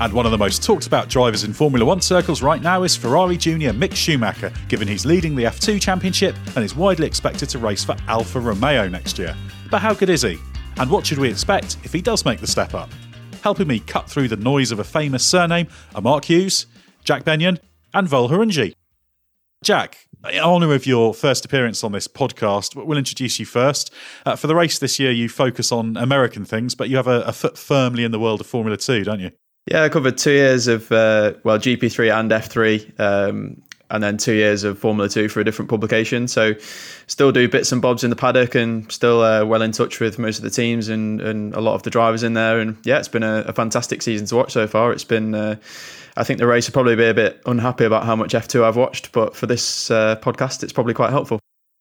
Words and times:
and 0.00 0.12
one 0.14 0.24
of 0.24 0.32
the 0.32 0.38
most 0.38 0.62
talked 0.62 0.86
about 0.86 1.08
drivers 1.08 1.44
in 1.44 1.52
Formula 1.52 1.84
One 1.84 2.00
circles 2.00 2.42
right 2.42 2.62
now 2.62 2.84
is 2.84 2.96
Ferrari 2.96 3.36
junior 3.36 3.72
Mick 3.72 3.94
Schumacher, 3.94 4.50
given 4.68 4.88
he's 4.88 5.04
leading 5.04 5.36
the 5.36 5.44
F2 5.44 5.80
Championship 5.80 6.34
and 6.56 6.64
is 6.64 6.74
widely 6.74 7.06
expected 7.06 7.50
to 7.50 7.58
race 7.58 7.84
for 7.84 7.94
Alfa 8.08 8.40
Romeo 8.40 8.88
next 8.88 9.18
year. 9.18 9.36
But 9.70 9.82
how 9.82 9.92
good 9.92 10.08
is 10.08 10.22
he? 10.22 10.38
And 10.78 10.90
what 10.90 11.06
should 11.06 11.18
we 11.18 11.28
expect 11.28 11.76
if 11.84 11.92
he 11.92 12.00
does 12.00 12.24
make 12.24 12.40
the 12.40 12.46
step 12.46 12.72
up? 12.72 12.88
Helping 13.42 13.68
me 13.68 13.80
cut 13.80 14.08
through 14.08 14.28
the 14.28 14.36
noise 14.36 14.72
of 14.72 14.78
a 14.78 14.84
famous 14.84 15.24
surname 15.24 15.68
are 15.94 16.00
Mark 16.00 16.24
Hughes, 16.24 16.66
Jack 17.04 17.24
Benyon, 17.24 17.58
and 17.92 18.08
Val 18.08 18.28
Khorounzhiy. 18.28 18.72
Jack, 19.62 20.06
in 20.32 20.40
honour 20.40 20.72
of 20.72 20.86
your 20.86 21.12
first 21.12 21.44
appearance 21.44 21.84
on 21.84 21.92
this 21.92 22.08
podcast, 22.08 22.74
we'll 22.74 22.96
introduce 22.96 23.38
you 23.38 23.44
first. 23.44 23.92
Uh, 24.24 24.34
for 24.34 24.46
the 24.46 24.54
race 24.54 24.78
this 24.78 24.98
year, 24.98 25.10
you 25.10 25.28
focus 25.28 25.70
on 25.70 25.98
American 25.98 26.46
things, 26.46 26.74
but 26.74 26.88
you 26.88 26.96
have 26.96 27.06
a, 27.06 27.20
a 27.22 27.32
foot 27.32 27.58
firmly 27.58 28.02
in 28.02 28.12
the 28.12 28.18
world 28.18 28.40
of 28.40 28.46
Formula 28.46 28.78
2, 28.78 29.04
don't 29.04 29.20
you? 29.20 29.32
Yeah, 29.66 29.84
I 29.84 29.88
covered 29.88 30.18
two 30.18 30.32
years 30.32 30.66
of, 30.68 30.90
uh, 30.90 31.34
well, 31.44 31.58
GP3 31.58 32.18
and 32.18 32.30
F3, 32.30 32.98
um, 32.98 33.62
and 33.90 34.02
then 34.02 34.16
two 34.16 34.32
years 34.32 34.64
of 34.64 34.78
Formula 34.78 35.08
2 35.08 35.28
for 35.28 35.40
a 35.40 35.44
different 35.44 35.68
publication. 35.68 36.28
So 36.28 36.54
still 37.06 37.32
do 37.32 37.48
bits 37.48 37.72
and 37.72 37.82
bobs 37.82 38.04
in 38.04 38.10
the 38.10 38.16
paddock 38.16 38.54
and 38.54 38.90
still 38.90 39.20
uh, 39.20 39.44
well 39.44 39.62
in 39.62 39.72
touch 39.72 40.00
with 40.00 40.18
most 40.18 40.38
of 40.38 40.44
the 40.44 40.50
teams 40.50 40.88
and, 40.88 41.20
and 41.20 41.54
a 41.54 41.60
lot 41.60 41.74
of 41.74 41.82
the 41.82 41.90
drivers 41.90 42.22
in 42.22 42.34
there. 42.34 42.60
And 42.60 42.78
yeah, 42.84 42.98
it's 42.98 43.08
been 43.08 43.24
a, 43.24 43.44
a 43.48 43.52
fantastic 43.52 44.00
season 44.02 44.26
to 44.28 44.36
watch 44.36 44.52
so 44.52 44.66
far. 44.66 44.92
It's 44.92 45.04
been. 45.04 45.34
Uh, 45.34 45.56
I 46.16 46.24
think 46.24 46.38
the 46.38 46.46
race 46.46 46.68
will 46.68 46.72
probably 46.72 46.96
be 46.96 47.06
a 47.06 47.14
bit 47.14 47.40
unhappy 47.46 47.84
about 47.84 48.04
how 48.04 48.16
much 48.16 48.32
F2 48.32 48.64
I've 48.64 48.76
watched, 48.76 49.12
but 49.12 49.36
for 49.36 49.46
this 49.46 49.90
uh, 49.90 50.16
podcast, 50.16 50.62
it's 50.62 50.72
probably 50.72 50.92
quite 50.92 51.10
helpful. 51.10 51.38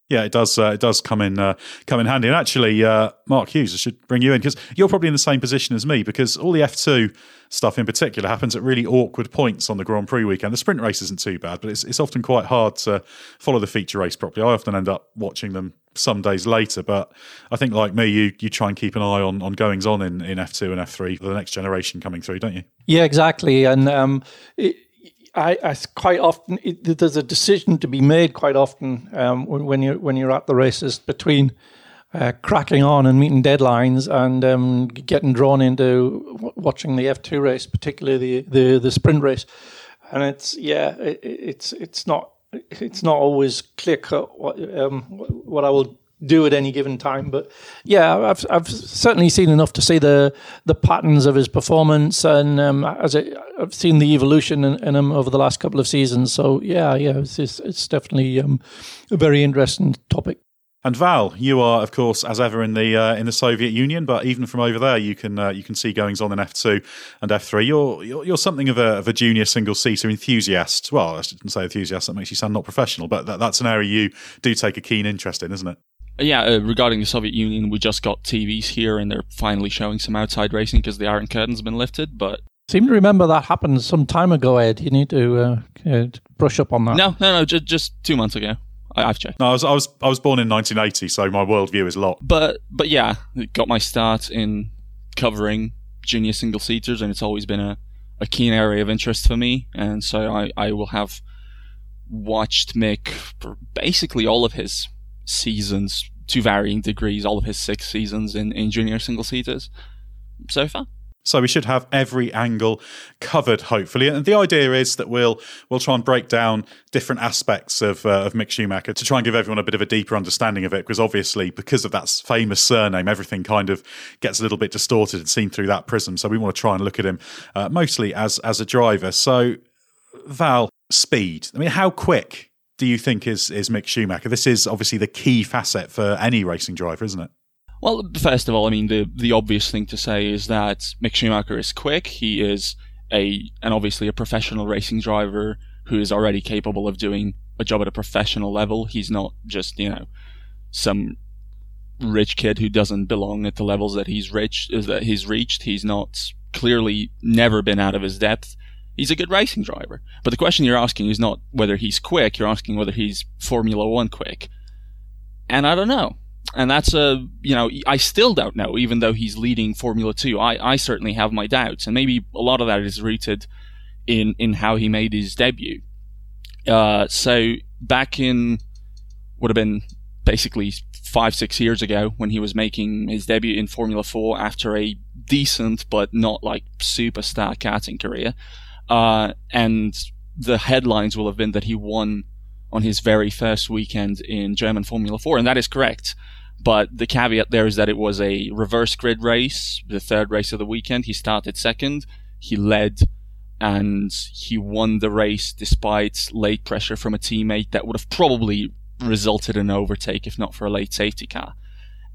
Yeah, 0.09 0.23
it 0.23 0.31
does. 0.31 0.57
Uh, 0.57 0.71
it 0.71 0.79
does 0.79 1.01
come 1.01 1.21
in 1.21 1.37
uh, 1.37 1.53
come 1.85 1.99
in 1.99 2.07
handy. 2.07 2.27
And 2.27 2.35
actually, 2.35 2.83
uh, 2.83 3.11
Mark 3.27 3.49
Hughes, 3.49 3.73
I 3.73 3.77
should 3.77 4.07
bring 4.07 4.23
you 4.23 4.33
in 4.33 4.41
because 4.41 4.55
you're 4.75 4.89
probably 4.89 5.07
in 5.07 5.13
the 5.13 5.19
same 5.19 5.39
position 5.39 5.75
as 5.75 5.85
me 5.85 6.01
because 6.01 6.35
all 6.35 6.51
the 6.51 6.61
F2 6.61 7.15
stuff 7.49 7.77
in 7.77 7.85
particular 7.85 8.27
happens 8.27 8.55
at 8.55 8.63
really 8.63 8.85
awkward 8.85 9.31
points 9.31 9.69
on 9.69 9.77
the 9.77 9.83
Grand 9.83 10.07
Prix 10.07 10.23
weekend. 10.23 10.51
The 10.51 10.57
sprint 10.57 10.81
race 10.81 11.01
isn't 11.03 11.19
too 11.19 11.37
bad, 11.37 11.61
but 11.61 11.69
it's 11.69 11.83
it's 11.83 11.99
often 11.99 12.23
quite 12.23 12.45
hard 12.45 12.75
to 12.77 13.03
follow 13.37 13.59
the 13.59 13.67
feature 13.67 13.99
race 13.99 14.15
properly. 14.15 14.45
I 14.47 14.53
often 14.53 14.73
end 14.75 14.89
up 14.89 15.09
watching 15.15 15.53
them 15.53 15.73
some 15.93 16.23
days 16.23 16.47
later, 16.47 16.81
but 16.81 17.11
I 17.51 17.55
think 17.55 17.73
like 17.73 17.93
me, 17.93 18.07
you 18.07 18.33
you 18.39 18.49
try 18.49 18.67
and 18.67 18.75
keep 18.75 18.95
an 18.95 19.03
eye 19.03 19.21
on 19.21 19.43
on 19.43 19.53
goings 19.53 19.85
on 19.85 20.01
in, 20.01 20.21
in 20.21 20.39
F2 20.39 20.71
and 20.71 20.81
F3 20.81 21.19
for 21.19 21.25
the 21.25 21.35
next 21.35 21.51
generation 21.51 22.01
coming 22.01 22.21
through, 22.23 22.39
don't 22.39 22.55
you? 22.55 22.63
Yeah, 22.87 23.03
exactly. 23.03 23.65
And 23.65 23.87
um, 23.87 24.23
it, 24.57 24.75
I, 25.39 25.57
I, 25.63 25.75
quite 25.95 26.19
often 26.19 26.59
it, 26.63 26.97
there's 26.97 27.15
a 27.15 27.23
decision 27.23 27.77
to 27.79 27.87
be 27.87 28.01
made 28.01 28.33
quite 28.33 28.55
often 28.55 29.09
um, 29.13 29.45
when 29.45 29.81
you 29.81 29.93
when 29.97 30.17
you're 30.17 30.31
at 30.31 30.47
the 30.47 30.55
races 30.55 30.99
between 30.99 31.53
uh, 32.13 32.33
cracking 32.41 32.83
on 32.83 33.05
and 33.05 33.19
meeting 33.19 33.41
deadlines 33.41 34.11
and 34.11 34.43
um, 34.43 34.87
getting 34.87 35.31
drawn 35.31 35.61
into 35.61 36.53
watching 36.55 36.95
the 36.95 37.05
F2 37.05 37.41
race, 37.41 37.65
particularly 37.65 38.41
the, 38.41 38.49
the, 38.49 38.79
the 38.79 38.91
sprint 38.91 39.21
race. 39.21 39.45
And 40.11 40.23
it's 40.23 40.57
yeah, 40.57 40.95
it, 40.97 41.19
it's 41.23 41.71
it's 41.73 42.05
not 42.05 42.31
it's 42.51 43.03
not 43.03 43.15
always 43.15 43.61
clear 43.61 43.97
cut 43.97 44.39
what, 44.39 44.59
um, 44.77 45.03
what 45.03 45.63
I 45.63 45.69
will 45.69 45.97
do 46.23 46.45
at 46.45 46.53
any 46.53 46.71
given 46.71 46.97
time. 46.97 47.29
But 47.29 47.51
yeah, 47.83 48.17
I've 48.17 48.45
I've 48.49 48.67
certainly 48.67 49.29
seen 49.29 49.49
enough 49.49 49.73
to 49.73 49.81
see 49.81 49.99
the 49.99 50.33
the 50.65 50.75
patterns 50.75 51.25
of 51.25 51.35
his 51.35 51.47
performance, 51.47 52.23
and 52.23 52.59
um, 52.59 52.85
as 52.85 53.15
it, 53.15 53.37
I've 53.59 53.73
seen 53.73 53.99
the 53.99 54.13
evolution 54.13 54.63
in, 54.63 54.83
in, 54.83 54.95
him 54.95 55.11
over 55.11 55.29
the 55.29 55.39
last 55.39 55.59
couple 55.59 55.79
of 55.79 55.87
seasons. 55.87 56.33
So 56.33 56.61
yeah, 56.61 56.95
yeah, 56.95 57.17
it's 57.17 57.39
it's 57.39 57.87
definitely 57.87 58.39
um, 58.39 58.59
a 59.11 59.17
very 59.17 59.43
interesting 59.43 59.95
topic. 60.09 60.39
And 60.81 60.95
Val, 60.95 61.33
you 61.37 61.59
are, 61.59 61.83
of 61.83 61.91
course, 61.91 62.23
as 62.23 62.39
ever 62.39 62.63
in 62.63 62.73
the 62.73 62.95
uh, 62.95 63.15
in 63.15 63.25
the 63.25 63.33
Soviet 63.33 63.71
Union, 63.71 64.05
but 64.05 64.23
even 64.23 64.45
from 64.45 64.61
over 64.61 64.79
there, 64.79 64.97
you 64.97 65.13
can 65.13 65.37
uh, 65.37 65.49
you 65.49 65.61
can 65.61 65.75
see 65.75 65.91
goings 65.91 66.21
on 66.21 66.31
in 66.31 66.39
F 66.39 66.53
two 66.53 66.81
and 67.21 67.29
F 67.33 67.43
three. 67.43 67.65
You're, 67.65 68.01
you're 68.01 68.23
you're 68.23 68.37
something 68.37 68.69
of 68.69 68.77
a, 68.77 68.97
of 68.97 69.07
a 69.09 69.11
junior 69.11 69.43
single 69.43 69.75
seater 69.75 70.09
enthusiast. 70.09 70.89
Well, 70.93 71.17
I 71.17 71.21
shouldn't 71.21 71.51
say 71.51 71.63
enthusiast; 71.63 72.07
that 72.07 72.13
makes 72.13 72.31
you 72.31 72.37
sound 72.37 72.53
not 72.53 72.63
professional. 72.63 73.09
But 73.09 73.25
that, 73.25 73.39
that's 73.39 73.59
an 73.59 73.67
area 73.67 73.89
you 73.89 74.11
do 74.41 74.55
take 74.55 74.77
a 74.77 74.81
keen 74.81 75.05
interest 75.05 75.43
in, 75.43 75.51
isn't 75.51 75.67
it? 75.67 75.77
Yeah, 76.19 76.43
uh, 76.43 76.59
regarding 76.59 76.99
the 76.99 77.05
Soviet 77.05 77.33
Union, 77.33 77.69
we 77.69 77.79
just 77.79 78.03
got 78.03 78.23
TVs 78.23 78.65
here, 78.65 78.97
and 78.97 79.11
they're 79.11 79.23
finally 79.29 79.69
showing 79.69 79.99
some 79.99 80.15
outside 80.15 80.53
racing 80.53 80.79
because 80.79 80.97
the 80.97 81.07
Iron 81.07 81.27
Curtain's 81.27 81.61
been 81.61 81.77
lifted. 81.77 82.17
But 82.17 82.41
seem 82.67 82.87
to 82.87 82.93
remember 82.93 83.27
that 83.27 83.45
happened 83.45 83.81
some 83.81 84.05
time 84.05 84.31
ago, 84.31 84.57
Edd. 84.57 84.79
You 84.79 84.89
need 84.89 85.09
to 85.09 85.37
uh, 85.37 85.61
uh, 85.89 86.07
brush 86.37 86.59
up 86.59 86.73
on 86.73 86.85
that. 86.85 86.95
No, 86.95 87.15
no, 87.19 87.39
no, 87.39 87.45
just 87.45 87.65
just 87.65 88.03
two 88.03 88.15
months 88.15 88.35
ago. 88.35 88.55
I, 88.95 89.03
have 89.03 89.19
checked. 89.19 89.39
No, 89.39 89.49
I 89.49 89.51
was, 89.53 89.63
I 89.63 89.71
was 89.71 89.87
I 90.01 90.09
was 90.09 90.19
born 90.19 90.39
in 90.39 90.49
1980, 90.49 91.07
so 91.07 91.29
my 91.29 91.45
worldview 91.45 91.85
is 91.87 91.95
a 91.95 91.99
lot. 91.99 92.19
But 92.21 92.59
but 92.69 92.89
yeah, 92.89 93.15
got 93.53 93.67
my 93.67 93.77
start 93.77 94.29
in 94.29 94.71
covering 95.15 95.73
junior 96.01 96.33
single 96.33 96.59
seaters, 96.59 97.01
and 97.01 97.11
it's 97.11 97.21
always 97.21 97.45
been 97.45 97.59
a, 97.59 97.77
a 98.19 98.25
keen 98.25 98.51
area 98.51 98.81
of 98.81 98.89
interest 98.89 99.27
for 99.27 99.37
me. 99.37 99.67
And 99.73 100.03
so 100.03 100.33
I, 100.33 100.51
I 100.57 100.71
will 100.71 100.87
have 100.87 101.21
watched 102.09 102.75
Mick 102.75 103.09
for 103.09 103.57
basically 103.73 104.25
all 104.25 104.43
of 104.43 104.53
his 104.53 104.87
seasons 105.29 106.09
to 106.27 106.41
varying 106.41 106.81
degrees, 106.81 107.25
all 107.25 107.37
of 107.37 107.45
his 107.45 107.57
six 107.57 107.87
seasons 107.89 108.35
in, 108.35 108.51
in 108.51 108.71
junior 108.71 108.99
single 108.99 109.23
seaters 109.23 109.69
so 110.49 110.67
far. 110.67 110.87
So 111.23 111.41
we 111.41 111.47
should 111.47 111.65
have 111.65 111.85
every 111.91 112.33
angle 112.33 112.81
covered, 113.19 113.61
hopefully. 113.61 114.07
And 114.07 114.25
the 114.25 114.33
idea 114.33 114.73
is 114.73 114.95
that 114.95 115.09
we'll 115.09 115.39
we'll 115.69 115.79
try 115.79 115.93
and 115.93 116.03
break 116.03 116.27
down 116.27 116.65
different 116.91 117.21
aspects 117.21 117.81
of 117.81 118.05
uh, 118.05 118.23
of 118.23 118.33
Mick 118.33 118.49
Schumacher 118.49 118.93
to 118.93 119.05
try 119.05 119.19
and 119.19 119.25
give 119.25 119.35
everyone 119.35 119.59
a 119.59 119.63
bit 119.63 119.75
of 119.75 119.81
a 119.81 119.85
deeper 119.85 120.15
understanding 120.15 120.65
of 120.65 120.73
it. 120.73 120.77
Because 120.77 120.99
obviously, 120.99 121.51
because 121.51 121.85
of 121.85 121.91
that 121.91 122.09
famous 122.25 122.63
surname, 122.63 123.07
everything 123.07 123.43
kind 123.43 123.69
of 123.69 123.83
gets 124.21 124.39
a 124.39 124.43
little 124.43 124.57
bit 124.57 124.71
distorted 124.71 125.19
and 125.19 125.29
seen 125.29 125.49
through 125.49 125.67
that 125.67 125.87
prism. 125.87 126.17
So 126.17 126.29
we 126.29 126.37
want 126.37 126.55
to 126.55 126.59
try 126.59 126.73
and 126.73 126.83
look 126.83 126.97
at 126.99 127.05
him 127.05 127.19
uh, 127.53 127.69
mostly 127.69 128.13
as 128.13 128.39
as 128.39 128.59
a 128.59 128.65
driver. 128.65 129.11
So 129.11 129.55
Val, 130.25 130.69
speed. 130.89 131.49
I 131.53 131.59
mean, 131.59 131.69
how 131.69 131.89
quick 131.89 132.48
do 132.79 132.87
you 132.87 132.97
think 132.97 133.27
is 133.27 133.51
is 133.51 133.69
Mick 133.69 133.85
Schumacher? 133.85 134.29
This 134.29 134.47
is 134.47 134.65
obviously 134.65 134.97
the 134.97 135.05
key 135.05 135.43
facet 135.43 135.91
for 135.91 136.17
any 136.19 136.43
racing 136.43 136.73
driver, 136.73 137.05
isn't 137.05 137.19
it? 137.19 137.29
Well, 137.81 138.09
first 138.19 138.49
of 138.49 138.55
all, 138.55 138.65
I 138.65 138.71
mean 138.71 138.87
the 138.87 139.05
the 139.13 139.33
obvious 139.33 139.69
thing 139.69 139.85
to 139.87 139.97
say 139.97 140.27
is 140.27 140.47
that 140.47 140.79
Mick 141.03 141.13
Schumacher 141.13 141.59
is 141.59 141.73
quick. 141.73 142.07
He 142.07 142.41
is 142.41 142.75
a 143.11 143.51
and 143.61 143.73
obviously 143.73 144.07
a 144.07 144.13
professional 144.13 144.65
racing 144.65 145.01
driver 145.01 145.57
who 145.85 145.99
is 145.99 146.11
already 146.11 146.41
capable 146.41 146.87
of 146.87 146.97
doing 146.97 147.33
a 147.59 147.65
job 147.65 147.81
at 147.81 147.87
a 147.87 147.91
professional 147.91 148.53
level. 148.53 148.85
He's 148.85 149.11
not 149.11 149.33
just 149.45 149.77
you 149.77 149.89
know 149.89 150.05
some 150.71 151.17
rich 151.99 152.37
kid 152.37 152.59
who 152.59 152.69
doesn't 152.69 153.05
belong 153.05 153.45
at 153.45 153.57
the 153.57 153.63
levels 153.63 153.93
that 153.95 154.07
he's 154.07 154.31
rich 154.31 154.69
that 154.71 155.03
he's 155.03 155.27
reached. 155.27 155.63
He's 155.63 155.83
not 155.83 156.31
clearly 156.53 157.11
never 157.21 157.61
been 157.61 157.79
out 157.79 157.93
of 157.93 158.03
his 158.03 158.17
depth. 158.17 158.55
He's 158.99 159.11
a 159.11 159.15
good 159.15 159.31
racing 159.31 159.63
driver. 159.63 160.01
But 160.23 160.31
the 160.31 160.37
question 160.37 160.65
you're 160.65 160.77
asking 160.77 161.09
is 161.09 161.19
not 161.19 161.39
whether 161.51 161.77
he's 161.77 161.99
quick, 161.99 162.37
you're 162.37 162.47
asking 162.47 162.75
whether 162.75 162.91
he's 162.91 163.25
Formula 163.39 163.87
One 163.87 164.09
quick. 164.09 164.49
And 165.49 165.65
I 165.65 165.73
don't 165.73 165.87
know. 165.87 166.17
And 166.53 166.69
that's 166.69 166.93
a, 166.93 167.25
you 167.41 167.55
know, 167.55 167.69
I 167.87 167.97
still 167.97 168.33
don't 168.33 168.55
know, 168.55 168.77
even 168.77 168.99
though 168.99 169.13
he's 169.13 169.37
leading 169.37 169.73
Formula 169.73 170.13
Two. 170.13 170.39
I, 170.39 170.73
I 170.73 170.75
certainly 170.75 171.13
have 171.13 171.31
my 171.31 171.47
doubts. 171.47 171.87
And 171.87 171.93
maybe 171.93 172.25
a 172.35 172.41
lot 172.41 172.59
of 172.59 172.67
that 172.67 172.81
is 172.81 173.01
rooted 173.01 173.47
in, 174.05 174.35
in 174.37 174.53
how 174.53 174.75
he 174.75 174.89
made 174.89 175.13
his 175.13 175.33
debut. 175.33 175.81
Uh, 176.67 177.07
so 177.07 177.53
back 177.79 178.19
in, 178.19 178.59
would 179.39 179.49
have 179.49 179.55
been 179.55 179.81
basically 180.25 180.73
five, 181.03 181.33
six 181.33 181.59
years 181.59 181.81
ago 181.81 182.13
when 182.17 182.31
he 182.31 182.39
was 182.39 182.53
making 182.53 183.07
his 183.07 183.25
debut 183.25 183.57
in 183.57 183.67
Formula 183.67 184.03
4 184.03 184.39
after 184.39 184.75
a 184.75 184.95
decent 185.25 185.89
but 185.89 186.13
not 186.13 186.43
like 186.43 186.63
superstar 186.79 187.55
karting 187.55 187.99
career. 187.99 188.33
Uh, 188.89 189.33
and 189.51 190.11
the 190.37 190.57
headlines 190.57 191.15
will 191.15 191.27
have 191.27 191.37
been 191.37 191.51
that 191.51 191.65
he 191.65 191.75
won 191.75 192.23
on 192.71 192.83
his 192.83 192.99
very 192.99 193.29
first 193.29 193.69
weekend 193.69 194.21
in 194.21 194.55
German 194.55 194.83
Formula 194.83 195.17
4, 195.17 195.37
and 195.37 195.47
that 195.47 195.57
is 195.57 195.67
correct. 195.67 196.15
But 196.61 196.89
the 196.95 197.07
caveat 197.07 197.51
there 197.51 197.65
is 197.65 197.75
that 197.77 197.89
it 197.89 197.97
was 197.97 198.19
a 198.19 198.49
reverse 198.51 198.95
grid 198.95 199.23
race, 199.23 199.81
the 199.87 199.99
third 199.99 200.29
race 200.29 200.51
of 200.51 200.59
the 200.59 200.65
weekend. 200.65 201.05
He 201.05 201.13
started 201.13 201.57
second, 201.57 202.05
he 202.37 202.55
led, 202.55 203.01
and 203.61 204.11
he 204.33 204.57
won 204.57 204.99
the 204.99 205.09
race 205.09 205.53
despite 205.53 206.29
late 206.33 206.65
pressure 206.65 206.95
from 206.95 207.13
a 207.13 207.19
teammate 207.19 207.71
that 207.71 207.87
would 207.87 207.95
have 207.95 208.09
probably 208.09 208.73
resulted 209.01 209.55
in 209.55 209.69
an 209.69 209.75
overtake 209.75 210.27
if 210.27 210.37
not 210.37 210.53
for 210.53 210.65
a 210.65 210.69
late 210.69 210.93
safety 210.93 211.27
car. 211.27 211.53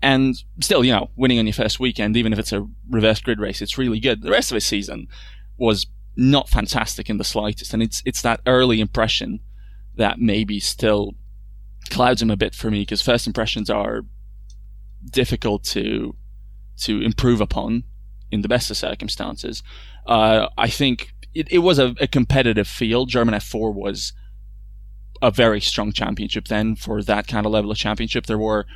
And 0.03 0.37
still, 0.61 0.85
you 0.85 0.93
know, 0.93 1.11
winning 1.17 1.39
on 1.39 1.47
your 1.47 1.55
first 1.55 1.81
weekend, 1.81 2.17
even 2.17 2.33
if 2.35 2.39
it's 2.39 2.53
a 2.53 2.69
reverse 2.91 3.21
grid 3.21 3.41
race, 3.41 3.63
it's 3.63 3.79
really 3.79 4.01
good. 4.01 4.23
The 4.23 4.31
rest 4.31 4.51
of 4.51 4.57
his 4.57 4.67
season 4.67 5.09
was 5.57 5.87
not 6.17 6.49
fantastic 6.49 7.11
in 7.11 7.19
the 7.19 7.25
slightest. 7.25 7.73
And 7.75 7.83
it's, 7.83 8.03
it's 8.05 8.23
that 8.23 8.41
early 8.47 8.81
impression 8.81 9.41
that 9.97 10.19
maybe 10.19 10.61
still 10.61 11.15
clouds 11.91 12.23
him 12.23 12.31
a 12.31 12.37
bit 12.37 12.55
for 12.55 12.71
me 12.71 12.83
because 12.83 13.03
first 13.03 13.27
impressions 13.27 13.69
are 13.69 14.03
difficult 15.11 15.65
to, 15.65 16.17
to 16.79 17.01
improve 17.01 17.41
upon 17.41 17.85
in 18.31 18.43
the 18.43 18.49
best 18.49 18.71
of 18.71 18.77
circumstances. 18.77 19.63
Uh, 20.07 20.49
I 20.57 20.69
think 20.69 21.13
it, 21.35 21.51
it 21.51 21.59
was 21.59 21.79
a, 21.79 21.95
a 22.01 22.07
competitive 22.07 22.69
field. 22.69 23.09
German 23.09 23.35
F4 23.35 23.75
was 23.75 24.13
a 25.23 25.31
very 25.31 25.61
strong 25.61 25.93
championship 25.93 26.49
then 26.49 26.77
for 26.77 27.03
that 27.03 27.27
kind 27.27 27.47
of 27.47 27.53
level 27.53 27.71
of 27.71 27.77
championship. 27.77 28.27
There 28.27 28.39
were, 28.39 28.67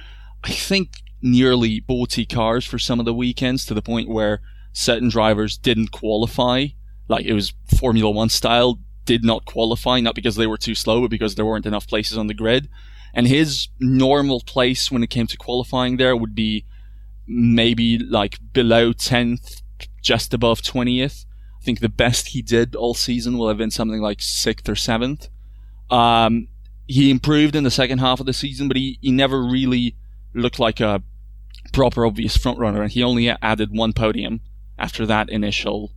I 0.45 0.51
think, 0.51 1.03
nearly 1.21 1.85
40 1.87 2.27
cars 2.27 2.65
for 2.65 2.79
some 2.79 3.01
of 3.01 3.07
the 3.07 3.15
weekends 3.15 3.65
to 3.67 3.75
the 3.75 3.83
point 3.83 4.09
where 4.09 4.41
certain 4.73 5.09
drivers 5.09 5.59
didn't 5.59 5.93
qualify. 5.93 6.69
Like 7.09 7.25
it 7.25 7.33
was 7.33 7.55
Formula 7.79 8.11
One 8.11 8.29
style, 8.29 8.79
did 9.09 9.25
not 9.25 9.47
qualify, 9.47 10.01
not 10.01 10.15
because 10.15 10.37
they 10.37 10.47
were 10.47 10.59
too 10.59 10.75
slow, 10.75 11.01
but 11.01 11.11
because 11.11 11.35
there 11.35 11.47
weren't 11.47 11.65
enough 11.65 11.89
places 11.89 12.19
on 12.19 12.27
the 12.27 12.35
grid. 12.35 12.69
And 13.15 13.27
his 13.27 13.69
normal 13.81 14.41
place 14.41 14.91
when 14.91 15.03
it 15.03 15.09
came 15.09 15.27
to 15.29 15.37
qualifying 15.39 15.97
there 15.97 16.15
would 16.15 16.35
be 16.35 16.67
maybe 17.27 17.99
like 17.99 18.39
below 18.53 18.93
10th, 18.93 19.63
just 20.03 20.35
above 20.35 20.61
20th. 20.61 21.25
I 21.59 21.65
think 21.65 21.81
the 21.81 21.89
best 21.89 22.29
he 22.29 22.43
did 22.43 22.77
all 22.77 22.93
season 22.93 23.39
will 23.39 23.49
have 23.49 23.57
been 23.57 23.71
something 23.71 24.01
like 24.01 24.19
6th 24.19 24.69
or 24.69 24.75
7th. 24.75 25.31
Um, 25.91 26.49
he 26.87 27.11
improved 27.11 27.57
in 27.57 27.65
the 27.65 27.71
second 27.71 27.99
half 27.99 28.21
of 28.21 28.27
the 28.27 28.35
season, 28.35 28.69
but 28.69 28.77
he, 28.77 28.99
he 29.01 29.11
never 29.11 29.43
really 29.43 29.97
looked 30.35 30.59
like 30.59 30.81
a 30.81 31.03
proper 31.73 32.05
obvious 32.05 32.37
front 32.37 32.59
runner, 32.59 32.83
and 32.83 32.93
he 32.93 33.03
only 33.03 33.31
added 33.31 33.75
one 33.75 33.95
podium 33.95 34.41
after 34.79 35.07
that 35.07 35.31
initial 35.31 35.93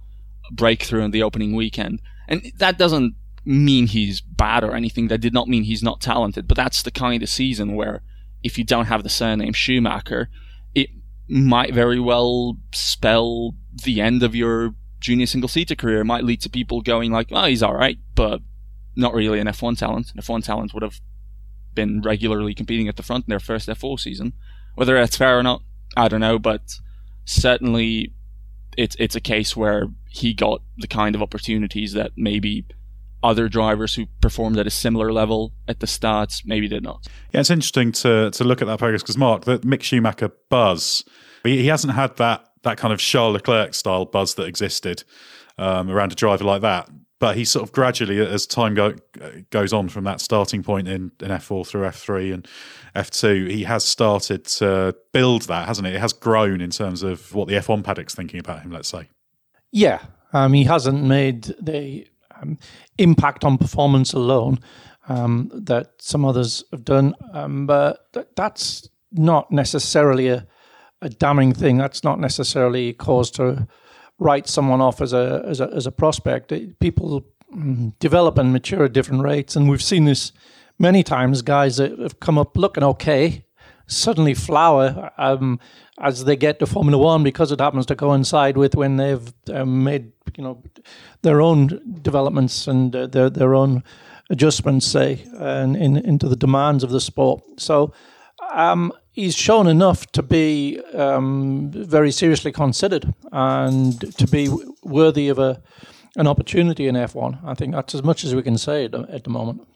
breakthrough 0.52 1.04
in 1.04 1.12
the 1.12 1.24
opening 1.24 1.56
weekend. 1.56 2.02
And 2.28 2.52
that 2.58 2.78
doesn't 2.78 3.16
mean 3.44 3.88
he's 3.88 4.22
bad 4.22 4.64
or 4.64 4.76
anything. 4.76 5.08
That 5.08 5.22
did 5.22 5.34
not 5.34 5.48
mean 5.48 5.64
he's 5.64 5.84
not 5.84 6.02
talented, 6.02 6.48
but 6.48 6.58
that's 6.58 6.84
the 6.84 6.92
kind 6.92 7.24
of 7.24 7.30
season 7.30 7.76
where 7.76 8.04
if 8.44 8.58
you 8.58 8.64
don't 8.64 8.86
have 8.86 9.04
the 9.04 9.10
surname 9.10 9.54
Schumacher, 9.54 10.30
it 10.76 10.90
might 11.28 11.74
very 11.74 12.00
well 12.00 12.58
spell 12.74 13.56
the 13.84 14.02
end 14.02 14.24
of 14.24 14.36
your 14.36 14.76
junior 15.00 15.26
single 15.26 15.48
seater 15.48 15.76
career. 15.76 16.02
It 16.02 16.06
might 16.06 16.24
lead 16.24 16.42
to 16.42 16.50
people 16.50 16.82
going 16.82 17.12
like, 17.12 17.30
"Oh, 17.32 17.46
he's 17.46 17.64
all 17.64 17.76
right," 17.76 17.98
but 18.16 18.42
not 18.96 19.14
really 19.14 19.40
an 19.40 19.48
F1 19.48 19.78
talent. 19.78 20.12
An 20.14 20.20
F1 20.20 20.44
talent 20.44 20.74
would 20.74 20.84
have 20.84 21.00
been 21.74 22.02
regularly 22.02 22.54
competing 22.54 22.88
at 22.88 22.98
the 22.98 23.04
front 23.04 23.26
in 23.26 23.30
their 23.30 23.40
first 23.40 23.70
F4 23.70 24.00
season. 24.00 24.34
Whether 24.76 24.96
that's 24.96 25.18
fair 25.18 25.38
or 25.38 25.44
not, 25.44 25.64
I 25.96 26.08
don't 26.08 26.20
know, 26.20 26.40
but 26.40 26.62
certainly 27.26 28.14
it's 28.78 28.96
it's 29.00 29.16
a 29.16 29.22
case 29.22 29.56
where 29.56 29.88
he 30.12 30.34
got 30.34 30.62
the 30.78 30.88
kind 30.88 31.16
of 31.16 31.22
opportunities 31.22 31.94
that 31.94 32.12
maybe 32.16 32.66
other 33.24 33.48
drivers 33.48 33.96
who 33.96 34.08
performed 34.20 34.58
at 34.58 34.68
a 34.68 34.72
similar 34.72 35.14
level 35.14 35.54
at 35.68 35.80
the 35.80 35.88
start 35.88 36.34
maybe 36.44 36.68
did 36.68 36.84
not. 36.84 37.08
Yeah, 37.34 37.40
it's 37.40 37.50
interesting 37.50 37.92
to 37.94 38.32
to 38.32 38.44
look 38.44 38.62
at 38.62 38.68
that 38.68 38.80
progress 38.80 39.02
because 39.02 39.18
Mark, 39.18 39.46
the 39.46 39.60
Mick 39.60 39.84
Schumacher 39.84 40.32
buzz, 40.50 41.04
he, 41.44 41.62
he 41.62 41.68
hasn't 41.68 41.94
had 41.94 42.18
that 42.18 42.46
that 42.64 42.78
kind 42.78 42.94
of 42.94 43.00
Charles 43.00 43.34
Leclerc 43.34 43.74
style 43.74 44.06
buzz 44.06 44.36
that 44.36 44.46
existed 44.46 45.04
um, 45.58 45.90
around 45.90 46.12
a 46.12 46.16
driver 46.16 46.44
like 46.44 46.62
that 46.62 46.90
but 47.22 47.38
he 47.38 47.46
sort 47.46 47.62
of 47.62 47.72
gradually, 47.72 48.20
as 48.20 48.48
time 48.48 48.74
go, 48.74 48.96
goes 49.52 49.72
on 49.72 49.88
from 49.90 50.06
that 50.06 50.20
starting 50.20 50.64
point 50.64 50.88
in, 50.88 51.12
in 51.20 51.28
F4 51.28 51.68
through 51.68 51.84
F3 51.84 52.34
and 52.34 52.48
F2, 52.96 53.48
he 53.52 53.64
has 53.64 53.86
started 53.86 54.44
to 54.46 54.96
build 55.14 55.44
that, 55.44 55.68
hasn't 55.68 55.88
it? 55.88 55.94
It 55.94 56.02
has 56.02 56.14
grown 56.14 56.62
in 56.62 56.72
terms 56.72 57.04
of 57.04 57.36
what 57.36 57.48
the 57.48 57.54
F1 57.54 57.84
paddock's 57.84 58.16
thinking 58.16 58.40
about 58.40 58.64
him, 58.64 58.72
let's 58.72 58.90
say. 58.90 59.08
Yeah, 59.72 60.02
um, 60.34 60.54
he 60.54 60.64
hasn't 60.66 61.04
made 61.04 61.44
the 61.62 62.08
um, 62.42 62.58
impact 62.98 63.44
on 63.44 63.58
performance 63.58 64.14
alone 64.14 64.60
um, 65.08 65.50
that 65.54 65.94
some 66.00 66.26
others 66.26 66.64
have 66.72 66.84
done, 66.84 67.16
um, 67.34 67.66
but 67.66 68.12
th- 68.14 68.28
that's 68.36 68.90
not 69.12 69.52
necessarily 69.52 70.28
a, 70.28 70.48
a 71.02 71.10
damning 71.10 71.54
thing. 71.54 71.78
That's 71.78 72.04
not 72.04 72.20
necessarily 72.20 72.94
cause 72.94 73.32
to 73.32 73.68
write 74.20 74.48
someone 74.48 74.82
off 74.82 75.02
as 75.02 75.14
a 75.14 75.44
as 75.48 75.60
a, 75.60 75.70
as 75.74 75.88
a 75.88 75.92
prospect. 75.92 76.54
People 76.80 77.26
mm, 77.54 77.94
develop 78.00 78.38
and 78.38 78.54
mature 78.54 78.86
at 78.86 78.94
different 78.94 79.24
rates, 79.24 79.56
and 79.56 79.70
we've 79.70 79.82
seen 79.82 80.06
this 80.06 80.32
many 80.78 81.04
times. 81.04 81.42
Guys 81.42 81.78
that 81.78 81.98
have 82.00 82.20
come 82.20 82.38
up 82.38 82.56
looking 82.58 82.84
okay 82.84 83.46
suddenly 83.92 84.34
flower 84.34 85.12
um, 85.18 85.60
as 86.00 86.26
they 86.26 86.36
get 86.36 86.60
to 86.60 86.66
Formula 86.66 86.98
One 86.98 87.24
because 87.24 87.52
it 87.52 87.60
happens 87.60 87.86
to 87.88 87.96
coincide 87.96 88.58
with 88.58 88.76
when 88.76 88.98
they've 88.98 89.34
um, 89.54 89.84
made 89.84 90.12
you 90.38 90.44
know 90.44 90.64
their 91.22 91.42
own 91.42 91.82
developments 92.02 92.68
and 92.68 92.96
uh, 92.96 93.08
their 93.08 93.30
their 93.30 93.56
own 93.56 93.84
adjustments, 94.30 94.88
say, 94.88 95.26
and 95.34 95.76
in, 95.76 95.98
into 95.98 96.28
the 96.30 96.36
demands 96.36 96.84
of 96.84 96.92
the 96.92 97.02
sport. 97.02 97.44
So. 97.58 97.94
Um, 98.54 98.92
he's 99.12 99.36
shown 99.36 99.68
enough 99.68 100.12
to 100.14 100.22
be 100.22 100.82
um, 100.94 101.70
very 101.72 102.12
seriously 102.12 102.52
considered 102.52 103.14
and 103.32 104.18
to 104.18 104.28
be 104.28 104.50
worthy 104.84 105.30
of 105.30 105.40
a 105.40 105.62
an 106.18 106.28
opportunity 106.28 106.88
in 106.88 106.96
F1. 106.96 107.40
I 107.46 107.54
think 107.54 107.74
that's 107.74 107.96
as 107.96 108.04
much 108.04 108.24
as 108.24 108.36
we 108.36 108.44
can 108.44 108.58
say 108.58 108.86
at, 108.86 108.94
at 108.94 109.24
the 109.24 109.30
moment. 109.30 109.68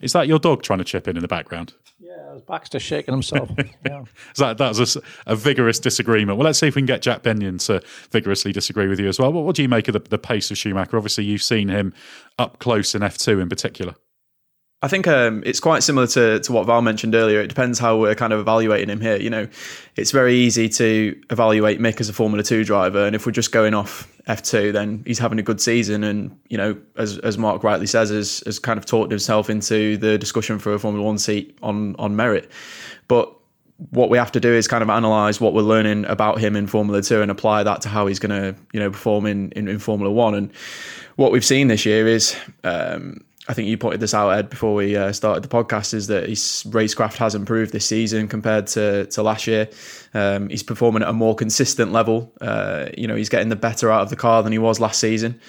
Is 0.00 0.12
that 0.12 0.26
your 0.26 0.38
dog 0.38 0.62
trying 0.62 0.80
to 0.80 0.84
chip 0.84 1.06
in 1.08 1.16
in 1.16 1.22
the 1.22 1.28
background? 1.28 1.74
Yeah, 2.16 2.38
Baxter 2.46 2.78
shaking 2.78 3.12
himself. 3.14 3.50
yeah. 3.86 4.04
that, 4.36 4.58
that 4.58 4.76
was 4.76 4.96
a, 4.96 5.02
a, 5.26 5.34
vigorous 5.34 5.80
disagreement. 5.80 6.38
Well, 6.38 6.44
let's 6.44 6.58
see 6.58 6.68
if 6.68 6.76
we 6.76 6.82
can 6.82 6.86
get 6.86 7.02
Jack 7.02 7.22
Benyon 7.22 7.58
to 7.58 7.82
vigorously 8.10 8.52
disagree 8.52 8.86
with 8.86 9.00
you 9.00 9.08
as 9.08 9.18
well. 9.18 9.32
What, 9.32 9.44
what 9.44 9.56
do 9.56 9.62
you 9.62 9.68
make 9.68 9.88
of 9.88 9.94
the, 9.94 9.98
the 9.98 10.18
pace 10.18 10.50
of 10.50 10.58
Schumacher? 10.58 10.96
Obviously, 10.96 11.24
you've 11.24 11.42
seen 11.42 11.68
him 11.68 11.92
up 12.38 12.58
close 12.58 12.94
in 12.94 13.02
F2 13.02 13.42
in 13.42 13.48
particular. 13.48 13.94
I 14.84 14.88
think 14.88 15.08
um, 15.08 15.42
it's 15.46 15.60
quite 15.60 15.82
similar 15.82 16.06
to, 16.08 16.40
to 16.40 16.52
what 16.52 16.66
Val 16.66 16.82
mentioned 16.82 17.14
earlier. 17.14 17.40
It 17.40 17.46
depends 17.46 17.78
how 17.78 17.96
we're 17.96 18.14
kind 18.14 18.34
of 18.34 18.40
evaluating 18.40 18.90
him 18.90 19.00
here. 19.00 19.16
You 19.16 19.30
know, 19.30 19.48
it's 19.96 20.10
very 20.10 20.34
easy 20.34 20.68
to 20.68 21.18
evaluate 21.30 21.80
Mick 21.80 22.02
as 22.02 22.10
a 22.10 22.12
Formula 22.12 22.42
Two 22.42 22.64
driver, 22.64 23.06
and 23.06 23.16
if 23.16 23.24
we're 23.24 23.32
just 23.32 23.50
going 23.50 23.72
off 23.72 24.06
F2, 24.28 24.74
then 24.74 25.02
he's 25.06 25.18
having 25.18 25.38
a 25.38 25.42
good 25.42 25.58
season, 25.58 26.04
and 26.04 26.38
you 26.50 26.58
know, 26.58 26.76
as 26.98 27.16
as 27.20 27.38
Mark 27.38 27.64
rightly 27.64 27.86
says, 27.86 28.10
has 28.10 28.42
has 28.44 28.58
kind 28.58 28.76
of 28.76 28.84
talked 28.84 29.10
himself 29.10 29.48
into 29.48 29.96
the 29.96 30.18
discussion 30.18 30.58
for 30.58 30.74
a 30.74 30.78
Formula 30.78 31.02
One 31.02 31.16
seat 31.16 31.56
on 31.62 31.96
on 31.98 32.14
merit. 32.14 32.50
But 33.08 33.34
what 33.88 34.10
we 34.10 34.18
have 34.18 34.32
to 34.32 34.40
do 34.40 34.52
is 34.52 34.68
kind 34.68 34.82
of 34.82 34.90
analyze 34.90 35.40
what 35.40 35.54
we're 35.54 35.62
learning 35.62 36.04
about 36.04 36.40
him 36.40 36.56
in 36.56 36.66
Formula 36.66 37.00
Two 37.00 37.22
and 37.22 37.30
apply 37.30 37.62
that 37.62 37.80
to 37.80 37.88
how 37.88 38.06
he's 38.06 38.18
going 38.18 38.38
to 38.38 38.54
you 38.74 38.80
know 38.80 38.90
perform 38.90 39.24
in, 39.24 39.50
in, 39.52 39.66
in 39.66 39.78
Formula 39.78 40.12
One. 40.12 40.34
And 40.34 40.54
what 41.16 41.32
we've 41.32 41.42
seen 41.42 41.68
this 41.68 41.86
year 41.86 42.06
is. 42.06 42.36
Um, 42.64 43.24
I 43.46 43.52
think 43.52 43.68
you 43.68 43.76
pointed 43.76 44.00
this 44.00 44.14
out, 44.14 44.30
Edd, 44.30 44.48
before 44.48 44.74
we 44.74 44.96
uh, 44.96 45.12
started 45.12 45.44
the 45.44 45.48
podcast, 45.48 45.92
is 45.92 46.06
that 46.06 46.28
his 46.28 46.64
racecraft 46.68 47.16
has 47.18 47.34
improved 47.34 47.72
this 47.72 47.84
season 47.84 48.26
compared 48.26 48.66
to, 48.68 49.04
to 49.06 49.22
last 49.22 49.46
year. 49.46 49.68
Um, 50.14 50.48
he's 50.48 50.62
performing 50.62 51.02
at 51.02 51.10
a 51.10 51.12
more 51.12 51.34
consistent 51.34 51.92
level. 51.92 52.32
Uh, 52.40 52.86
you 52.96 53.06
know, 53.06 53.14
he's 53.14 53.28
getting 53.28 53.50
the 53.50 53.56
better 53.56 53.90
out 53.90 54.00
of 54.00 54.08
the 54.08 54.16
car 54.16 54.42
than 54.42 54.52
he 54.52 54.58
was 54.58 54.80
last 54.80 54.98
season. 54.98 55.40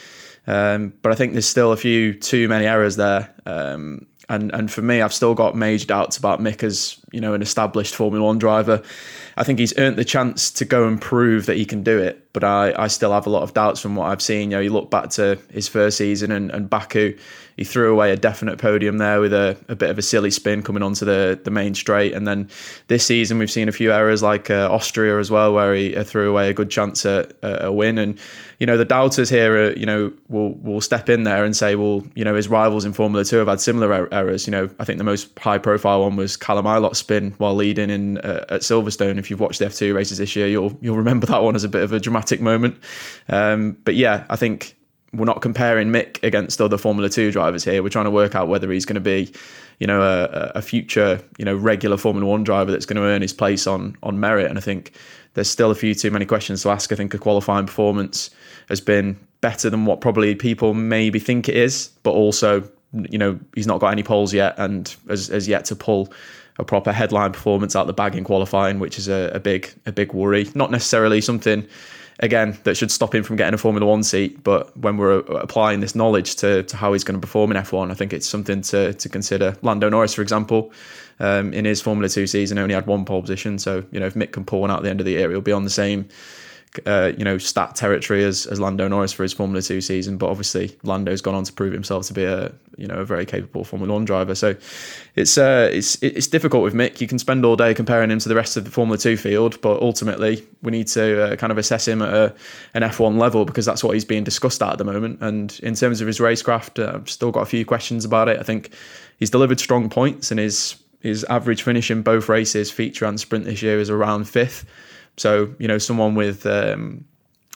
Um, 0.46 0.94
but 1.02 1.12
I 1.12 1.16
think 1.16 1.32
there's 1.32 1.48
still 1.48 1.72
a 1.72 1.78
few 1.78 2.14
too 2.14 2.50
many 2.50 2.66
errors 2.66 2.98
there. 2.98 3.34
Um, 3.46 4.08
and 4.28 4.52
and 4.54 4.72
for 4.72 4.82
me, 4.82 5.02
I've 5.02 5.14
still 5.14 5.36
got 5.36 5.56
major 5.56 5.86
doubts 5.86 6.18
about 6.18 6.40
Mick 6.40 6.64
as 6.64 7.00
you 7.12 7.22
know 7.22 7.34
an 7.34 7.42
established 7.42 7.96
Formula 7.96 8.26
One 8.26 8.40
driver. 8.40 8.82
I 9.38 9.44
think 9.44 9.60
he's 9.60 9.78
earned 9.78 9.98
the 9.98 10.06
chance 10.06 10.50
to 10.52 10.66
go 10.66 10.88
and 10.88 11.02
prove 11.02 11.46
that 11.48 11.58
he 11.58 11.66
can 11.66 11.84
do 11.84 12.00
it, 12.00 12.32
but 12.32 12.44
I, 12.44 12.74
I 12.78 12.88
still 12.88 13.12
have 13.12 13.28
a 13.28 13.30
lot 13.30 13.44
of 13.44 13.54
doubts 13.54 13.82
from 13.82 13.96
what 13.96 14.10
I've 14.10 14.22
seen. 14.22 14.52
You 14.52 14.58
know, 14.58 14.62
you 14.62 14.70
look 14.70 14.90
back 14.90 15.10
to 15.12 15.38
his 15.52 15.68
first 15.68 15.98
season 15.98 16.32
and, 16.32 16.52
and 16.52 16.70
Baku, 16.70 17.18
he 17.58 17.64
threw 17.64 17.92
away 17.92 18.12
a 18.12 18.18
definite 18.18 18.60
podium 18.60 18.98
there 18.98 19.22
with 19.22 19.34
a, 19.34 19.58
a 19.70 19.76
bit 19.76 19.90
of 19.90 19.98
a 19.98 20.02
silly 20.02 20.32
spin 20.32 20.62
coming 20.62 20.84
onto 20.84 21.06
the, 21.06 21.40
the 21.44 21.52
main 21.52 21.74
straight. 21.74 22.14
And 22.14 22.28
then 22.28 22.50
this 22.88 23.06
season, 23.06 23.38
we've 23.38 23.52
seen 23.52 23.70
a 23.70 23.72
few 23.72 23.94
errors 23.94 24.22
like 24.22 24.50
uh, 24.50 24.70
Austria 24.70 25.20
as 25.20 25.32
well, 25.32 25.54
where 25.54 25.74
he 25.74 25.96
uh, 25.96 26.04
threw 26.04 26.30
away 26.30 26.50
a 26.50 26.54
good 26.54 26.70
chance 26.70 27.06
at 27.06 27.34
a 27.42 27.72
win. 27.72 27.98
And, 27.98 28.20
you 28.60 28.68
know, 28.68 28.78
the 28.78 28.86
doubters 28.86 29.30
here, 29.30 29.56
are, 29.56 29.72
you 29.74 29.86
know, 29.86 30.12
will 30.28 30.54
will 30.56 30.82
step 30.82 31.08
in 31.08 31.24
there 31.24 31.46
and 31.46 31.56
say, 31.56 31.76
well, 31.76 32.04
you 32.16 32.26
know, 32.26 32.36
his 32.36 32.50
rivals 32.50 32.84
in 32.84 32.92
Formula 32.92 33.24
2 33.24 33.38
have 33.38 33.48
had 33.48 33.62
similar 33.62 33.90
er- 33.90 34.10
errors. 34.14 34.46
You 34.46 34.52
know, 34.52 34.70
I 34.80 34.84
think 34.84 34.98
the 34.98 35.06
most 35.06 35.38
high 35.40 35.58
profile 35.58 36.02
one 36.02 36.18
was 36.18 36.36
Callum 36.36 36.94
spin 36.94 37.32
while 37.38 37.56
leading 37.56 37.90
in 37.90 38.18
uh, 38.18 38.46
at 38.50 38.62
Silverstone. 38.62 39.18
If 39.26 39.32
you've 39.32 39.40
watched 39.40 39.60
the 39.60 39.66
F2 39.66 39.96
races 39.96 40.20
this 40.20 40.36
year, 40.36 40.48
you'll 40.48 40.78
you'll 40.82 40.98
remember 40.98 41.26
that 41.28 41.42
one 41.42 41.56
as 41.56 41.64
a 41.64 41.70
bit 41.70 41.82
of 41.82 41.92
a 41.92 42.00
dramatic 42.00 42.42
moment. 42.42 42.78
Um, 43.28 43.78
but 43.84 43.96
yeah, 43.96 44.26
I 44.30 44.36
think 44.36 44.78
we're 45.14 45.26
not 45.26 45.42
comparing 45.42 45.90
Mick 45.90 46.22
against 46.24 46.62
other 46.62 46.78
Formula 46.78 47.10
Two 47.10 47.32
drivers 47.32 47.64
here. 47.64 47.82
We're 47.82 47.90
trying 47.90 48.06
to 48.06 48.12
work 48.12 48.36
out 48.36 48.48
whether 48.48 48.72
he's 48.72 48.86
going 48.86 48.96
to 48.96 49.02
be, 49.02 49.34
you 49.80 49.88
know, 49.88 50.02
a, 50.02 50.52
a, 50.56 50.62
future, 50.62 51.22
you 51.38 51.46
know, 51.46 51.56
regular 51.56 51.98
Formula 51.98 52.30
One 52.30 52.44
driver 52.44 52.72
that's 52.72 52.86
going 52.86 52.98
to 52.98 53.04
earn 53.04 53.22
his 53.22 53.34
place 53.34 53.66
on 53.66 53.98
on 54.04 54.20
merit. 54.20 54.48
And 54.48 54.58
I 54.58 54.62
think 54.62 54.92
there's 55.34 55.50
still 55.50 55.72
a 55.72 55.76
few 55.76 55.96
too 55.96 56.12
many 56.12 56.26
questions 56.26 56.62
to 56.64 56.70
ask. 56.70 56.92
I 56.92 56.96
think 56.96 57.14
a 57.14 57.18
qualifying 57.18 57.66
performance 57.66 58.30
has 58.70 58.80
been 58.80 59.18
better 59.42 59.70
than 59.70 59.86
what 59.86 60.02
probably 60.02 60.36
people 60.36 60.74
maybe 60.74 61.20
think 61.20 61.50
it 61.50 61.56
is, 61.56 61.90
but 62.04 62.12
also, 62.12 62.70
you 62.94 63.18
know, 63.18 63.40
he's 63.54 63.68
not 63.68 63.80
got 63.80 63.92
any 63.92 64.04
poles 64.04 64.34
yet 64.34 64.56
and 64.58 64.96
has, 65.08 65.28
has 65.28 65.48
yet 65.48 65.66
to 65.66 65.76
pull 65.76 66.12
a 66.58 66.64
proper 66.64 66.92
headline 66.92 67.32
performance 67.32 67.76
out 67.76 67.88
the 67.88 67.94
bag 67.94 68.16
in 68.16 68.24
qualifying, 68.24 68.80
which 68.80 68.98
is 68.98 69.08
a, 69.08 69.32
a 69.34 69.40
big 69.40 69.74
a 69.86 69.92
big 69.92 70.14
worry. 70.14 70.50
Not 70.56 70.72
necessarily 70.72 71.22
something 71.22 71.68
again 72.20 72.58
that 72.64 72.76
should 72.76 72.92
stop 72.92 73.14
him 73.14 73.24
from 73.24 73.36
getting 73.36 73.54
a 73.54 73.58
Formula 73.58 73.86
One 73.86 74.04
seat. 74.04 74.44
But 74.44 74.76
when 74.78 74.98
we're 74.98 75.20
applying 75.20 75.82
this 75.82 75.96
knowledge 75.96 76.36
to, 76.38 76.64
to 76.64 76.78
how 76.78 76.94
he's 76.94 77.04
going 77.04 77.20
to 77.20 77.26
perform 77.26 77.52
in 77.52 77.58
F1, 77.58 77.92
I 77.92 77.94
think 77.94 78.14
it's 78.14 78.28
something 78.28 78.62
to, 78.62 78.94
to 78.94 79.10
consider. 79.10 79.58
Lando 79.62 79.90
Norris, 79.90 80.14
for 80.14 80.22
example, 80.22 80.72
um, 81.20 81.54
in 81.54 81.66
his 81.66 81.82
Formula 81.82 82.08
Two 82.10 82.28
season, 82.28 82.58
only 82.58 82.74
had 82.74 82.88
one 82.88 83.06
pole 83.06 83.22
position. 83.22 83.60
So 83.60 83.84
you 83.92 84.00
know 84.00 84.06
if 84.06 84.14
Mick 84.14 84.32
can 84.32 84.46
pull 84.46 84.62
one 84.62 84.72
out 84.72 84.78
at 84.78 84.84
the 84.84 84.90
end 84.90 85.02
of 85.02 85.06
the 85.06 85.14
year, 85.14 85.30
he'll 85.30 85.42
be 85.42 85.52
on 85.52 85.64
the 85.64 85.70
same 85.70 86.08
uh, 86.86 87.14
you 87.18 87.24
know, 87.24 87.38
stat 87.38 87.76
territory 87.76 88.24
as, 88.24 88.46
as 88.46 88.60
Lando 88.60 88.88
Norris 88.88 89.14
for 89.14 89.24
his 89.24 89.34
Formula 89.34 89.62
Two 89.62 89.82
season. 89.82 90.18
But 90.18 90.30
obviously, 90.30 90.78
Lando's 90.84 91.22
gone 91.22 91.36
on 91.36 91.44
to 91.44 91.54
prove 91.54 91.74
himself 91.74 92.08
to 92.08 92.14
be 92.14 92.24
a 92.24 92.52
you 92.78 92.88
know 92.88 92.96
a 92.96 93.06
very 93.06 93.26
capable 93.26 93.64
Formula 93.64 93.94
One 93.94 94.06
driver. 94.06 94.36
So 94.36 94.56
it's 95.16 95.38
uh, 95.38 95.70
it's 95.72 96.02
it's 96.04 96.28
difficult 96.28 96.64
with 96.64 96.74
Mick. 96.74 97.02
You 97.02 97.08
can 97.08 97.20
spend 97.20 97.46
all 97.46 97.56
day 97.56 97.74
comparing 97.74 98.12
him 98.12 98.20
to 98.20 98.30
the 98.30 98.36
rest 98.36 98.58
of 98.58 98.66
the 98.66 98.72
Formula 98.72 98.98
Two 98.98 99.18
field, 99.18 99.60
but 99.62 99.82
ultimately 99.82 100.46
we 100.62 100.72
need 100.72 100.88
to 100.88 101.34
uh, 101.34 101.36
kind 101.36 101.52
of 101.52 101.58
assess 101.58 101.88
him 101.88 102.02
at 102.02 102.14
a, 102.14 102.36
an 102.74 102.82
F1 102.82 103.18
level 103.18 103.46
because 103.46 103.66
that's 103.66 103.84
what 103.84 103.94
he's 103.94 104.06
being 104.06 104.24
discussed 104.24 104.62
at 104.62 104.72
at 104.72 104.78
the 104.78 104.84
moment. 104.84 105.20
And 105.22 105.60
in 105.64 105.76
terms 105.76 106.02
of 106.02 106.08
his 106.08 106.20
racecraft, 106.20 106.84
uh, 106.84 106.98
I've 106.98 107.10
still 107.10 107.32
got 107.32 107.42
a 107.42 107.46
few 107.46 107.66
questions 107.66 108.06
about 108.06 108.30
it. 108.30 108.40
I 108.40 108.44
think 108.44 108.72
he's 109.18 109.30
delivered 109.30 109.60
strong 109.60 109.90
points 109.90 110.32
and 110.32 110.40
his 110.40 110.76
his 111.06 111.24
average 111.26 111.62
finish 111.62 111.92
in 111.92 112.02
both 112.02 112.30
races, 112.30 112.72
feature 112.72 113.06
and 113.06 113.20
sprint 113.20 113.46
this 113.46 113.62
year, 113.62 113.80
is 113.80 113.92
around 113.92 114.28
fifth. 114.28 114.66
So 115.18 115.54
you 115.60 115.68
know, 115.68 115.78
someone 115.78 116.16
with 116.16 116.46
um, 116.46 117.06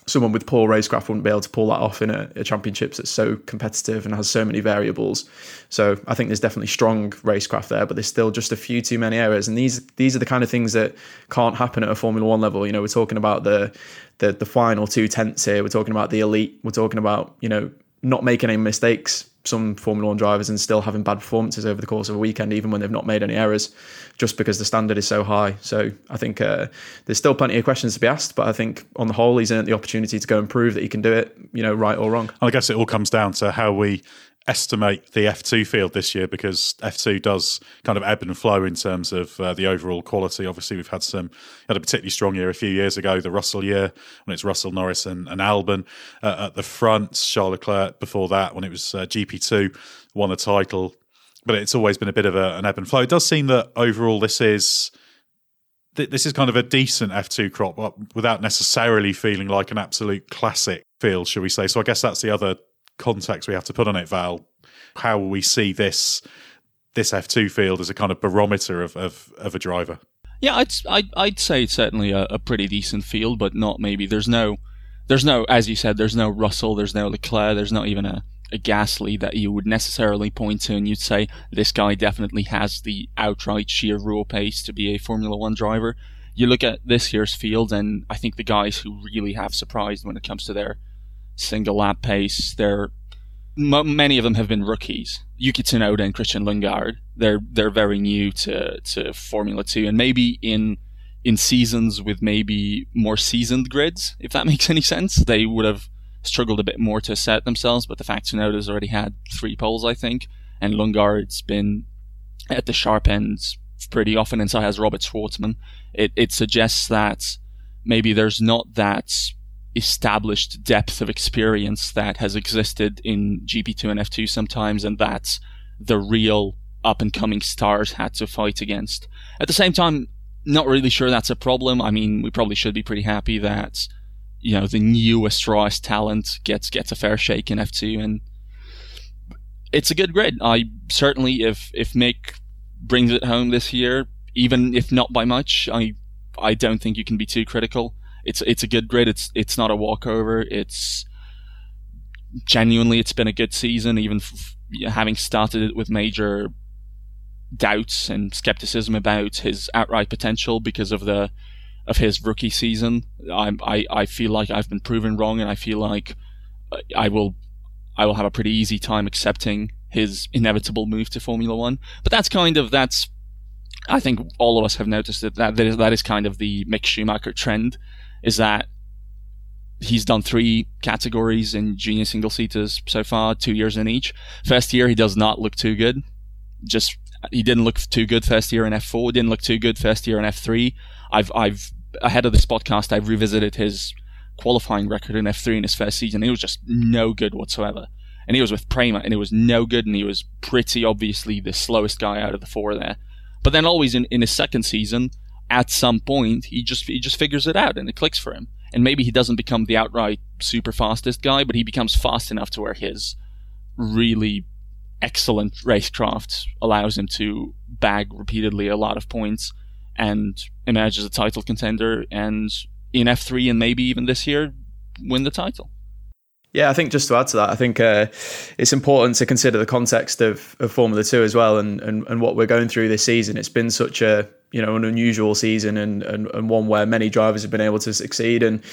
someone 0.10 0.32
with 0.32 0.46
poor 0.46 0.68
racecraft 0.68 1.08
wouldn't 1.08 1.24
be 1.24 1.30
able 1.30 1.42
to 1.42 1.50
pull 1.50 1.68
that 1.68 1.80
off 1.80 2.02
in 2.02 2.10
a, 2.10 2.30
a 2.36 2.44
championships 2.44 2.98
that's 2.98 3.10
so 3.10 3.36
competitive 3.46 4.06
and 4.06 4.16
has 4.16 4.30
so 4.30 4.44
many 4.44 4.60
variables. 4.60 5.30
So 5.70 6.00
I 6.08 6.16
think 6.16 6.30
there's 6.30 6.40
definitely 6.40 6.68
strong 6.68 7.12
racecraft 7.12 7.68
there, 7.68 7.86
but 7.86 7.96
there's 7.96 8.08
still 8.08 8.32
just 8.32 8.52
a 8.52 8.56
few 8.56 8.82
too 8.82 9.00
many 9.00 9.18
errors. 9.18 9.48
And 9.48 9.58
these 9.58 9.86
these 9.98 10.16
are 10.16 10.20
the 10.20 10.26
kind 10.26 10.44
of 10.44 10.50
things 10.50 10.74
that 10.74 10.96
can't 11.30 11.56
happen 11.56 11.84
at 11.84 11.90
a 11.90 11.96
Formula 11.96 12.28
One 12.28 12.42
level. 12.42 12.66
You 12.66 12.74
know, 12.74 12.82
we're 12.82 12.88
talking 12.88 13.18
about 13.18 13.44
the 13.44 13.74
the, 14.18 14.34
the 14.34 14.46
final 14.46 14.88
two 14.88 15.08
tenths 15.08 15.46
here. 15.46 15.64
We're 15.64 15.70
talking 15.70 15.92
about 15.92 16.10
the 16.10 16.20
elite. 16.20 16.60
We're 16.64 16.72
talking 16.72 16.98
about 16.98 17.36
you 17.40 17.50
know 17.50 17.72
not 18.02 18.24
making 18.24 18.50
any 18.50 18.58
mistakes 18.58 19.30
some 19.46 19.76
Formula 19.76 20.08
One 20.08 20.18
drivers 20.18 20.50
and 20.50 20.60
still 20.60 20.82
having 20.82 21.04
bad 21.04 21.16
performances 21.16 21.66
over 21.66 21.80
the 21.80 21.88
course 21.88 22.10
of 22.10 22.16
a 22.16 22.18
weekend, 22.18 22.54
even 22.54 22.72
when 22.72 22.82
they've 22.82 22.92
not 22.92 23.06
made 23.06 23.24
any 23.24 23.36
errors, 23.36 23.74
just 24.18 24.38
because 24.38 24.60
the 24.60 24.66
standard 24.66 24.98
is 24.98 25.08
so 25.08 25.24
high. 25.24 25.56
So 25.62 25.92
I 26.10 26.18
think 26.18 26.42
uh, 26.42 26.68
there's 27.06 27.18
still 27.18 27.34
plenty 27.34 27.58
of 27.58 27.64
questions 27.64 27.94
to 27.94 28.00
be 28.00 28.08
asked, 28.08 28.36
but 28.36 28.48
I 28.48 28.52
think 28.52 28.86
on 28.98 29.08
the 29.08 29.14
whole, 29.14 29.38
he's 29.38 29.52
earned 29.52 29.68
the 29.68 29.74
opportunity 29.74 30.20
to 30.20 30.28
go 30.28 30.40
and 30.40 30.50
prove 30.50 30.74
that 30.74 30.84
he 30.84 30.90
can 30.90 31.02
do 31.02 31.12
it, 31.12 31.36
you 31.54 31.64
know, 31.64 31.74
right 31.74 31.98
or 31.98 32.12
wrong. 32.12 32.30
I 32.42 32.52
guess 32.52 32.70
it 32.70 32.76
all 32.76 32.86
comes 32.86 33.10
down 33.10 33.32
to 33.34 33.52
how 33.52 33.74
we 33.74 34.04
estimate 34.50 35.12
the 35.12 35.22
F2 35.22 35.66
field 35.66 35.94
this 35.94 36.16
year 36.16 36.28
because 36.28 36.74
F2 36.82 37.22
does 37.22 37.60
kind 37.84 37.98
of 37.98 38.04
ebb 38.04 38.24
and 38.24 38.36
flow 38.36 38.64
in 38.66 38.74
terms 38.74 39.14
of 39.14 39.40
uh, 39.40 39.54
the 39.54 39.68
overall 39.68 40.02
quality. 40.02 40.48
Obviously, 40.48 40.76
we've 40.76 40.88
had 40.88 41.04
some 41.04 41.30
had 41.68 41.78
a 41.78 41.80
particularly 41.80 42.10
strong 42.10 42.34
year 42.34 42.50
a 42.50 42.54
few 42.54 42.70
years 42.70 42.98
ago, 42.98 43.22
the 43.22 43.30
Russell 43.30 43.64
year 43.64 43.94
when 44.26 44.34
it's 44.34 44.44
Russell 44.44 44.72
Norris 44.72 45.06
and, 45.06 45.28
and 45.30 45.40
Albon 45.40 45.86
uh, 46.24 46.48
at 46.48 46.56
the 46.56 46.64
front, 46.64 47.14
Charles 47.14 47.52
Leclerc 47.52 48.00
before 48.00 48.28
that 48.30 48.56
when 48.56 48.64
it 48.64 48.70
was 48.70 48.96
uh, 48.96 49.06
GP2 49.06 49.78
won 50.16 50.30
the 50.30 50.36
title. 50.36 50.96
But 51.46 51.56
it's 51.56 51.76
always 51.76 52.00
been 52.00 52.10
a 52.10 52.14
bit 52.14 52.26
of 52.26 52.36
a, 52.36 52.58
an 52.58 52.66
ebb 52.66 52.80
and 52.80 52.90
flow. 52.90 53.02
It 53.02 53.10
does 53.10 53.26
seem 53.26 53.48
that 53.48 53.72
overall 53.76 54.20
this 54.20 54.42
is 54.42 54.92
this 55.94 56.26
is 56.26 56.34
kind 56.34 56.50
of 56.50 56.56
a 56.56 56.64
decent 56.64 57.12
F2 57.12 57.52
crop 57.52 57.78
without 58.16 58.42
necessarily 58.42 59.12
feeling 59.14 59.48
like 59.48 59.70
an 59.70 59.78
absolute 59.78 60.30
classic 60.30 60.84
field, 61.02 61.28
shall 61.28 61.44
we 61.44 61.50
say. 61.50 61.68
So 61.68 61.80
I 61.80 61.84
guess 61.84 62.02
that's 62.02 62.22
the 62.22 62.30
other 62.30 62.56
context 63.00 63.48
we 63.48 63.56
have 63.56 63.64
to 63.66 63.74
put 63.74 63.88
on 63.88 63.96
it, 63.96 64.08
Val, 64.08 64.46
how 64.98 65.18
we 65.18 65.42
see 65.42 65.74
this 65.74 66.22
this 66.96 67.12
F2 67.12 67.52
field 67.52 67.80
as 67.80 67.90
a 67.90 67.94
kind 67.94 68.12
of 68.12 68.20
barometer 68.20 68.82
of, 68.82 68.98
of, 68.98 69.32
of 69.38 69.56
a 69.56 69.60
driver. 69.60 70.00
Yeah, 70.42 70.56
I'd, 70.56 70.74
I'd, 70.90 71.10
I'd 71.16 71.40
say 71.40 71.64
it's 71.64 71.74
certainly 71.74 72.12
a, 72.12 72.24
a, 72.30 72.40
pretty 72.40 72.68
decent 72.68 73.04
field, 73.04 73.40
but 73.40 73.54
not 73.54 73.80
maybe. 73.80 74.06
There's 74.06 74.28
no, 74.28 74.58
there's 75.08 75.24
no, 75.24 75.44
as 75.46 75.70
you 75.70 75.76
said, 75.76 75.98
there's 75.98 76.16
no 76.16 76.30
Russell, 76.30 76.76
there's 76.76 76.96
no 76.96 77.08
Leclerc, 77.08 77.56
there's 77.56 77.72
not 77.72 77.88
even 77.88 78.06
a, 78.06 78.24
a 78.52 78.58
Gasly 78.58 79.20
that 79.20 79.36
you 79.36 79.52
would 79.52 79.68
necessarily 79.68 80.30
point 80.32 80.62
to 80.64 80.76
and 80.76 80.88
you'd 80.88 81.00
say 81.00 81.28
this 81.52 81.72
guy 81.72 81.94
definitely 81.94 82.44
has 82.44 82.82
the 82.82 83.08
outright 83.18 83.70
sheer 83.70 83.98
raw 83.98 84.24
pace 84.24 84.64
to 84.64 84.74
be 84.74 84.94
a 84.94 84.98
Formula 84.98 85.38
One 85.38 85.54
driver. 85.54 85.96
You 86.34 86.48
look 86.48 86.64
at 86.64 86.80
this 86.86 87.14
year's 87.14 87.36
field, 87.36 87.74
and 87.74 88.06
I 88.10 88.16
think 88.16 88.36
the 88.36 88.44
guys 88.44 88.78
who 88.78 89.02
really 89.14 89.34
have 89.34 89.54
surprised 89.54 90.06
when 90.06 90.16
it 90.16 90.24
comes 90.24 90.46
to 90.46 90.54
their 90.54 90.78
single 91.40 91.78
lap 91.78 92.02
pace. 92.02 92.54
They're 92.56 92.92
m- 93.58 93.96
many 93.96 94.18
of 94.18 94.24
them 94.24 94.36
have 94.36 94.48
been 94.48 94.64
rookies. 94.64 95.24
Yuki 95.38 95.64
Tsunoda 95.64 96.02
and 96.02 96.14
Christian 96.14 96.46
Lundgaard. 96.46 96.96
They're 97.16 97.40
they're 97.52 97.70
very 97.70 98.00
new 98.00 98.32
to 98.32 98.80
to 98.80 99.14
Formula 99.14 99.64
Two, 99.64 99.88
and 99.88 99.98
maybe 99.98 100.40
in 100.42 100.78
in 101.24 101.38
seasons 101.38 102.02
with 102.02 102.22
maybe 102.22 102.88
more 102.94 103.18
seasoned 103.18 103.70
grids, 103.70 104.16
if 104.20 104.32
that 104.32 104.46
makes 104.52 104.70
any 104.70 104.82
sense, 104.82 105.16
they 105.16 105.46
would 105.46 105.66
have 105.66 105.90
struggled 106.22 106.60
a 106.60 106.64
bit 106.64 106.80
more 106.80 107.02
to 107.02 107.16
set 107.16 107.46
themselves. 107.46 107.86
But 107.86 107.98
the 107.98 108.04
fact 108.04 108.26
Tsunoda's 108.26 108.70
already 108.70 108.88
had 108.88 109.16
three 109.32 109.56
poles, 109.56 109.86
I 109.86 109.94
think, 109.94 110.28
and 110.62 110.74
Lundgaard's 110.74 111.42
been 111.42 111.86
at 112.50 112.66
the 112.66 112.74
sharp 112.74 113.08
ends 113.08 113.58
pretty 113.90 114.16
often, 114.16 114.42
and 114.42 114.52
so 114.52 114.60
has 114.60 114.80
Robert 114.80 115.02
Shwartzman. 115.02 115.56
It 115.94 116.12
it 116.16 116.32
suggests 116.32 116.88
that 116.88 117.38
maybe 117.86 118.14
there's 118.14 118.42
not 118.42 118.74
that 118.76 119.14
established 119.80 120.64
depth 120.64 121.02
of 121.02 121.10
experience 121.10 121.92
that 121.94 122.18
has 122.18 122.36
existed 122.36 123.02
in 123.04 123.42
GP2 123.46 123.90
and 123.90 124.00
F2 124.00 124.30
sometimes, 124.30 124.86
and 124.86 124.98
that's 124.98 125.40
the 125.80 125.98
real 125.98 126.56
up 126.84 127.02
and 127.02 127.12
coming 127.12 127.42
stars 127.42 127.94
had 127.94 128.14
to 128.16 128.28
fight 128.28 128.62
against. 128.62 129.08
At 129.40 129.48
the 129.48 129.54
same 129.54 129.74
time, 129.74 130.08
not 130.46 130.68
really 130.68 130.90
sure 130.90 131.10
that's 131.10 131.30
a 131.30 131.36
problem. 131.36 131.82
I 131.82 131.92
mean, 131.92 132.22
we 132.22 132.30
probably 132.30 132.56
should 132.56 132.74
be 132.74 132.84
pretty 132.84 133.02
happy 133.02 133.40
that 133.40 133.88
you 134.42 134.58
know 134.58 134.68
the 134.68 134.80
newest 134.80 135.48
rawest 135.48 135.84
talent 135.84 136.28
gets 136.44 136.70
gets 136.70 136.92
a 136.92 136.96
fair 136.96 137.18
shake 137.18 137.50
in 137.52 137.58
F2, 137.58 138.04
and 138.04 138.22
it's 139.72 139.92
a 139.92 139.96
good 139.96 140.14
grid. 140.14 140.38
I 140.42 140.66
certainly, 140.92 141.44
if 141.44 141.72
if 141.74 141.94
Mick 141.94 142.40
brings 142.82 143.12
it 143.12 143.24
home 143.24 143.50
this 143.50 143.74
year, 143.74 144.08
even 144.36 144.76
if 144.76 144.92
not 144.92 145.12
by 145.12 145.26
much, 145.26 145.70
I 145.72 145.94
I 146.38 146.54
don't 146.54 146.82
think 146.82 146.98
you 146.98 147.06
can 147.06 147.18
be 147.18 147.26
too 147.26 147.46
critical 147.46 147.96
it's 148.30 148.42
it's 148.46 148.64
a 148.64 148.68
good 148.68 148.88
grid. 148.88 149.08
It's 149.08 149.32
it's 149.34 149.58
not 149.58 149.72
a 149.72 149.76
walkover. 149.76 150.46
It's 150.52 151.06
genuinely 152.46 153.00
it's 153.00 153.14
been 153.14 153.28
a 153.28 153.34
good 153.34 153.54
season, 153.54 153.98
even 153.98 154.18
f- 154.18 154.56
having 154.88 155.16
started 155.16 155.64
it 155.64 155.76
with 155.76 155.90
major 155.90 156.50
doubts 157.56 158.10
and 158.10 158.34
skepticism 158.34 158.94
about 158.94 159.38
his 159.38 159.70
outright 159.74 160.10
potential 160.10 160.60
because 160.60 160.92
of 160.92 161.02
the 161.06 161.32
of 161.88 161.98
his 161.98 162.24
rookie 162.24 162.52
season. 162.52 163.04
I 163.32 163.52
I 163.64 163.86
I 163.90 164.06
feel 164.06 164.32
like 164.32 164.52
I've 164.52 164.70
been 164.70 164.80
proven 164.80 165.18
wrong, 165.18 165.42
and 165.42 165.50
I 165.50 165.56
feel 165.56 165.80
like 165.80 166.16
I 166.96 167.10
will 167.10 167.36
I 167.98 168.06
will 168.06 168.14
have 168.14 168.28
a 168.28 168.32
pretty 168.32 168.52
easy 168.52 168.78
time 168.78 169.08
accepting 169.08 169.72
his 169.90 170.28
inevitable 170.34 170.86
move 170.86 171.10
to 171.10 171.20
Formula 171.20 171.56
One. 171.56 171.80
But 172.04 172.12
that's 172.12 172.30
kind 172.30 172.58
of 172.58 172.70
that's. 172.70 173.10
I 173.88 174.00
think 174.00 174.20
all 174.38 174.60
of 174.60 174.66
us 174.66 174.76
have 174.76 174.88
noticed 174.88 175.22
that 175.22 175.36
that, 175.36 175.56
that 175.56 175.66
is 175.66 175.78
that 175.78 175.94
is 175.94 176.04
kind 176.04 176.28
of 176.28 176.38
the 176.38 176.64
Mick 176.66 176.86
Schumacher 176.86 177.34
trend, 177.34 177.80
is 178.24 178.38
that 178.38 178.68
he's 179.80 180.06
done 180.06 180.22
three 180.22 180.68
categories 180.82 181.56
in 181.56 181.78
junior 181.78 182.06
single 182.06 182.30
seaters 182.30 182.82
so 182.88 183.04
far, 183.04 183.36
two 183.36 183.54
years 183.54 183.78
in 183.78 183.88
each. 183.88 184.14
First 184.46 184.74
year 184.74 184.88
he 184.88 184.96
does 184.96 185.16
not 185.16 185.40
look 185.40 185.56
too 185.56 185.76
good. 185.76 186.04
Just 186.64 186.98
he 187.32 187.44
didn't 187.44 187.64
look 187.64 187.80
too 187.80 188.06
good 188.06 188.26
first 188.26 188.52
year 188.52 188.66
in 188.66 188.74
F4. 188.74 189.14
Didn't 189.14 189.30
look 189.30 189.42
too 189.42 189.60
good 189.60 189.78
first 189.78 190.08
year 190.08 190.20
in 190.20 190.26
F3. 190.26 190.74
I've 191.12 191.32
I've 191.34 191.72
ahead 192.02 192.26
of 192.26 192.34
this 192.34 192.46
podcast 192.46 192.92
I've 192.92 193.08
revisited 193.08 193.56
his 193.56 193.94
qualifying 194.38 194.88
record 194.88 195.16
in 195.16 195.26
F3 195.26 195.58
in 195.58 195.64
his 195.64 195.76
first 195.76 195.98
season. 195.98 196.22
He 196.22 196.30
was 196.30 196.40
just 196.40 196.60
no 196.66 197.14
good 197.14 197.34
whatsoever. 197.34 197.88
And 198.28 198.36
he 198.36 198.42
was 198.42 198.52
with 198.52 198.70
Prema 198.70 199.00
and 199.00 199.12
it 199.12 199.18
was 199.18 199.32
no 199.32 199.66
good 199.66 199.86
and 199.86 199.96
he 199.96 200.04
was 200.04 200.24
pretty 200.42 200.86
obviously 200.86 201.40
the 201.40 201.52
slowest 201.52 202.00
guy 202.00 202.22
out 202.22 202.36
of 202.36 202.42
the 202.42 202.48
four 202.48 202.76
there. 202.76 202.98
But 203.44 203.54
then 203.54 203.66
always 203.66 203.96
in, 203.96 204.06
in 204.06 204.22
his 204.22 204.32
second 204.32 204.64
season, 204.64 205.12
at 205.50 205.70
some 205.70 206.00
point 206.00 206.46
he 206.46 206.64
just 206.64 206.86
he 206.86 207.00
just 207.00 207.18
figures 207.18 207.48
it 207.48 207.56
out 207.56 207.78
and 207.78 207.90
it 207.90 207.96
clicks 207.96 208.20
for 208.20 208.34
him. 208.34 208.48
And 208.72 208.84
maybe 208.84 209.04
he 209.04 209.12
doesn't 209.12 209.36
become 209.36 209.66
the 209.66 209.78
outright 209.78 210.20
super 210.40 210.72
fastest 210.72 211.22
guy, 211.22 211.44
but 211.44 211.56
he 211.56 211.64
becomes 211.64 211.96
fast 211.96 212.30
enough 212.30 212.52
to 212.52 212.62
where 212.62 212.76
his 212.76 213.16
really 213.78 214.46
excellent 215.02 215.56
racecraft 215.66 216.46
allows 216.62 216.98
him 216.98 217.08
to 217.08 217.56
bag 217.68 218.14
repeatedly 218.14 218.68
a 218.68 218.78
lot 218.78 218.98
of 218.98 219.10
points 219.10 219.54
and 219.96 220.38
emerge 220.68 220.98
as 220.98 221.06
a 221.06 221.10
title 221.10 221.42
contender 221.42 222.06
and 222.12 222.52
in 222.94 223.08
F3 223.08 223.50
and 223.50 223.60
maybe 223.60 223.84
even 223.84 224.06
this 224.06 224.28
year 224.28 224.54
win 225.02 225.24
the 225.24 225.32
title. 225.32 225.72
Yeah, 226.52 226.72
I 226.72 226.74
think 226.74 226.92
just 226.92 227.08
to 227.10 227.16
add 227.16 227.28
to 227.28 227.38
that, 227.38 227.50
I 227.52 227.56
think 227.56 227.80
uh, 227.80 228.08
it's 228.58 228.74
important 228.74 229.18
to 229.18 229.26
consider 229.28 229.60
the 229.60 229.68
context 229.68 230.20
of, 230.20 230.56
of 230.60 230.72
Formula 230.72 231.04
Two 231.04 231.22
as 231.22 231.36
well, 231.36 231.60
and, 231.60 231.80
and 231.82 232.08
and 232.08 232.22
what 232.22 232.36
we're 232.36 232.48
going 232.48 232.68
through 232.68 232.88
this 232.90 233.04
season. 233.04 233.38
It's 233.38 233.50
been 233.50 233.70
such 233.70 234.02
a 234.02 234.28
you 234.52 234.60
know 234.60 234.76
an 234.76 234.84
unusual 234.84 235.36
season, 235.36 235.78
and 235.78 236.02
and, 236.02 236.26
and 236.34 236.50
one 236.50 236.68
where 236.68 236.88
many 236.88 237.08
drivers 237.08 237.44
have 237.44 237.52
been 237.52 237.62
able 237.62 237.78
to 237.78 237.94
succeed, 237.94 238.42
and 238.42 238.64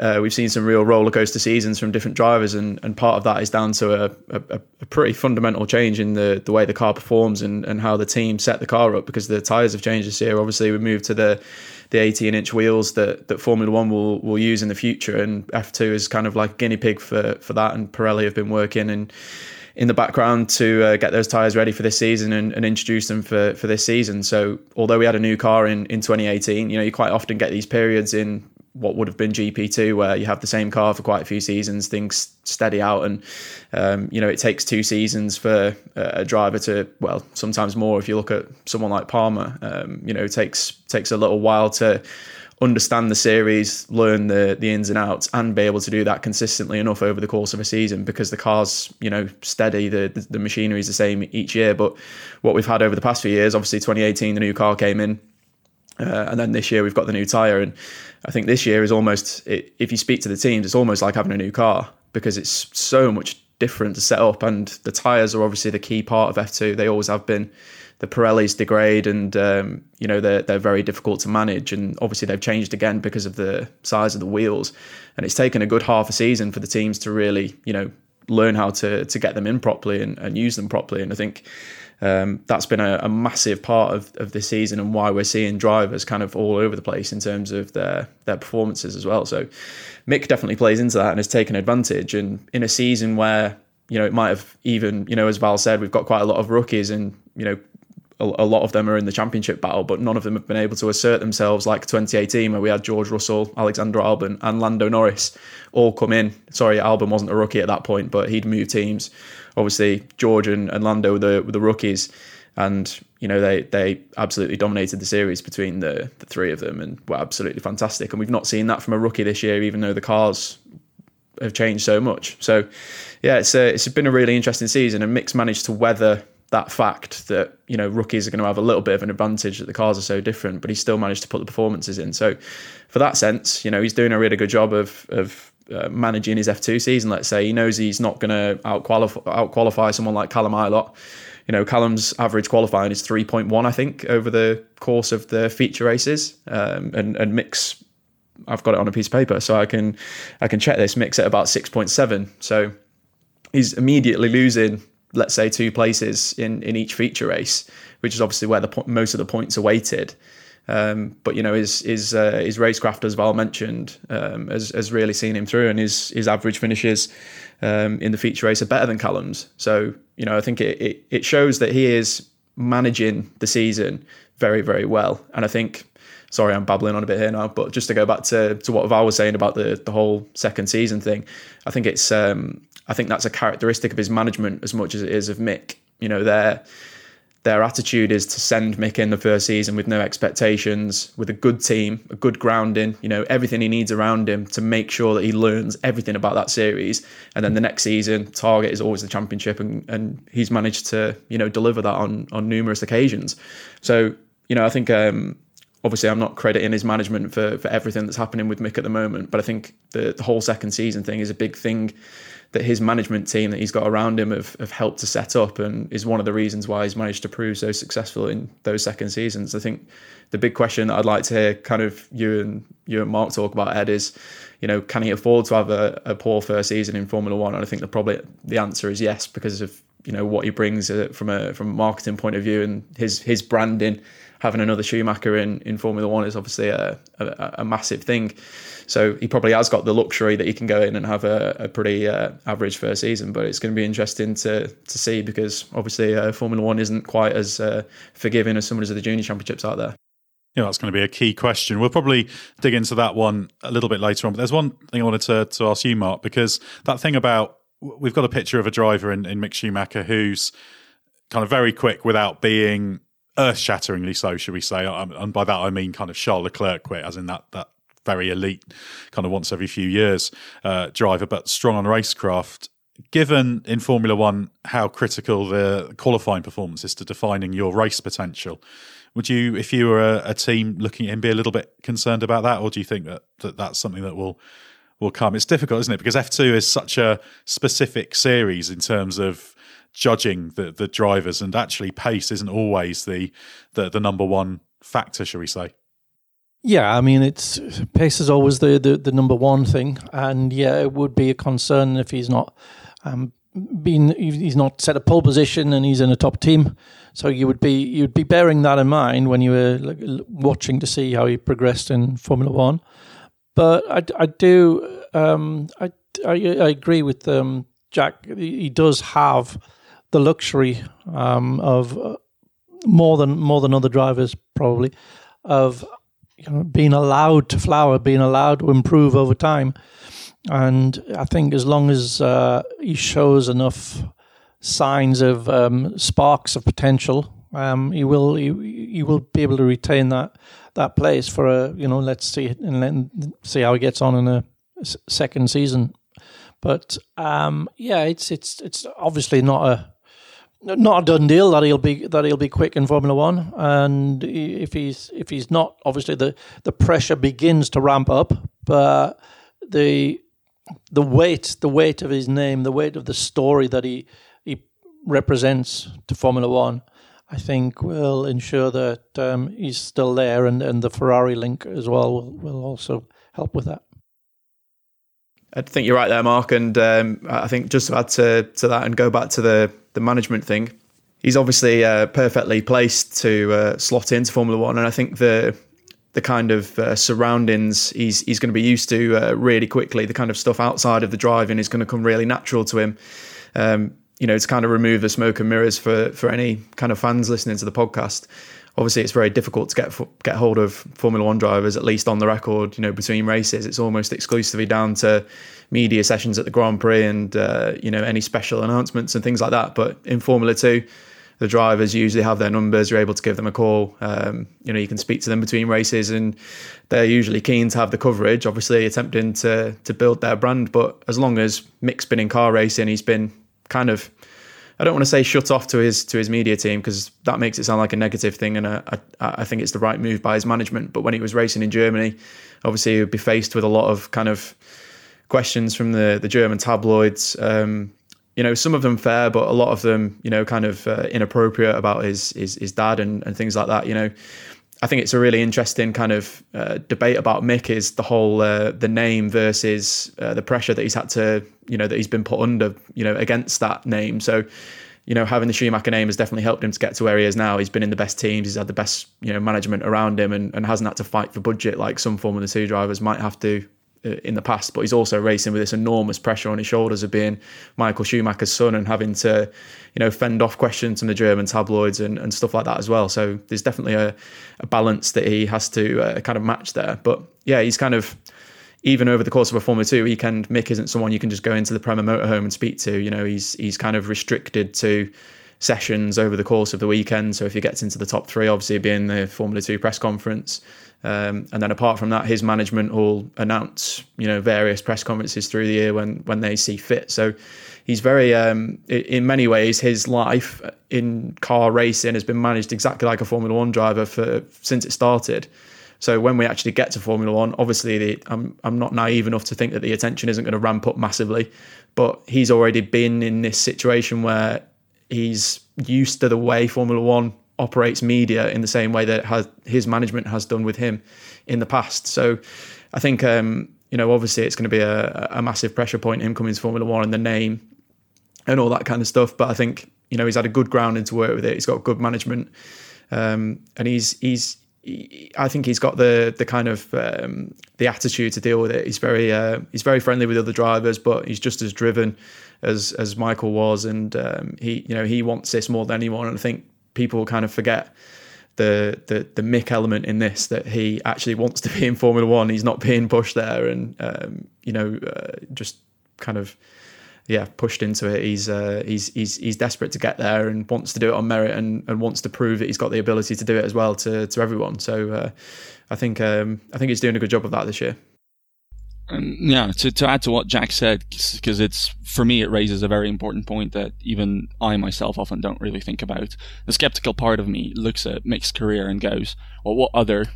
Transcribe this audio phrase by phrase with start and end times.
[0.00, 3.24] uh, we've seen some real roller coaster seasons from different drivers, and, and part of
[3.24, 6.74] that is down to a, a, a pretty fundamental change in the the way the
[6.74, 9.80] car performs and and how the team set the car up because the tires have
[9.80, 10.38] changed this year.
[10.38, 11.42] Obviously, we moved to the
[11.90, 15.16] the 18 inch wheels that, that Formula One will, will use in the future.
[15.16, 17.74] And F2 is kind of like a guinea pig for, for that.
[17.74, 19.10] And Pirelli have been working in,
[19.76, 23.08] in the background to uh, get those tyres ready for this season and, and, introduce
[23.08, 24.22] them for, for this season.
[24.22, 27.38] So although we had a new car in, in 2018, you know, you quite often
[27.38, 30.94] get these periods in what would have been GP2, where you have the same car
[30.94, 33.22] for quite a few seasons, things steady out, and
[33.72, 37.98] um, you know it takes two seasons for a driver to, well, sometimes more.
[37.98, 41.40] If you look at someone like Palmer, um, you know, it takes takes a little
[41.40, 42.02] while to
[42.60, 46.22] understand the series, learn the the ins and outs, and be able to do that
[46.22, 50.08] consistently enough over the course of a season because the car's you know steady, the
[50.08, 51.74] the, the machinery is the same each year.
[51.74, 51.96] But
[52.42, 55.20] what we've had over the past few years, obviously 2018, the new car came in.
[56.00, 57.72] Uh, and then this year we've got the new tyre, and
[58.24, 61.14] I think this year is almost, if you speak to the teams, it's almost like
[61.14, 64.42] having a new car because it's so much different to set up.
[64.42, 66.76] And the tyres are obviously the key part of F2.
[66.76, 67.50] They always have been.
[68.00, 71.72] The Pirellis degrade and, um, you know, they're, they're very difficult to manage.
[71.72, 74.72] And obviously they've changed again because of the size of the wheels.
[75.16, 77.90] And it's taken a good half a season for the teams to really, you know,
[78.28, 81.02] learn how to, to get them in properly and, and use them properly.
[81.02, 81.44] And I think
[82.04, 86.04] um, that's been a, a, massive part of, of season and why we're seeing drivers
[86.04, 89.24] kind of all over the place in terms of their their performances as well.
[89.24, 89.46] So
[90.06, 92.12] Mick definitely plays into that and has taken advantage.
[92.12, 93.56] And in a season where
[93.88, 96.26] you know it might have even you know as Val said, we've got quite a
[96.26, 97.58] lot of rookies and you know
[98.20, 100.46] a, a lot of them are in the championship battle, but none of them have
[100.46, 104.60] been able to assert themselves like 2018, where we had George Russell, Alexander Albon, and
[104.60, 105.36] Lando Norris
[105.72, 106.34] all come in.
[106.50, 109.10] Sorry, Albon wasn't a rookie at that point, but he'd moved teams
[109.56, 112.10] obviously George and, and Lando were the, were the rookies,
[112.56, 116.80] and you know they they absolutely dominated the series between the the three of them
[116.80, 118.12] and were absolutely fantastic.
[118.12, 120.58] And we've not seen that from a rookie this year, even though the cars
[121.40, 122.36] have changed so much.
[122.40, 122.66] So
[123.22, 126.70] yeah, it's a, it's been a really interesting season, and Mick's managed to weather that
[126.70, 129.58] fact that you know rookies are going to have a little bit of an advantage
[129.58, 132.12] that the cars are so different, but he still managed to put the performances in.
[132.12, 132.36] So
[132.88, 136.36] for that sense, you know he's doing a really good job of of uh, managing
[136.36, 140.30] his F2 season, let's say, he knows he's not going to out qualify someone like
[140.30, 140.94] Callum Ilott.
[141.48, 145.84] You know, Callum's average qualifying is 3.1, I think, over the course of the feature
[145.84, 146.36] races.
[146.48, 147.82] Um, and, and Mick's,
[148.48, 149.96] I've got it on a piece of paper, so I can
[150.40, 150.96] I can check this.
[150.96, 152.28] Mick's at about 6.7.
[152.40, 152.72] So
[153.52, 158.48] he's immediately losing, let's say, two places in, in each feature race, which is obviously
[158.48, 160.14] where the most of the points are weighted.
[160.68, 164.92] Um, but you know his his uh, his racecraft, as Val mentioned, um, has has
[164.92, 167.08] really seen him through, and his his average finishes
[167.62, 169.48] um, in the feature race are better than Callum's.
[169.56, 174.04] So you know I think it, it, it shows that he is managing the season
[174.38, 175.84] very very well, and I think.
[176.30, 178.72] Sorry, I'm babbling on a bit here now, but just to go back to, to
[178.72, 181.24] what Val was saying about the, the whole second season thing,
[181.64, 185.02] I think it's um, I think that's a characteristic of his management as much as
[185.02, 185.76] it is of Mick.
[186.00, 186.60] You know, they're
[187.44, 191.34] their attitude is to send Mick in the first season with no expectations, with a
[191.34, 195.14] good team, a good grounding, you know, everything he needs around him to make sure
[195.14, 197.06] that he learns everything about that series.
[197.36, 201.16] And then the next season, target is always the championship, and, and he's managed to,
[201.28, 203.36] you know, deliver that on on numerous occasions.
[203.82, 204.14] So,
[204.48, 205.36] you know, I think um,
[205.84, 208.90] obviously I'm not crediting his management for for everything that's happening with Mick at the
[208.90, 211.92] moment, but I think the, the whole second season thing is a big thing
[212.54, 215.58] that his management team that he's got around him have, have helped to set up
[215.58, 218.82] and is one of the reasons why he's managed to prove so successful in those
[218.82, 219.56] second seasons.
[219.56, 219.86] I think
[220.30, 223.32] the big question that I'd like to hear kind of you and you and Mark
[223.34, 224.16] talk about Edd is,
[224.60, 227.54] you know, can he afford to have a, a poor first season in Formula One?
[227.54, 230.50] And I think the probably the answer is yes because of you know what he
[230.50, 234.00] brings uh, from a from a marketing point of view and his his branding.
[234.44, 238.34] Having another Schumacher in, in Formula One is obviously a, a, a massive thing.
[238.86, 241.56] So he probably has got the luxury that he can go in and have a,
[241.58, 243.32] a pretty uh, average first season.
[243.32, 247.06] But it's going to be interesting to to see because obviously uh, Formula One isn't
[247.06, 249.96] quite as uh, forgiving as some of the junior championships out there.
[250.54, 251.80] Yeah, that's going to be a key question.
[251.80, 252.28] We'll probably
[252.60, 254.34] dig into that one a little bit later on.
[254.34, 257.60] But there's one thing I wanted to, to ask you, Mark, because that thing about
[257.80, 260.52] we've got a picture of a driver in, in Mick Schumacher who's
[261.30, 263.00] kind of very quick without being
[263.36, 264.86] earth shatteringly so, should we say?
[264.86, 267.68] And by that I mean kind of Charles Leclerc quick, as in that that
[268.06, 268.62] very elite
[269.12, 270.30] kind of once every few years
[270.62, 272.68] uh, driver, but strong on racecraft.
[273.10, 278.62] Given in Formula One how critical the qualifying performance is to defining your race potential,
[279.16, 281.72] would you, if you were a, a team looking at him, be a little bit
[281.82, 284.38] concerned about that, or do you think that, that that's something that will
[285.00, 285.34] will come?
[285.34, 285.98] It's difficult, isn't it?
[285.98, 289.53] Because F two is such a specific series in terms of
[289.94, 293.32] judging the the drivers, and actually pace isn't always the
[293.72, 295.72] the, the number one factor, shall we say?
[296.62, 297.60] Yeah, I mean, it's
[297.92, 301.34] pace is always the, the, the number one thing, and yeah, it would be a
[301.34, 302.56] concern if he's not
[303.04, 303.32] um,
[303.82, 306.76] been he's not set a pole position and he's in a top team.
[307.12, 310.86] So you would be you'd be bearing that in mind when you were watching to
[310.86, 312.80] see how he progressed in Formula One.
[313.54, 315.92] But I, I do um, I,
[316.26, 318.26] I, I agree with um, Jack.
[318.26, 319.58] He does have
[320.14, 320.80] the luxury
[321.12, 322.16] um, of uh,
[322.86, 324.92] more than more than other drivers probably
[325.44, 325.84] of
[326.36, 329.74] you know, being allowed to flower, being allowed to improve over time.
[330.50, 334.02] And I think as long as uh, he shows enough
[334.60, 338.52] signs of um, sparks of potential, um, he will he,
[338.92, 340.38] he will be able to retain that
[340.74, 342.94] that place for a you know let's see and let
[343.42, 344.44] see how he gets on in a
[345.08, 345.92] second season.
[346.60, 349.93] But um, yeah, it's it's it's obviously not a
[350.64, 354.24] not a done deal that he'll be that he'll be quick in Formula One, and
[354.24, 358.32] if he's if he's not, obviously the the pressure begins to ramp up,
[358.64, 359.20] but
[359.68, 360.20] the
[360.90, 364.06] the weight, the weight of his name, the weight of the story that he
[364.44, 364.62] he
[365.06, 366.82] represents to Formula One,
[367.30, 371.88] I think will ensure that um, he's still there, and, and the Ferrari link as
[371.88, 373.82] well will, will also help with that.
[375.56, 378.68] I think you're right there, Mark, and um, I think just to add to, to
[378.68, 380.70] that and go back to the the management thing,
[381.22, 385.56] he's obviously uh, perfectly placed to uh, slot into Formula One, and I think the
[386.12, 390.06] the kind of uh, surroundings he's he's going to be used to uh, really quickly.
[390.06, 392.78] The kind of stuff outside of the driving is going to come really natural to
[392.78, 392.98] him.
[393.54, 396.92] Um, you know, to kind of remove the smoke and mirrors for for any kind
[396.92, 398.26] of fans listening to the podcast.
[398.76, 402.18] Obviously, it's very difficult to get get hold of Formula One drivers, at least on
[402.18, 402.76] the record.
[402.76, 405.24] You know, between races, it's almost exclusively down to
[405.70, 409.40] media sessions at the Grand Prix and uh, you know any special announcements and things
[409.40, 409.74] like that.
[409.74, 410.84] But in Formula Two
[411.38, 412.90] the drivers usually have their numbers.
[412.90, 413.96] You're able to give them a call.
[414.00, 416.36] Um, you know, you can speak to them between races, and
[416.88, 418.46] they're usually keen to have the coverage.
[418.46, 420.72] Obviously, attempting to to build their brand.
[420.72, 423.32] But as long as Mick's been in car racing, he's been
[423.74, 424.10] kind of.
[424.78, 427.38] I don't want to say shut off to his to his media team because that
[427.38, 428.80] makes it sound like a negative thing, and I,
[429.20, 430.92] I, think it's the right move by his management.
[430.92, 432.16] But when he was racing in Germany,
[432.64, 434.54] obviously he would be faced with a lot of kind of
[435.28, 437.36] questions from the the German tabloids.
[437.40, 437.92] Um,
[438.36, 440.88] you know, some of them fair, but a lot of them, you know, kind of
[440.88, 443.86] uh, inappropriate about his, his his dad and, and things like that.
[443.86, 444.10] You know,
[444.84, 448.42] I think it's a really interesting kind of uh, debate about Mick is the whole
[448.42, 452.06] uh, the name versus uh, the pressure that he's had to, you know, that he's
[452.06, 454.20] been put under, you know, against that name.
[454.20, 454.44] So,
[455.06, 457.24] you know, having the Schumacher name has definitely helped him to get to where he
[457.24, 457.56] is now.
[457.56, 460.34] He's been in the best teams, he's had the best, you know, management around him,
[460.34, 463.38] and, and hasn't had to fight for budget like some Formula Two drivers might have
[463.40, 463.66] to
[464.04, 467.10] in the past, but he's also racing with this enormous pressure on his shoulders of
[467.10, 467.38] being
[467.76, 469.50] Michael Schumacher's son and having to,
[469.94, 472.88] you know, fend off questions from the German tabloids and, and stuff like that as
[472.88, 473.08] well.
[473.08, 474.14] So there's definitely a,
[474.60, 477.00] a balance that he has to uh, kind of match there.
[477.02, 478.14] But yeah, he's kind of
[478.82, 481.42] even over the course of a Formula Two weekend, Mick isn't someone you can just
[481.42, 482.98] go into the Prema motorhome and speak to.
[482.98, 485.10] You know, he's he's kind of restricted to
[485.60, 487.34] sessions over the course of the weekend.
[487.34, 490.60] So if he gets into the top three, obviously being the Formula Two press conference,
[491.04, 495.48] um, and then apart from that, his management will announce, you know, various press conferences
[495.48, 497.10] through the year when when they see fit.
[497.10, 497.34] So
[497.84, 503.06] he's very, um, in many ways, his life in car racing has been managed exactly
[503.06, 505.46] like a Formula One driver for since it started.
[506.00, 509.44] So when we actually get to Formula One, obviously the, I'm I'm not naive enough
[509.44, 511.52] to think that the attention isn't going to ramp up massively,
[511.96, 514.62] but he's already been in this situation where
[515.10, 519.48] he's used to the way Formula One operates media in the same way that has,
[519.64, 521.02] his management has done with him
[521.46, 522.06] in the past.
[522.06, 522.38] So
[522.92, 526.22] I think, um, you know, obviously it's going to be a, a, massive pressure point,
[526.22, 527.60] him coming to Formula One and the name.
[528.46, 529.36] and all that kind of stuff.
[529.36, 531.54] But I think you know he's had a good grounding to work with it.
[531.54, 532.50] He's got good management,
[533.10, 534.56] um, and he's he's.
[534.82, 538.70] He, I think he's got the the kind of um, the attitude to deal with
[538.70, 538.86] it.
[538.86, 542.16] He's very uh, he's very friendly with other drivers, but he's just as driven
[542.62, 546.26] as as Michael was, and um, he you know he wants this more than anyone.
[546.26, 546.64] And I think
[546.94, 547.94] people kind of forget
[548.56, 552.26] the the the Mick element in this that he actually wants to be in Formula
[552.26, 552.48] One.
[552.48, 555.76] He's not being pushed there, and um, you know uh, just
[556.18, 556.56] kind of
[557.26, 558.22] yeah pushed into it.
[558.22, 561.26] He's uh, he's he's he's desperate to get there and wants to do it on
[561.26, 563.74] merit and, and wants to prove that he's got the ability to do it as
[563.74, 564.78] well to to everyone.
[564.78, 565.30] So uh,
[565.90, 567.96] I think um, I think he's doing a good job of that this year.
[569.08, 572.82] And yeah, to, to add to what Jack said, because it's for me, it raises
[572.82, 576.36] a very important point that even I myself often don't really think about.
[576.64, 580.26] The skeptical part of me looks at Mick's career and goes, "Well, what other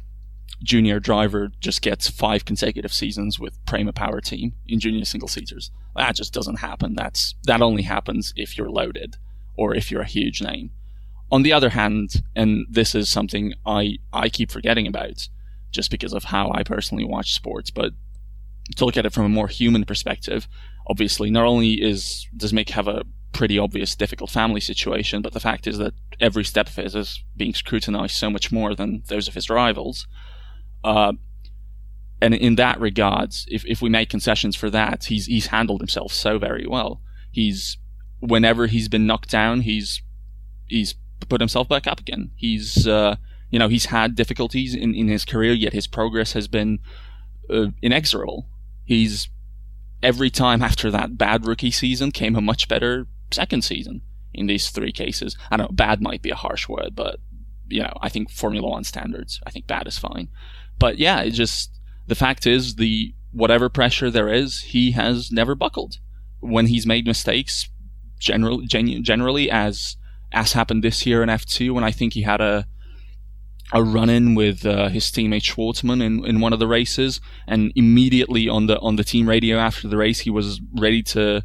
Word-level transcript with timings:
junior 0.63 1.01
driver 1.01 1.51
just 1.61 1.81
gets 1.81 2.11
five 2.11 2.45
consecutive 2.45 2.93
seasons 2.93 3.39
with 3.39 3.65
Prema 3.65 3.93
Power 3.93 4.21
Team 4.21 4.53
in 4.67 4.81
junior 4.81 5.05
single 5.05 5.29
seaters? 5.29 5.71
That 5.97 6.17
just 6.17 6.35
doesn't 6.35 6.59
happen. 6.59 6.95
That's 6.95 7.37
that 7.45 7.63
only 7.63 7.85
happens 7.85 8.35
if 8.37 8.59
you're 8.59 8.71
loaded 8.71 9.17
or 9.57 9.75
if 9.75 9.91
you're 9.91 10.03
a 10.03 10.07
huge 10.07 10.43
name." 10.43 10.73
On 11.31 11.43
the 11.43 11.53
other 11.55 11.71
hand, 11.71 12.23
and 12.35 12.67
this 12.71 12.95
is 12.95 13.09
something 13.09 13.55
I 13.65 13.97
I 14.13 14.29
keep 14.29 14.51
forgetting 14.51 14.87
about, 14.87 15.29
just 15.71 15.91
because 15.91 16.13
of 16.13 16.25
how 16.25 16.51
I 16.55 16.65
personally 16.65 17.05
watch 17.05 17.33
sports, 17.33 17.71
but 17.71 17.93
to 18.77 18.85
look 18.85 18.97
at 18.97 19.07
it 19.07 19.13
from 19.13 19.25
a 19.25 19.29
more 19.29 19.49
human 19.49 19.85
perspective, 19.85 20.49
obviously, 20.89 21.31
not 21.31 21.45
only 21.45 21.75
is 21.75 22.27
does 22.37 22.53
Mick 22.53 22.71
have 22.71 22.89
a 22.89 23.05
pretty 23.33 23.59
obvious 23.59 23.95
difficult 23.95 24.31
family 24.31 24.61
situation, 24.61 25.23
but 25.23 25.33
the 25.33 25.41
fact 25.41 25.67
is 25.67 25.79
that 25.79 25.95
every 26.21 26.45
step 26.45 26.69
of 26.69 26.77
his 26.77 26.95
is 26.95 27.23
being 27.37 27.55
scrutinized 27.55 28.17
so 28.17 28.31
much 28.31 28.51
more 28.51 28.75
than 28.75 29.03
those 29.07 29.29
of 29.29 29.35
his 29.35 29.51
rivals. 29.51 30.07
Uh, 30.83 31.13
and 32.21 32.35
in 32.35 32.57
that 32.57 32.81
regards, 32.81 33.47
if, 33.49 33.65
if 33.67 33.81
we 33.81 33.89
make 33.89 34.09
concessions 34.09 34.57
for 34.57 34.71
that, 34.71 35.05
he's 35.05 35.27
he's 35.27 35.47
handled 35.47 35.81
himself 35.81 36.13
so 36.13 36.39
very 36.39 36.67
well. 36.67 37.01
He's 37.31 37.79
whenever 38.21 38.67
he's 38.67 38.89
been 38.89 39.07
knocked 39.07 39.31
down, 39.31 39.61
he's 39.61 40.03
he's 40.67 40.95
put 41.29 41.41
himself 41.41 41.69
back 41.69 41.87
up 41.87 42.01
again. 42.01 42.33
He's 42.35 42.89
uh, 42.89 43.17
you 43.51 43.59
know 43.59 43.69
he's 43.69 43.87
had 43.87 44.17
difficulties 44.17 44.75
in, 44.75 44.95
in 44.95 45.09
his 45.09 45.25
career, 45.25 45.53
yet 45.53 45.73
his 45.73 45.87
progress 45.87 46.33
has 46.33 46.49
been 46.49 46.81
uh, 47.49 47.69
inexorable 47.83 48.47
he's 48.89 49.29
every 50.03 50.31
time 50.31 50.63
after 50.63 50.91
that 50.91 51.19
bad 51.19 51.47
rookie 51.47 51.71
season 51.71 52.11
came 52.11 52.35
a 52.35 52.41
much 52.41 52.69
better 52.69 53.07
second 53.31 53.63
season 53.63 54.01
in 54.33 54.47
these 54.47 54.71
three 54.71 54.93
cases. 54.93 55.37
I 55.51 55.59
know 55.59 55.69
bad 55.69 56.01
might 56.01 56.23
be 56.23 56.31
a 56.31 56.35
harsh 56.35 56.69
word, 56.69 56.97
but 56.97 57.21
you 57.69 57.83
know, 57.83 57.93
I 58.01 58.09
think 58.09 58.31
Formula 58.31 58.67
One 58.67 58.85
standards, 58.85 59.41
I 59.47 59.51
think 59.51 59.67
bad 59.67 59.87
is 59.87 59.99
fine. 59.99 60.29
But 60.79 60.99
yeah, 60.99 61.21
it 61.21 61.33
just 61.33 61.71
the 62.07 62.15
fact 62.15 62.47
is 62.47 62.77
the 62.77 63.15
whatever 63.31 63.69
pressure 63.69 64.11
there 64.11 64.33
is, 64.33 64.63
he 64.63 64.93
has 64.93 65.31
never 65.31 65.55
buckled. 65.55 65.99
When 66.41 66.69
he's 66.69 66.87
made 66.87 67.07
mistakes, 67.07 67.69
generally, 68.19 68.67
generally 68.67 69.51
as 69.51 69.99
as 70.33 70.55
happened 70.55 70.83
this 70.83 71.05
year 71.05 71.23
in 71.23 71.29
F2, 71.29 71.75
when 71.75 71.85
I 71.85 71.91
think 71.91 72.15
he 72.15 72.23
had 72.23 72.41
a 72.41 72.67
a 73.73 73.83
run 73.83 74.09
in 74.09 74.35
with 74.35 74.65
uh, 74.65 74.89
his 74.89 75.05
teammate 75.07 75.43
Shwartzman 75.43 76.03
in, 76.03 76.25
in 76.25 76.41
one 76.41 76.53
of 76.53 76.59
the 76.59 76.67
races, 76.67 77.21
and 77.47 77.73
immediately 77.75 78.49
on 78.49 78.67
the 78.67 78.79
on 78.81 78.97
the 78.97 79.05
team 79.05 79.29
radio 79.29 79.59
after 79.59 79.89
the 79.89 79.97
race, 79.97 80.21
he 80.21 80.31
was 80.31 80.61
ready 80.75 81.03
to 81.03 81.43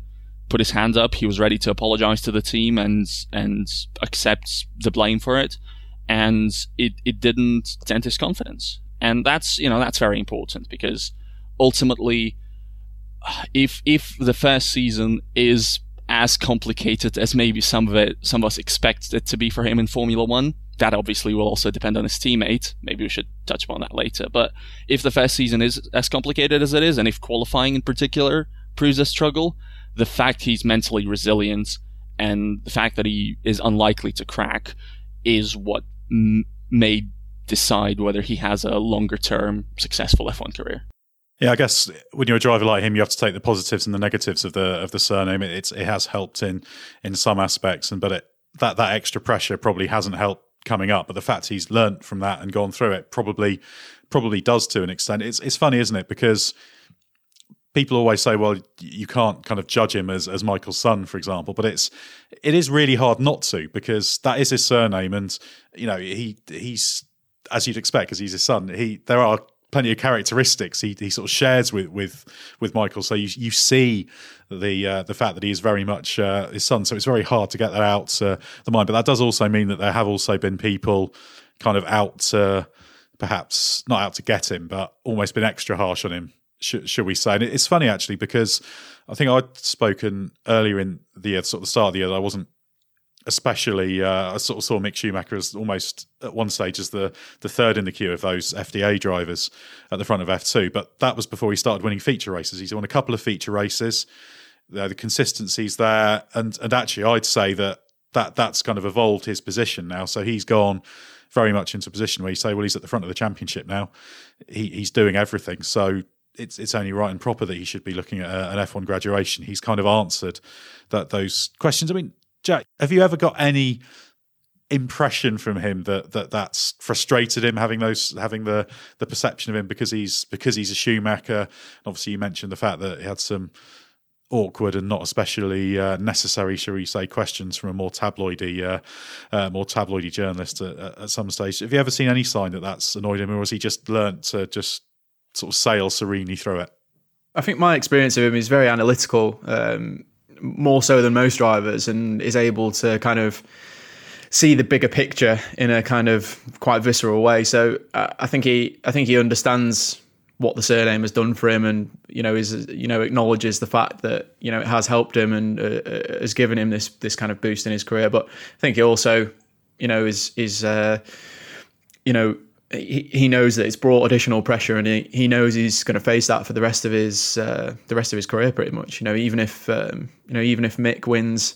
put 0.49 0.61
his 0.61 0.71
hands 0.71 0.97
up. 0.97 1.15
He 1.15 1.25
was 1.25 1.39
ready 1.39 1.57
to 1.59 1.71
apologize 1.71 2.21
to 2.21 2.31
the 2.31 2.41
team 2.41 2.77
and 2.77 3.07
and 3.31 3.67
accept 4.01 4.67
the 4.79 4.91
blame 4.91 5.19
for 5.19 5.37
it, 5.39 5.57
and 6.07 6.51
it 6.77 6.93
it 7.03 7.19
didn't 7.19 7.77
dent 7.85 8.05
his 8.05 8.17
confidence, 8.17 8.79
and 9.01 9.25
that's 9.25 9.59
you 9.59 9.69
know 9.69 9.79
that's 9.79 9.99
very 9.99 10.19
important 10.19 10.69
because 10.69 11.11
ultimately, 11.59 12.37
if 13.53 13.81
if 13.85 14.15
the 14.17 14.33
first 14.33 14.69
season 14.71 15.21
is 15.35 15.79
as 16.07 16.37
complicated 16.37 17.17
as 17.17 17.33
maybe 17.33 17.61
some 17.61 17.87
of 17.87 17.95
it 17.95 18.17
some 18.21 18.43
of 18.43 18.47
us 18.47 18.57
expect 18.57 19.13
it 19.13 19.25
to 19.25 19.37
be 19.37 19.49
for 19.49 19.63
him 19.63 19.79
in 19.79 19.87
Formula 19.87 20.23
One 20.23 20.53
that 20.79 20.93
obviously 20.93 21.33
will 21.33 21.47
also 21.47 21.71
depend 21.71 21.97
on 21.97 22.03
his 22.03 22.13
teammate. 22.13 22.73
Maybe 22.81 23.03
we 23.03 23.09
should 23.09 23.27
touch 23.45 23.63
upon 23.63 23.81
that 23.81 23.93
later. 23.93 24.27
But 24.31 24.51
if 24.87 25.01
the 25.01 25.11
first 25.11 25.35
season 25.35 25.61
is 25.61 25.87
as 25.93 26.09
complicated 26.09 26.61
as 26.61 26.73
it 26.73 26.83
is, 26.83 26.97
and 26.97 27.07
if 27.07 27.21
qualifying 27.21 27.75
in 27.75 27.81
particular 27.81 28.47
proves 28.75 28.99
a 28.99 29.05
struggle, 29.05 29.55
the 29.95 30.05
fact 30.05 30.41
he's 30.41 30.65
mentally 30.65 31.05
resilient 31.05 31.77
and 32.17 32.61
the 32.63 32.71
fact 32.71 32.95
that 32.95 33.05
he 33.05 33.37
is 33.43 33.61
unlikely 33.63 34.11
to 34.13 34.25
crack 34.25 34.75
is 35.23 35.55
what 35.55 35.83
m- 36.11 36.45
may 36.69 37.07
decide 37.47 37.99
whether 37.99 38.21
he 38.21 38.35
has 38.37 38.63
a 38.63 38.77
longer 38.77 39.17
term 39.17 39.65
successful 39.77 40.27
F1 40.27 40.55
career. 40.55 40.83
Yeah, 41.39 41.51
I 41.51 41.55
guess 41.55 41.91
when 42.13 42.27
you're 42.27 42.37
a 42.37 42.39
driver 42.39 42.65
like 42.65 42.83
him, 42.83 42.95
you 42.95 43.01
have 43.01 43.09
to 43.09 43.17
take 43.17 43.33
the 43.33 43.39
positives 43.39 43.85
and 43.85 43.93
the 43.93 43.99
negatives 43.99 44.45
of 44.45 44.53
the 44.53 44.81
of 44.81 44.91
the 44.91 44.99
surname. 44.99 45.41
It, 45.41 45.71
it 45.71 45.85
has 45.85 46.07
helped 46.07 46.41
in 46.41 46.63
in 47.03 47.15
some 47.15 47.39
aspects, 47.39 47.91
and 47.91 47.99
but 47.99 48.11
it, 48.11 48.25
that 48.59 48.77
that 48.77 48.93
extra 48.93 49.19
pressure 49.19 49.57
probably 49.57 49.87
hasn't 49.87 50.15
helped 50.15 50.45
coming 50.65 50.91
up, 50.91 51.07
but 51.07 51.13
the 51.13 51.21
fact 51.21 51.47
he's 51.47 51.69
learnt 51.71 52.03
from 52.03 52.19
that 52.19 52.41
and 52.41 52.51
gone 52.51 52.71
through 52.71 52.91
it 52.91 53.11
probably 53.11 53.59
probably 54.09 54.41
does 54.41 54.67
to 54.67 54.83
an 54.83 54.89
extent. 54.89 55.21
It's 55.21 55.39
it's 55.39 55.57
funny, 55.57 55.79
isn't 55.79 55.95
it? 55.95 56.07
Because 56.07 56.53
people 57.73 57.97
always 57.97 58.21
say, 58.21 58.35
well, 58.35 58.55
you 58.79 59.07
can't 59.07 59.43
kind 59.45 59.59
of 59.59 59.67
judge 59.67 59.95
him 59.95 60.09
as 60.09 60.27
as 60.27 60.43
Michael's 60.43 60.77
son, 60.77 61.05
for 61.05 61.17
example, 61.17 61.53
but 61.53 61.65
it's 61.65 61.89
it 62.41 62.53
is 62.53 62.69
really 62.69 62.95
hard 62.95 63.19
not 63.19 63.41
to 63.43 63.67
because 63.69 64.19
that 64.19 64.39
is 64.39 64.49
his 64.51 64.63
surname, 64.63 65.13
and 65.13 65.37
you 65.75 65.87
know 65.87 65.97
he 65.97 66.37
he's 66.47 67.03
as 67.51 67.67
you'd 67.67 67.77
expect 67.77 68.07
because 68.07 68.19
he's 68.19 68.31
his 68.31 68.43
son. 68.43 68.67
He 68.69 69.01
there 69.05 69.19
are 69.19 69.39
plenty 69.73 69.91
of 69.91 69.97
characteristics 69.97 70.79
he, 70.79 70.95
he 70.97 71.09
sort 71.09 71.25
of 71.25 71.31
shares 71.31 71.73
with 71.73 71.87
with 71.87 72.25
with 72.61 72.73
Michael. 72.73 73.03
So 73.03 73.15
you 73.15 73.27
you 73.35 73.51
see 73.51 74.07
the 74.49 74.87
uh, 74.87 75.03
the 75.03 75.13
fact 75.13 75.35
that 75.35 75.43
he 75.43 75.51
is 75.51 75.59
very 75.59 75.83
much 75.83 76.19
uh, 76.19 76.47
his 76.49 76.63
son. 76.63 76.85
So 76.85 76.95
it's 76.95 77.05
very 77.05 77.23
hard 77.23 77.49
to 77.49 77.57
get 77.57 77.71
that 77.71 77.81
out 77.81 78.21
uh, 78.21 78.37
the 78.63 78.71
mind. 78.71 78.87
But 78.87 78.93
that 78.93 79.05
does 79.05 79.19
also 79.19 79.49
mean 79.49 79.67
that 79.67 79.79
there 79.79 79.91
have 79.91 80.07
also 80.07 80.37
been 80.37 80.57
people 80.57 81.13
kind 81.59 81.77
of 81.77 81.83
out, 81.85 82.31
perhaps 83.17 83.83
not 83.87 84.01
out 84.01 84.13
to 84.13 84.21
get 84.21 84.49
him, 84.49 84.67
but 84.67 84.93
almost 85.03 85.33
been 85.33 85.43
extra 85.43 85.75
harsh 85.75 86.05
on 86.05 86.11
him. 86.11 86.33
Should, 86.59 86.89
should 86.89 87.05
we 87.05 87.15
say? 87.15 87.35
And 87.35 87.43
it's 87.43 87.67
funny 87.67 87.89
actually 87.89 88.15
because 88.15 88.61
I 89.09 89.15
think 89.15 89.29
I'd 89.29 89.57
spoken 89.57 90.31
earlier 90.47 90.79
in 90.79 90.99
the 91.15 91.29
year, 91.29 91.43
sort 91.43 91.59
of 91.59 91.63
the 91.63 91.67
start 91.67 91.87
of 91.87 91.93
the 91.93 91.99
year, 91.99 92.13
I 92.13 92.19
wasn't 92.19 92.47
especially 93.25 94.03
uh, 94.03 94.33
I 94.33 94.37
sort 94.37 94.57
of 94.57 94.63
saw 94.63 94.79
Mick 94.79 94.95
Schumacher 94.95 95.35
as 95.35 95.55
almost 95.55 96.07
at 96.21 96.33
one 96.33 96.49
stage 96.49 96.79
as 96.79 96.89
the 96.89 97.13
the 97.41 97.49
third 97.49 97.77
in 97.77 97.85
the 97.85 97.91
queue 97.91 98.11
of 98.11 98.21
those 98.21 98.53
FDA 98.53 98.99
drivers 98.99 99.49
at 99.91 99.99
the 99.99 100.05
front 100.05 100.21
of 100.21 100.27
F2. 100.27 100.71
But 100.71 100.99
that 100.99 101.15
was 101.15 101.25
before 101.25 101.51
he 101.51 101.55
started 101.55 101.83
winning 101.83 101.99
feature 101.99 102.31
races. 102.31 102.59
He's 102.59 102.73
won 102.73 102.83
a 102.83 102.87
couple 102.87 103.13
of 103.13 103.21
feature 103.21 103.51
races. 103.51 104.05
Uh, 104.75 104.87
the 104.87 104.95
consistency's 104.95 105.77
there, 105.77 106.23
and 106.33 106.57
and 106.61 106.73
actually, 106.73 107.03
I'd 107.03 107.25
say 107.25 107.53
that 107.53 107.79
that 108.13 108.35
that's 108.35 108.61
kind 108.61 108.77
of 108.77 108.85
evolved 108.85 109.25
his 109.25 109.41
position 109.41 109.87
now. 109.87 110.05
So 110.05 110.23
he's 110.23 110.45
gone 110.45 110.81
very 111.31 111.51
much 111.51 111.73
into 111.73 111.89
a 111.89 111.91
position 111.91 112.23
where 112.23 112.31
you 112.31 112.35
say, 112.35 112.53
well, 112.53 112.63
he's 112.63 112.75
at 112.75 112.81
the 112.81 112.87
front 112.87 113.03
of 113.03 113.09
the 113.09 113.15
championship 113.15 113.65
now. 113.65 113.89
He, 114.47 114.67
he's 114.67 114.91
doing 114.91 115.15
everything. 115.15 115.63
So 115.63 116.03
it's 116.35 116.59
it's 116.59 116.75
only 116.75 116.93
right 116.93 117.11
and 117.11 117.19
proper 117.19 117.45
that 117.45 117.55
he 117.55 117.65
should 117.65 117.83
be 117.83 117.93
looking 117.93 118.19
at 118.19 118.29
a, 118.29 118.51
an 118.51 118.57
F1 118.57 118.85
graduation. 118.85 119.43
He's 119.43 119.61
kind 119.61 119.79
of 119.79 119.85
answered 119.85 120.39
that 120.89 121.09
those 121.09 121.49
questions. 121.59 121.91
I 121.91 121.93
mean, 121.93 122.13
Jack, 122.43 122.65
have 122.79 122.91
you 122.91 123.01
ever 123.01 123.17
got 123.17 123.39
any 123.39 123.79
impression 124.69 125.37
from 125.37 125.57
him 125.57 125.83
that 125.83 126.11
that 126.13 126.31
that's 126.31 126.73
frustrated 126.79 127.43
him 127.43 127.57
having 127.57 127.79
those 127.79 128.15
having 128.17 128.43
the 128.43 128.67
the 128.97 129.05
perception 129.05 129.53
of 129.53 129.59
him 129.59 129.67
because 129.67 129.91
he's 129.91 130.25
because 130.25 130.55
he's 130.55 130.71
a 130.71 130.75
Schumacher? 130.75 131.47
Obviously, 131.85 132.11
you 132.11 132.17
mentioned 132.19 132.51
the 132.51 132.57
fact 132.57 132.79
that 132.79 132.99
he 132.99 133.05
had 133.05 133.19
some 133.19 133.51
awkward 134.29 134.75
and 134.75 134.89
not 134.89 135.03
especially 135.03 135.79
uh, 135.79 135.95
necessary, 135.97 136.57
shall 136.57 136.73
we 136.73 136.85
say, 136.85 137.05
questions 137.05 137.55
from 137.55 137.69
a 137.69 137.73
more 137.73 137.91
tabloidy, 137.91 138.63
uh, 138.63 138.79
uh, 139.31 139.49
more 139.51 139.65
tabloidy 139.65 140.11
journalist 140.11 140.59
at, 140.59 140.75
at, 140.77 141.09
some 141.11 141.29
stage. 141.29 141.59
Have 141.59 141.71
you 141.71 141.79
ever 141.79 141.91
seen 141.91 142.09
any 142.09 142.23
sign 142.23 142.51
that 142.53 142.61
that's 142.61 142.95
annoyed 142.95 143.21
him, 143.21 143.29
or 143.29 143.39
has 143.39 143.51
he 143.51 143.59
just 143.59 143.87
learnt 143.89 144.23
to 144.23 144.47
just 144.47 144.81
sort 145.35 145.53
of 145.53 145.55
sail 145.55 145.89
serenely 145.89 146.35
through 146.35 146.61
it? 146.61 146.71
I 147.35 147.41
think 147.41 147.59
my 147.59 147.75
experience 147.75 148.17
of 148.17 148.23
him 148.23 148.35
is 148.35 148.47
very 148.47 148.67
analytical. 148.67 149.39
Um, 149.45 150.05
more 150.43 150.83
so 150.83 151.01
than 151.01 151.13
most 151.13 151.37
drivers 151.37 151.87
and 151.87 152.21
is 152.21 152.35
able 152.35 152.71
to 152.71 152.99
kind 152.99 153.19
of 153.19 153.41
see 154.29 154.55
the 154.55 154.63
bigger 154.63 154.89
picture 154.89 155.39
in 155.57 155.71
a 155.71 155.81
kind 155.81 156.09
of 156.09 156.39
quite 156.59 156.81
visceral 156.83 157.21
way. 157.21 157.43
So 157.43 157.79
uh, 157.93 158.07
I 158.19 158.27
think 158.27 158.43
he 158.43 158.79
I 158.83 158.91
think 158.91 159.07
he 159.07 159.17
understands 159.17 160.01
what 160.37 160.55
the 160.55 160.61
surname 160.61 161.01
has 161.01 161.11
done 161.11 161.33
for 161.33 161.49
him, 161.49 161.63
and 161.63 161.89
you 162.09 162.21
know 162.21 162.35
is 162.35 162.67
you 162.67 162.87
know 162.87 163.01
acknowledges 163.01 163.59
the 163.59 163.67
fact 163.67 164.01
that 164.01 164.35
you 164.39 164.51
know 164.51 164.59
it 164.59 164.67
has 164.67 164.85
helped 164.85 165.15
him 165.15 165.33
and 165.33 165.59
uh, 165.59 165.63
uh, 165.63 166.19
has 166.19 166.33
given 166.33 166.57
him 166.57 166.69
this 166.69 166.89
this 166.89 167.15
kind 167.15 167.31
of 167.31 167.39
boost 167.39 167.65
in 167.65 167.71
his 167.71 167.83
career. 167.83 168.09
But 168.09 168.25
I 168.27 168.59
think 168.59 168.75
he 168.75 168.81
also 168.81 169.31
you 169.79 169.87
know 169.87 170.05
is 170.05 170.31
is 170.35 170.63
uh, 170.63 170.99
you 172.05 172.13
know 172.13 172.35
he, 172.73 173.09
he 173.11 173.27
knows 173.27 173.55
that 173.55 173.65
it's 173.65 173.75
brought 173.75 174.05
additional 174.05 174.41
pressure 174.41 174.77
and 174.77 174.87
he, 174.87 175.09
he 175.11 175.27
knows 175.27 175.53
he's 175.53 175.83
going 175.83 175.95
to 175.95 175.99
face 175.99 176.27
that 176.27 176.45
for 176.45 176.53
the 176.53 176.61
rest 176.61 176.85
of 176.85 176.91
his 176.91 177.37
uh, 177.37 177.75
the 177.87 177.95
rest 177.95 178.13
of 178.13 178.17
his 178.17 178.25
career 178.25 178.51
pretty 178.51 178.71
much. 178.71 178.99
You 178.99 179.05
know 179.05 179.15
even 179.15 179.39
if 179.39 179.69
um, 179.69 180.09
you 180.27 180.33
know 180.33 180.41
even 180.41 180.65
if 180.65 180.77
Mick 180.77 181.07
wins 181.07 181.55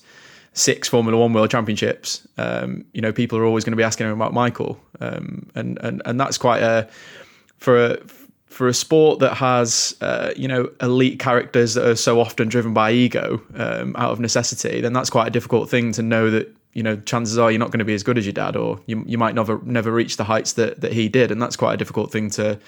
six 0.54 0.88
Formula 0.88 1.20
One 1.20 1.34
World 1.34 1.52
Championships 1.52 2.28
um, 2.38 2.86
you 2.94 3.02
know 3.02 3.12
people 3.12 3.38
are 3.38 3.46
always 3.46 3.64
going 3.64 3.74
to 3.74 3.78
be 3.78 3.84
asking 3.84 4.08
him 4.08 4.14
about 4.14 4.34
Michael. 4.34 4.80
Um, 5.00 5.48
and 5.56 5.78
and 5.82 6.02
and 6.06 6.20
that's 6.20 6.38
quite 6.38 6.62
a 6.62 6.88
for 7.58 7.84
a 7.84 7.98
for 8.48 8.68
a 8.68 8.74
sport 8.74 9.20
that 9.20 9.36
has 9.36 9.96
uh, 10.02 10.32
you 10.36 10.48
know 10.48 10.70
elite 10.82 11.20
characters 11.20 11.76
that 11.76 11.88
are 11.88 11.96
so 11.96 12.20
often 12.20 12.48
driven 12.48 12.74
by 12.74 12.92
ego 12.92 13.42
um, 13.56 13.96
out 13.96 14.12
of 14.12 14.20
necessity 14.20 14.82
then 14.82 14.94
that's 14.94 15.12
quite 15.12 15.28
a 15.28 15.30
difficult 15.30 15.70
thing 15.70 15.92
to 15.92 16.02
know 16.02 16.32
that 16.32 16.52
you 16.78 16.84
know, 16.84 16.96
chances 16.96 17.40
are 17.40 17.50
you're 17.50 17.58
not 17.58 17.72
going 17.72 17.80
to 17.80 17.86
be 17.86 17.96
as 17.96 18.04
good 18.04 18.20
as 18.20 18.26
your 18.28 18.34
dad, 18.34 18.56
or 18.56 18.80
you, 18.86 19.04
you 19.08 19.18
might 19.18 19.34
never 19.34 19.60
never 19.64 19.92
reach 19.92 20.18
the 20.18 20.24
heights 20.24 20.54
that, 20.54 20.80
that 20.82 20.94
he 20.94 21.10
did, 21.10 21.32
and 21.32 21.42
that's 21.42 21.56
quite 21.56 21.74
a 21.74 21.78
difficult 21.78 22.12
thing 22.12 22.30
to 22.30 22.60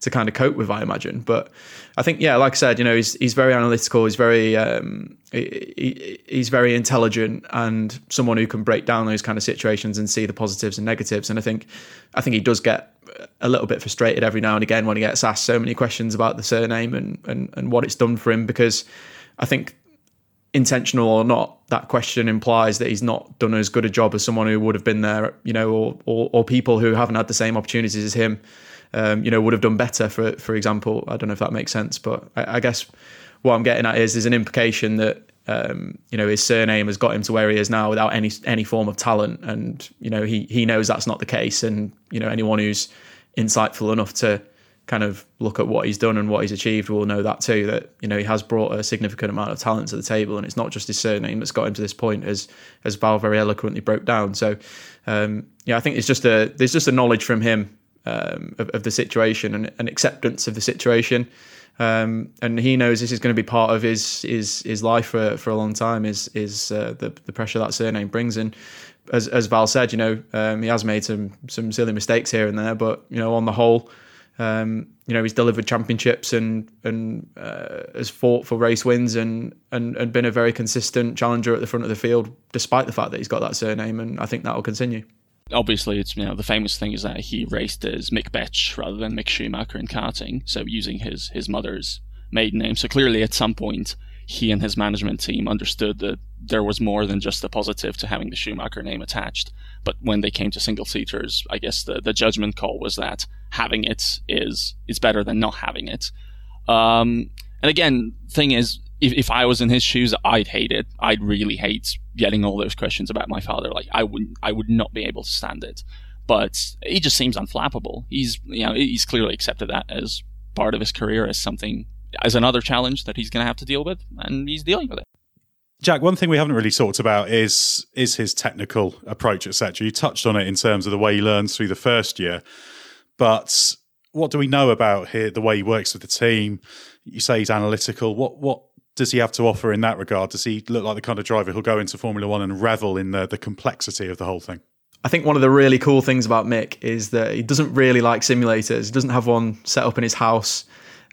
to 0.00 0.10
kind 0.10 0.26
of 0.26 0.34
cope 0.34 0.56
with, 0.56 0.70
I 0.70 0.80
imagine. 0.80 1.20
But 1.20 1.50
I 1.98 2.02
think, 2.02 2.18
yeah, 2.18 2.36
like 2.36 2.54
I 2.54 2.56
said, 2.56 2.78
you 2.78 2.84
know, 2.86 2.96
he's 2.96 3.12
he's 3.16 3.34
very 3.34 3.52
analytical, 3.52 4.06
he's 4.06 4.16
very 4.16 4.56
um, 4.56 5.18
he, 5.32 6.18
he's 6.26 6.48
very 6.48 6.74
intelligent, 6.74 7.44
and 7.50 8.00
someone 8.08 8.38
who 8.38 8.46
can 8.46 8.62
break 8.62 8.86
down 8.86 9.04
those 9.04 9.20
kind 9.20 9.36
of 9.36 9.44
situations 9.44 9.98
and 9.98 10.08
see 10.08 10.24
the 10.24 10.32
positives 10.32 10.78
and 10.78 10.86
negatives. 10.86 11.28
And 11.28 11.38
I 11.38 11.42
think 11.42 11.66
I 12.14 12.22
think 12.22 12.32
he 12.32 12.40
does 12.40 12.60
get 12.60 12.94
a 13.42 13.50
little 13.50 13.66
bit 13.66 13.82
frustrated 13.82 14.24
every 14.24 14.40
now 14.40 14.54
and 14.54 14.62
again 14.62 14.86
when 14.86 14.96
he 14.96 15.02
gets 15.02 15.22
asked 15.22 15.44
so 15.44 15.58
many 15.58 15.74
questions 15.74 16.14
about 16.14 16.38
the 16.38 16.42
surname 16.42 16.94
and 16.94 17.18
and, 17.26 17.50
and 17.52 17.70
what 17.70 17.84
it's 17.84 17.96
done 17.96 18.16
for 18.16 18.32
him 18.32 18.46
because 18.46 18.86
I 19.38 19.44
think 19.44 19.76
intentional 20.54 21.08
or 21.08 21.24
not, 21.24 21.58
that 21.68 21.88
question 21.88 22.28
implies 22.28 22.78
that 22.78 22.88
he's 22.88 23.02
not 23.02 23.38
done 23.38 23.54
as 23.54 23.68
good 23.68 23.84
a 23.84 23.90
job 23.90 24.14
as 24.14 24.24
someone 24.24 24.46
who 24.46 24.58
would 24.60 24.74
have 24.74 24.84
been 24.84 25.02
there, 25.02 25.34
you 25.44 25.52
know, 25.52 25.70
or 25.70 25.98
or, 26.06 26.30
or 26.32 26.44
people 26.44 26.78
who 26.78 26.94
haven't 26.94 27.14
had 27.14 27.28
the 27.28 27.34
same 27.34 27.56
opportunities 27.56 27.96
as 27.96 28.14
him, 28.14 28.40
um, 28.94 29.24
you 29.24 29.30
know, 29.30 29.40
would 29.40 29.52
have 29.52 29.62
done 29.62 29.76
better. 29.76 30.08
For 30.08 30.32
for 30.32 30.54
example, 30.54 31.04
I 31.08 31.16
don't 31.16 31.28
know 31.28 31.34
if 31.34 31.38
that 31.40 31.52
makes 31.52 31.72
sense, 31.72 31.98
but 31.98 32.24
I, 32.36 32.56
I 32.56 32.60
guess 32.60 32.86
what 33.42 33.54
I'm 33.54 33.62
getting 33.62 33.86
at 33.86 33.98
is 33.98 34.14
there's 34.14 34.26
an 34.26 34.34
implication 34.34 34.96
that. 34.96 35.24
Um, 35.50 35.96
you 36.10 36.18
know 36.18 36.28
his 36.28 36.44
surname 36.44 36.88
has 36.88 36.98
got 36.98 37.14
him 37.14 37.22
to 37.22 37.32
where 37.32 37.48
he 37.48 37.56
is 37.56 37.70
now 37.70 37.88
without 37.88 38.08
any 38.08 38.30
any 38.44 38.64
form 38.64 38.86
of 38.86 38.98
talent, 38.98 39.40
and 39.42 39.88
you 39.98 40.10
know 40.10 40.22
he 40.24 40.42
he 40.50 40.66
knows 40.66 40.88
that's 40.88 41.06
not 41.06 41.20
the 41.20 41.24
case. 41.24 41.62
And 41.62 41.90
you 42.10 42.20
know 42.20 42.28
anyone 42.28 42.58
who's 42.58 42.86
insightful 43.38 43.90
enough 43.90 44.12
to 44.12 44.42
kind 44.88 45.04
of 45.04 45.26
look 45.38 45.60
at 45.60 45.68
what 45.68 45.86
he's 45.86 45.98
done 45.98 46.16
and 46.16 46.30
what 46.30 46.40
he's 46.40 46.50
achieved 46.50 46.88
will 46.88 47.04
know 47.04 47.22
that 47.22 47.40
too 47.40 47.66
that 47.66 47.90
you 48.00 48.08
know 48.08 48.16
he 48.16 48.24
has 48.24 48.42
brought 48.42 48.72
a 48.72 48.82
significant 48.82 49.30
amount 49.30 49.50
of 49.50 49.58
talent 49.58 49.86
to 49.86 49.96
the 49.96 50.02
table 50.02 50.38
and 50.38 50.46
it's 50.46 50.56
not 50.56 50.70
just 50.70 50.88
his 50.88 50.98
surname 50.98 51.38
that's 51.38 51.52
got 51.52 51.68
him 51.68 51.74
to 51.74 51.82
this 51.82 51.92
point 51.92 52.24
as 52.24 52.48
as 52.84 52.96
Val 52.96 53.18
very 53.18 53.38
eloquently 53.38 53.80
broke 53.80 54.06
down. 54.06 54.34
So 54.34 54.56
um, 55.06 55.46
yeah 55.66 55.76
I 55.76 55.80
think 55.80 55.96
it's 55.96 56.06
just 56.06 56.24
a 56.24 56.52
there's 56.56 56.72
just 56.72 56.88
a 56.88 56.92
knowledge 56.92 57.22
from 57.22 57.42
him 57.42 57.78
um, 58.06 58.54
of, 58.58 58.70
of, 58.70 58.82
the 58.84 58.90
situation 58.90 59.54
and 59.54 59.70
an 59.78 59.88
acceptance 59.88 60.48
of 60.48 60.54
the 60.54 60.62
situation. 60.62 61.28
Um, 61.78 62.30
and 62.40 62.58
he 62.58 62.76
knows 62.76 63.00
this 63.00 63.12
is 63.12 63.18
going 63.18 63.34
to 63.34 63.40
be 63.40 63.46
part 63.46 63.70
of 63.70 63.82
his 63.82 64.22
his 64.22 64.62
his 64.62 64.82
life 64.82 65.06
for, 65.06 65.36
for 65.36 65.50
a 65.50 65.54
long 65.54 65.74
time 65.74 66.06
is 66.06 66.28
is 66.28 66.72
uh, 66.72 66.94
the 66.98 67.10
the 67.26 67.32
pressure 67.32 67.58
that 67.58 67.74
surname 67.74 68.08
brings. 68.08 68.38
In 68.38 68.54
as 69.12 69.28
as 69.28 69.46
Val 69.46 69.66
said 69.66 69.92
you 69.92 69.98
know 69.98 70.22
um, 70.32 70.62
he 70.62 70.68
has 70.68 70.82
made 70.82 71.04
some 71.04 71.32
some 71.46 71.70
silly 71.72 71.92
mistakes 71.92 72.30
here 72.30 72.48
and 72.48 72.58
there 72.58 72.74
but 72.74 73.04
you 73.10 73.18
know 73.18 73.34
on 73.34 73.44
the 73.44 73.52
whole 73.52 73.90
um, 74.38 74.86
you 75.06 75.14
know, 75.14 75.22
he's 75.22 75.32
delivered 75.32 75.66
championships 75.66 76.32
and 76.32 76.70
and 76.84 77.28
uh, 77.36 77.82
has 77.94 78.08
fought 78.08 78.46
for 78.46 78.56
race 78.56 78.84
wins 78.84 79.16
and, 79.16 79.54
and 79.72 79.96
and 79.96 80.12
been 80.12 80.24
a 80.24 80.30
very 80.30 80.52
consistent 80.52 81.18
challenger 81.18 81.54
at 81.54 81.60
the 81.60 81.66
front 81.66 81.84
of 81.84 81.88
the 81.88 81.96
field, 81.96 82.34
despite 82.52 82.86
the 82.86 82.92
fact 82.92 83.10
that 83.10 83.18
he's 83.18 83.28
got 83.28 83.40
that 83.40 83.56
surname. 83.56 83.98
And 83.98 84.20
I 84.20 84.26
think 84.26 84.44
that 84.44 84.54
will 84.54 84.62
continue. 84.62 85.04
Obviously, 85.52 85.98
it's 85.98 86.16
you 86.16 86.24
know 86.24 86.34
the 86.34 86.42
famous 86.42 86.78
thing 86.78 86.92
is 86.92 87.02
that 87.02 87.20
he 87.20 87.46
raced 87.46 87.84
as 87.84 88.10
Mick 88.10 88.30
Betsch 88.30 88.76
rather 88.76 88.96
than 88.96 89.16
Mick 89.16 89.28
Schumacher 89.28 89.78
in 89.78 89.86
karting, 89.86 90.42
so 90.44 90.62
using 90.66 90.98
his 90.98 91.30
his 91.30 91.48
mother's 91.48 92.00
maiden 92.30 92.60
name. 92.60 92.76
So 92.76 92.86
clearly, 92.86 93.22
at 93.22 93.34
some 93.34 93.54
point, 93.54 93.96
he 94.26 94.52
and 94.52 94.62
his 94.62 94.76
management 94.76 95.20
team 95.20 95.48
understood 95.48 95.98
that 96.00 96.18
there 96.40 96.62
was 96.62 96.80
more 96.80 97.06
than 97.06 97.20
just 97.20 97.42
a 97.42 97.48
positive 97.48 97.96
to 97.96 98.06
having 98.06 98.30
the 98.30 98.36
Schumacher 98.36 98.82
name 98.82 99.02
attached. 99.02 99.52
But 99.84 99.96
when 100.00 100.20
they 100.20 100.30
came 100.30 100.50
to 100.50 100.60
single 100.60 100.84
seaters, 100.84 101.44
I 101.50 101.58
guess 101.58 101.84
the, 101.84 102.00
the 102.00 102.12
judgment 102.12 102.56
call 102.56 102.78
was 102.78 102.96
that 102.96 103.26
having 103.50 103.84
it 103.84 104.20
is 104.28 104.74
is 104.86 104.98
better 104.98 105.24
than 105.24 105.40
not 105.40 105.54
having 105.56 105.88
it. 105.88 106.10
Um, 106.68 107.30
and 107.62 107.70
again, 107.70 108.14
thing 108.30 108.50
is, 108.52 108.78
if, 109.00 109.12
if 109.12 109.30
I 109.30 109.46
was 109.46 109.60
in 109.60 109.70
his 109.70 109.82
shoes, 109.82 110.14
I'd 110.24 110.48
hate 110.48 110.72
it. 110.72 110.86
I'd 110.98 111.22
really 111.22 111.56
hate 111.56 111.98
getting 112.16 112.44
all 112.44 112.56
those 112.56 112.74
questions 112.74 113.10
about 113.10 113.28
my 113.28 113.40
father. 113.40 113.70
Like 113.70 113.88
I 113.92 114.02
would 114.02 114.34
I 114.42 114.52
would 114.52 114.68
not 114.68 114.92
be 114.92 115.04
able 115.04 115.22
to 115.22 115.30
stand 115.30 115.64
it. 115.64 115.82
But 116.26 116.76
he 116.82 117.00
just 117.00 117.16
seems 117.16 117.36
unflappable. 117.36 118.04
He's 118.10 118.38
you 118.44 118.66
know 118.66 118.74
he's 118.74 119.06
clearly 119.06 119.34
accepted 119.34 119.70
that 119.70 119.86
as 119.88 120.22
part 120.54 120.74
of 120.74 120.80
his 120.80 120.92
career 120.92 121.26
as 121.26 121.38
something 121.38 121.86
as 122.22 122.34
another 122.34 122.60
challenge 122.60 123.04
that 123.04 123.16
he's 123.16 123.30
going 123.30 123.42
to 123.42 123.46
have 123.46 123.56
to 123.56 123.64
deal 123.64 123.84
with, 123.84 124.04
and 124.18 124.48
he's 124.48 124.62
dealing 124.62 124.88
with 124.88 124.98
it. 124.98 125.06
Jack, 125.80 126.02
one 126.02 126.16
thing 126.16 126.28
we 126.28 126.36
haven't 126.36 126.56
really 126.56 126.70
talked 126.70 126.98
about 126.98 127.30
is 127.30 127.86
is 127.94 128.16
his 128.16 128.34
technical 128.34 128.96
approach, 129.06 129.46
etc. 129.46 129.84
You 129.84 129.90
touched 129.92 130.26
on 130.26 130.36
it 130.36 130.46
in 130.46 130.54
terms 130.54 130.86
of 130.86 130.90
the 130.90 130.98
way 130.98 131.14
he 131.14 131.22
learns 131.22 131.56
through 131.56 131.68
the 131.68 131.76
first 131.76 132.18
year, 132.18 132.42
but 133.16 133.76
what 134.12 134.30
do 134.30 134.38
we 134.38 134.48
know 134.48 134.70
about 134.70 135.08
here, 135.08 135.30
the 135.30 135.40
way 135.40 135.56
he 135.56 135.62
works 135.62 135.92
with 135.92 136.02
the 136.02 136.08
team? 136.08 136.60
You 137.04 137.20
say 137.20 137.38
he's 137.38 137.50
analytical. 137.50 138.16
What 138.16 138.38
what 138.38 138.62
does 138.96 139.12
he 139.12 139.18
have 139.18 139.30
to 139.32 139.46
offer 139.46 139.72
in 139.72 139.80
that 139.82 139.98
regard? 139.98 140.30
Does 140.30 140.42
he 140.42 140.64
look 140.68 140.82
like 140.82 140.96
the 140.96 141.00
kind 141.00 141.20
of 141.20 141.24
driver 141.24 141.52
who'll 141.52 141.62
go 141.62 141.78
into 141.78 141.96
Formula 141.96 142.26
One 142.26 142.42
and 142.42 142.60
revel 142.60 142.96
in 142.96 143.12
the 143.12 143.26
the 143.26 143.38
complexity 143.38 144.08
of 144.08 144.18
the 144.18 144.24
whole 144.24 144.40
thing? 144.40 144.60
I 145.04 145.08
think 145.08 145.24
one 145.24 145.36
of 145.36 145.42
the 145.42 145.50
really 145.50 145.78
cool 145.78 146.02
things 146.02 146.26
about 146.26 146.44
Mick 146.46 146.82
is 146.82 147.10
that 147.10 147.32
he 147.32 147.42
doesn't 147.42 147.72
really 147.72 148.00
like 148.00 148.22
simulators. 148.22 148.86
He 148.86 148.90
doesn't 148.90 149.10
have 149.10 149.28
one 149.28 149.64
set 149.64 149.84
up 149.84 149.96
in 149.96 150.02
his 150.02 150.14
house 150.14 150.64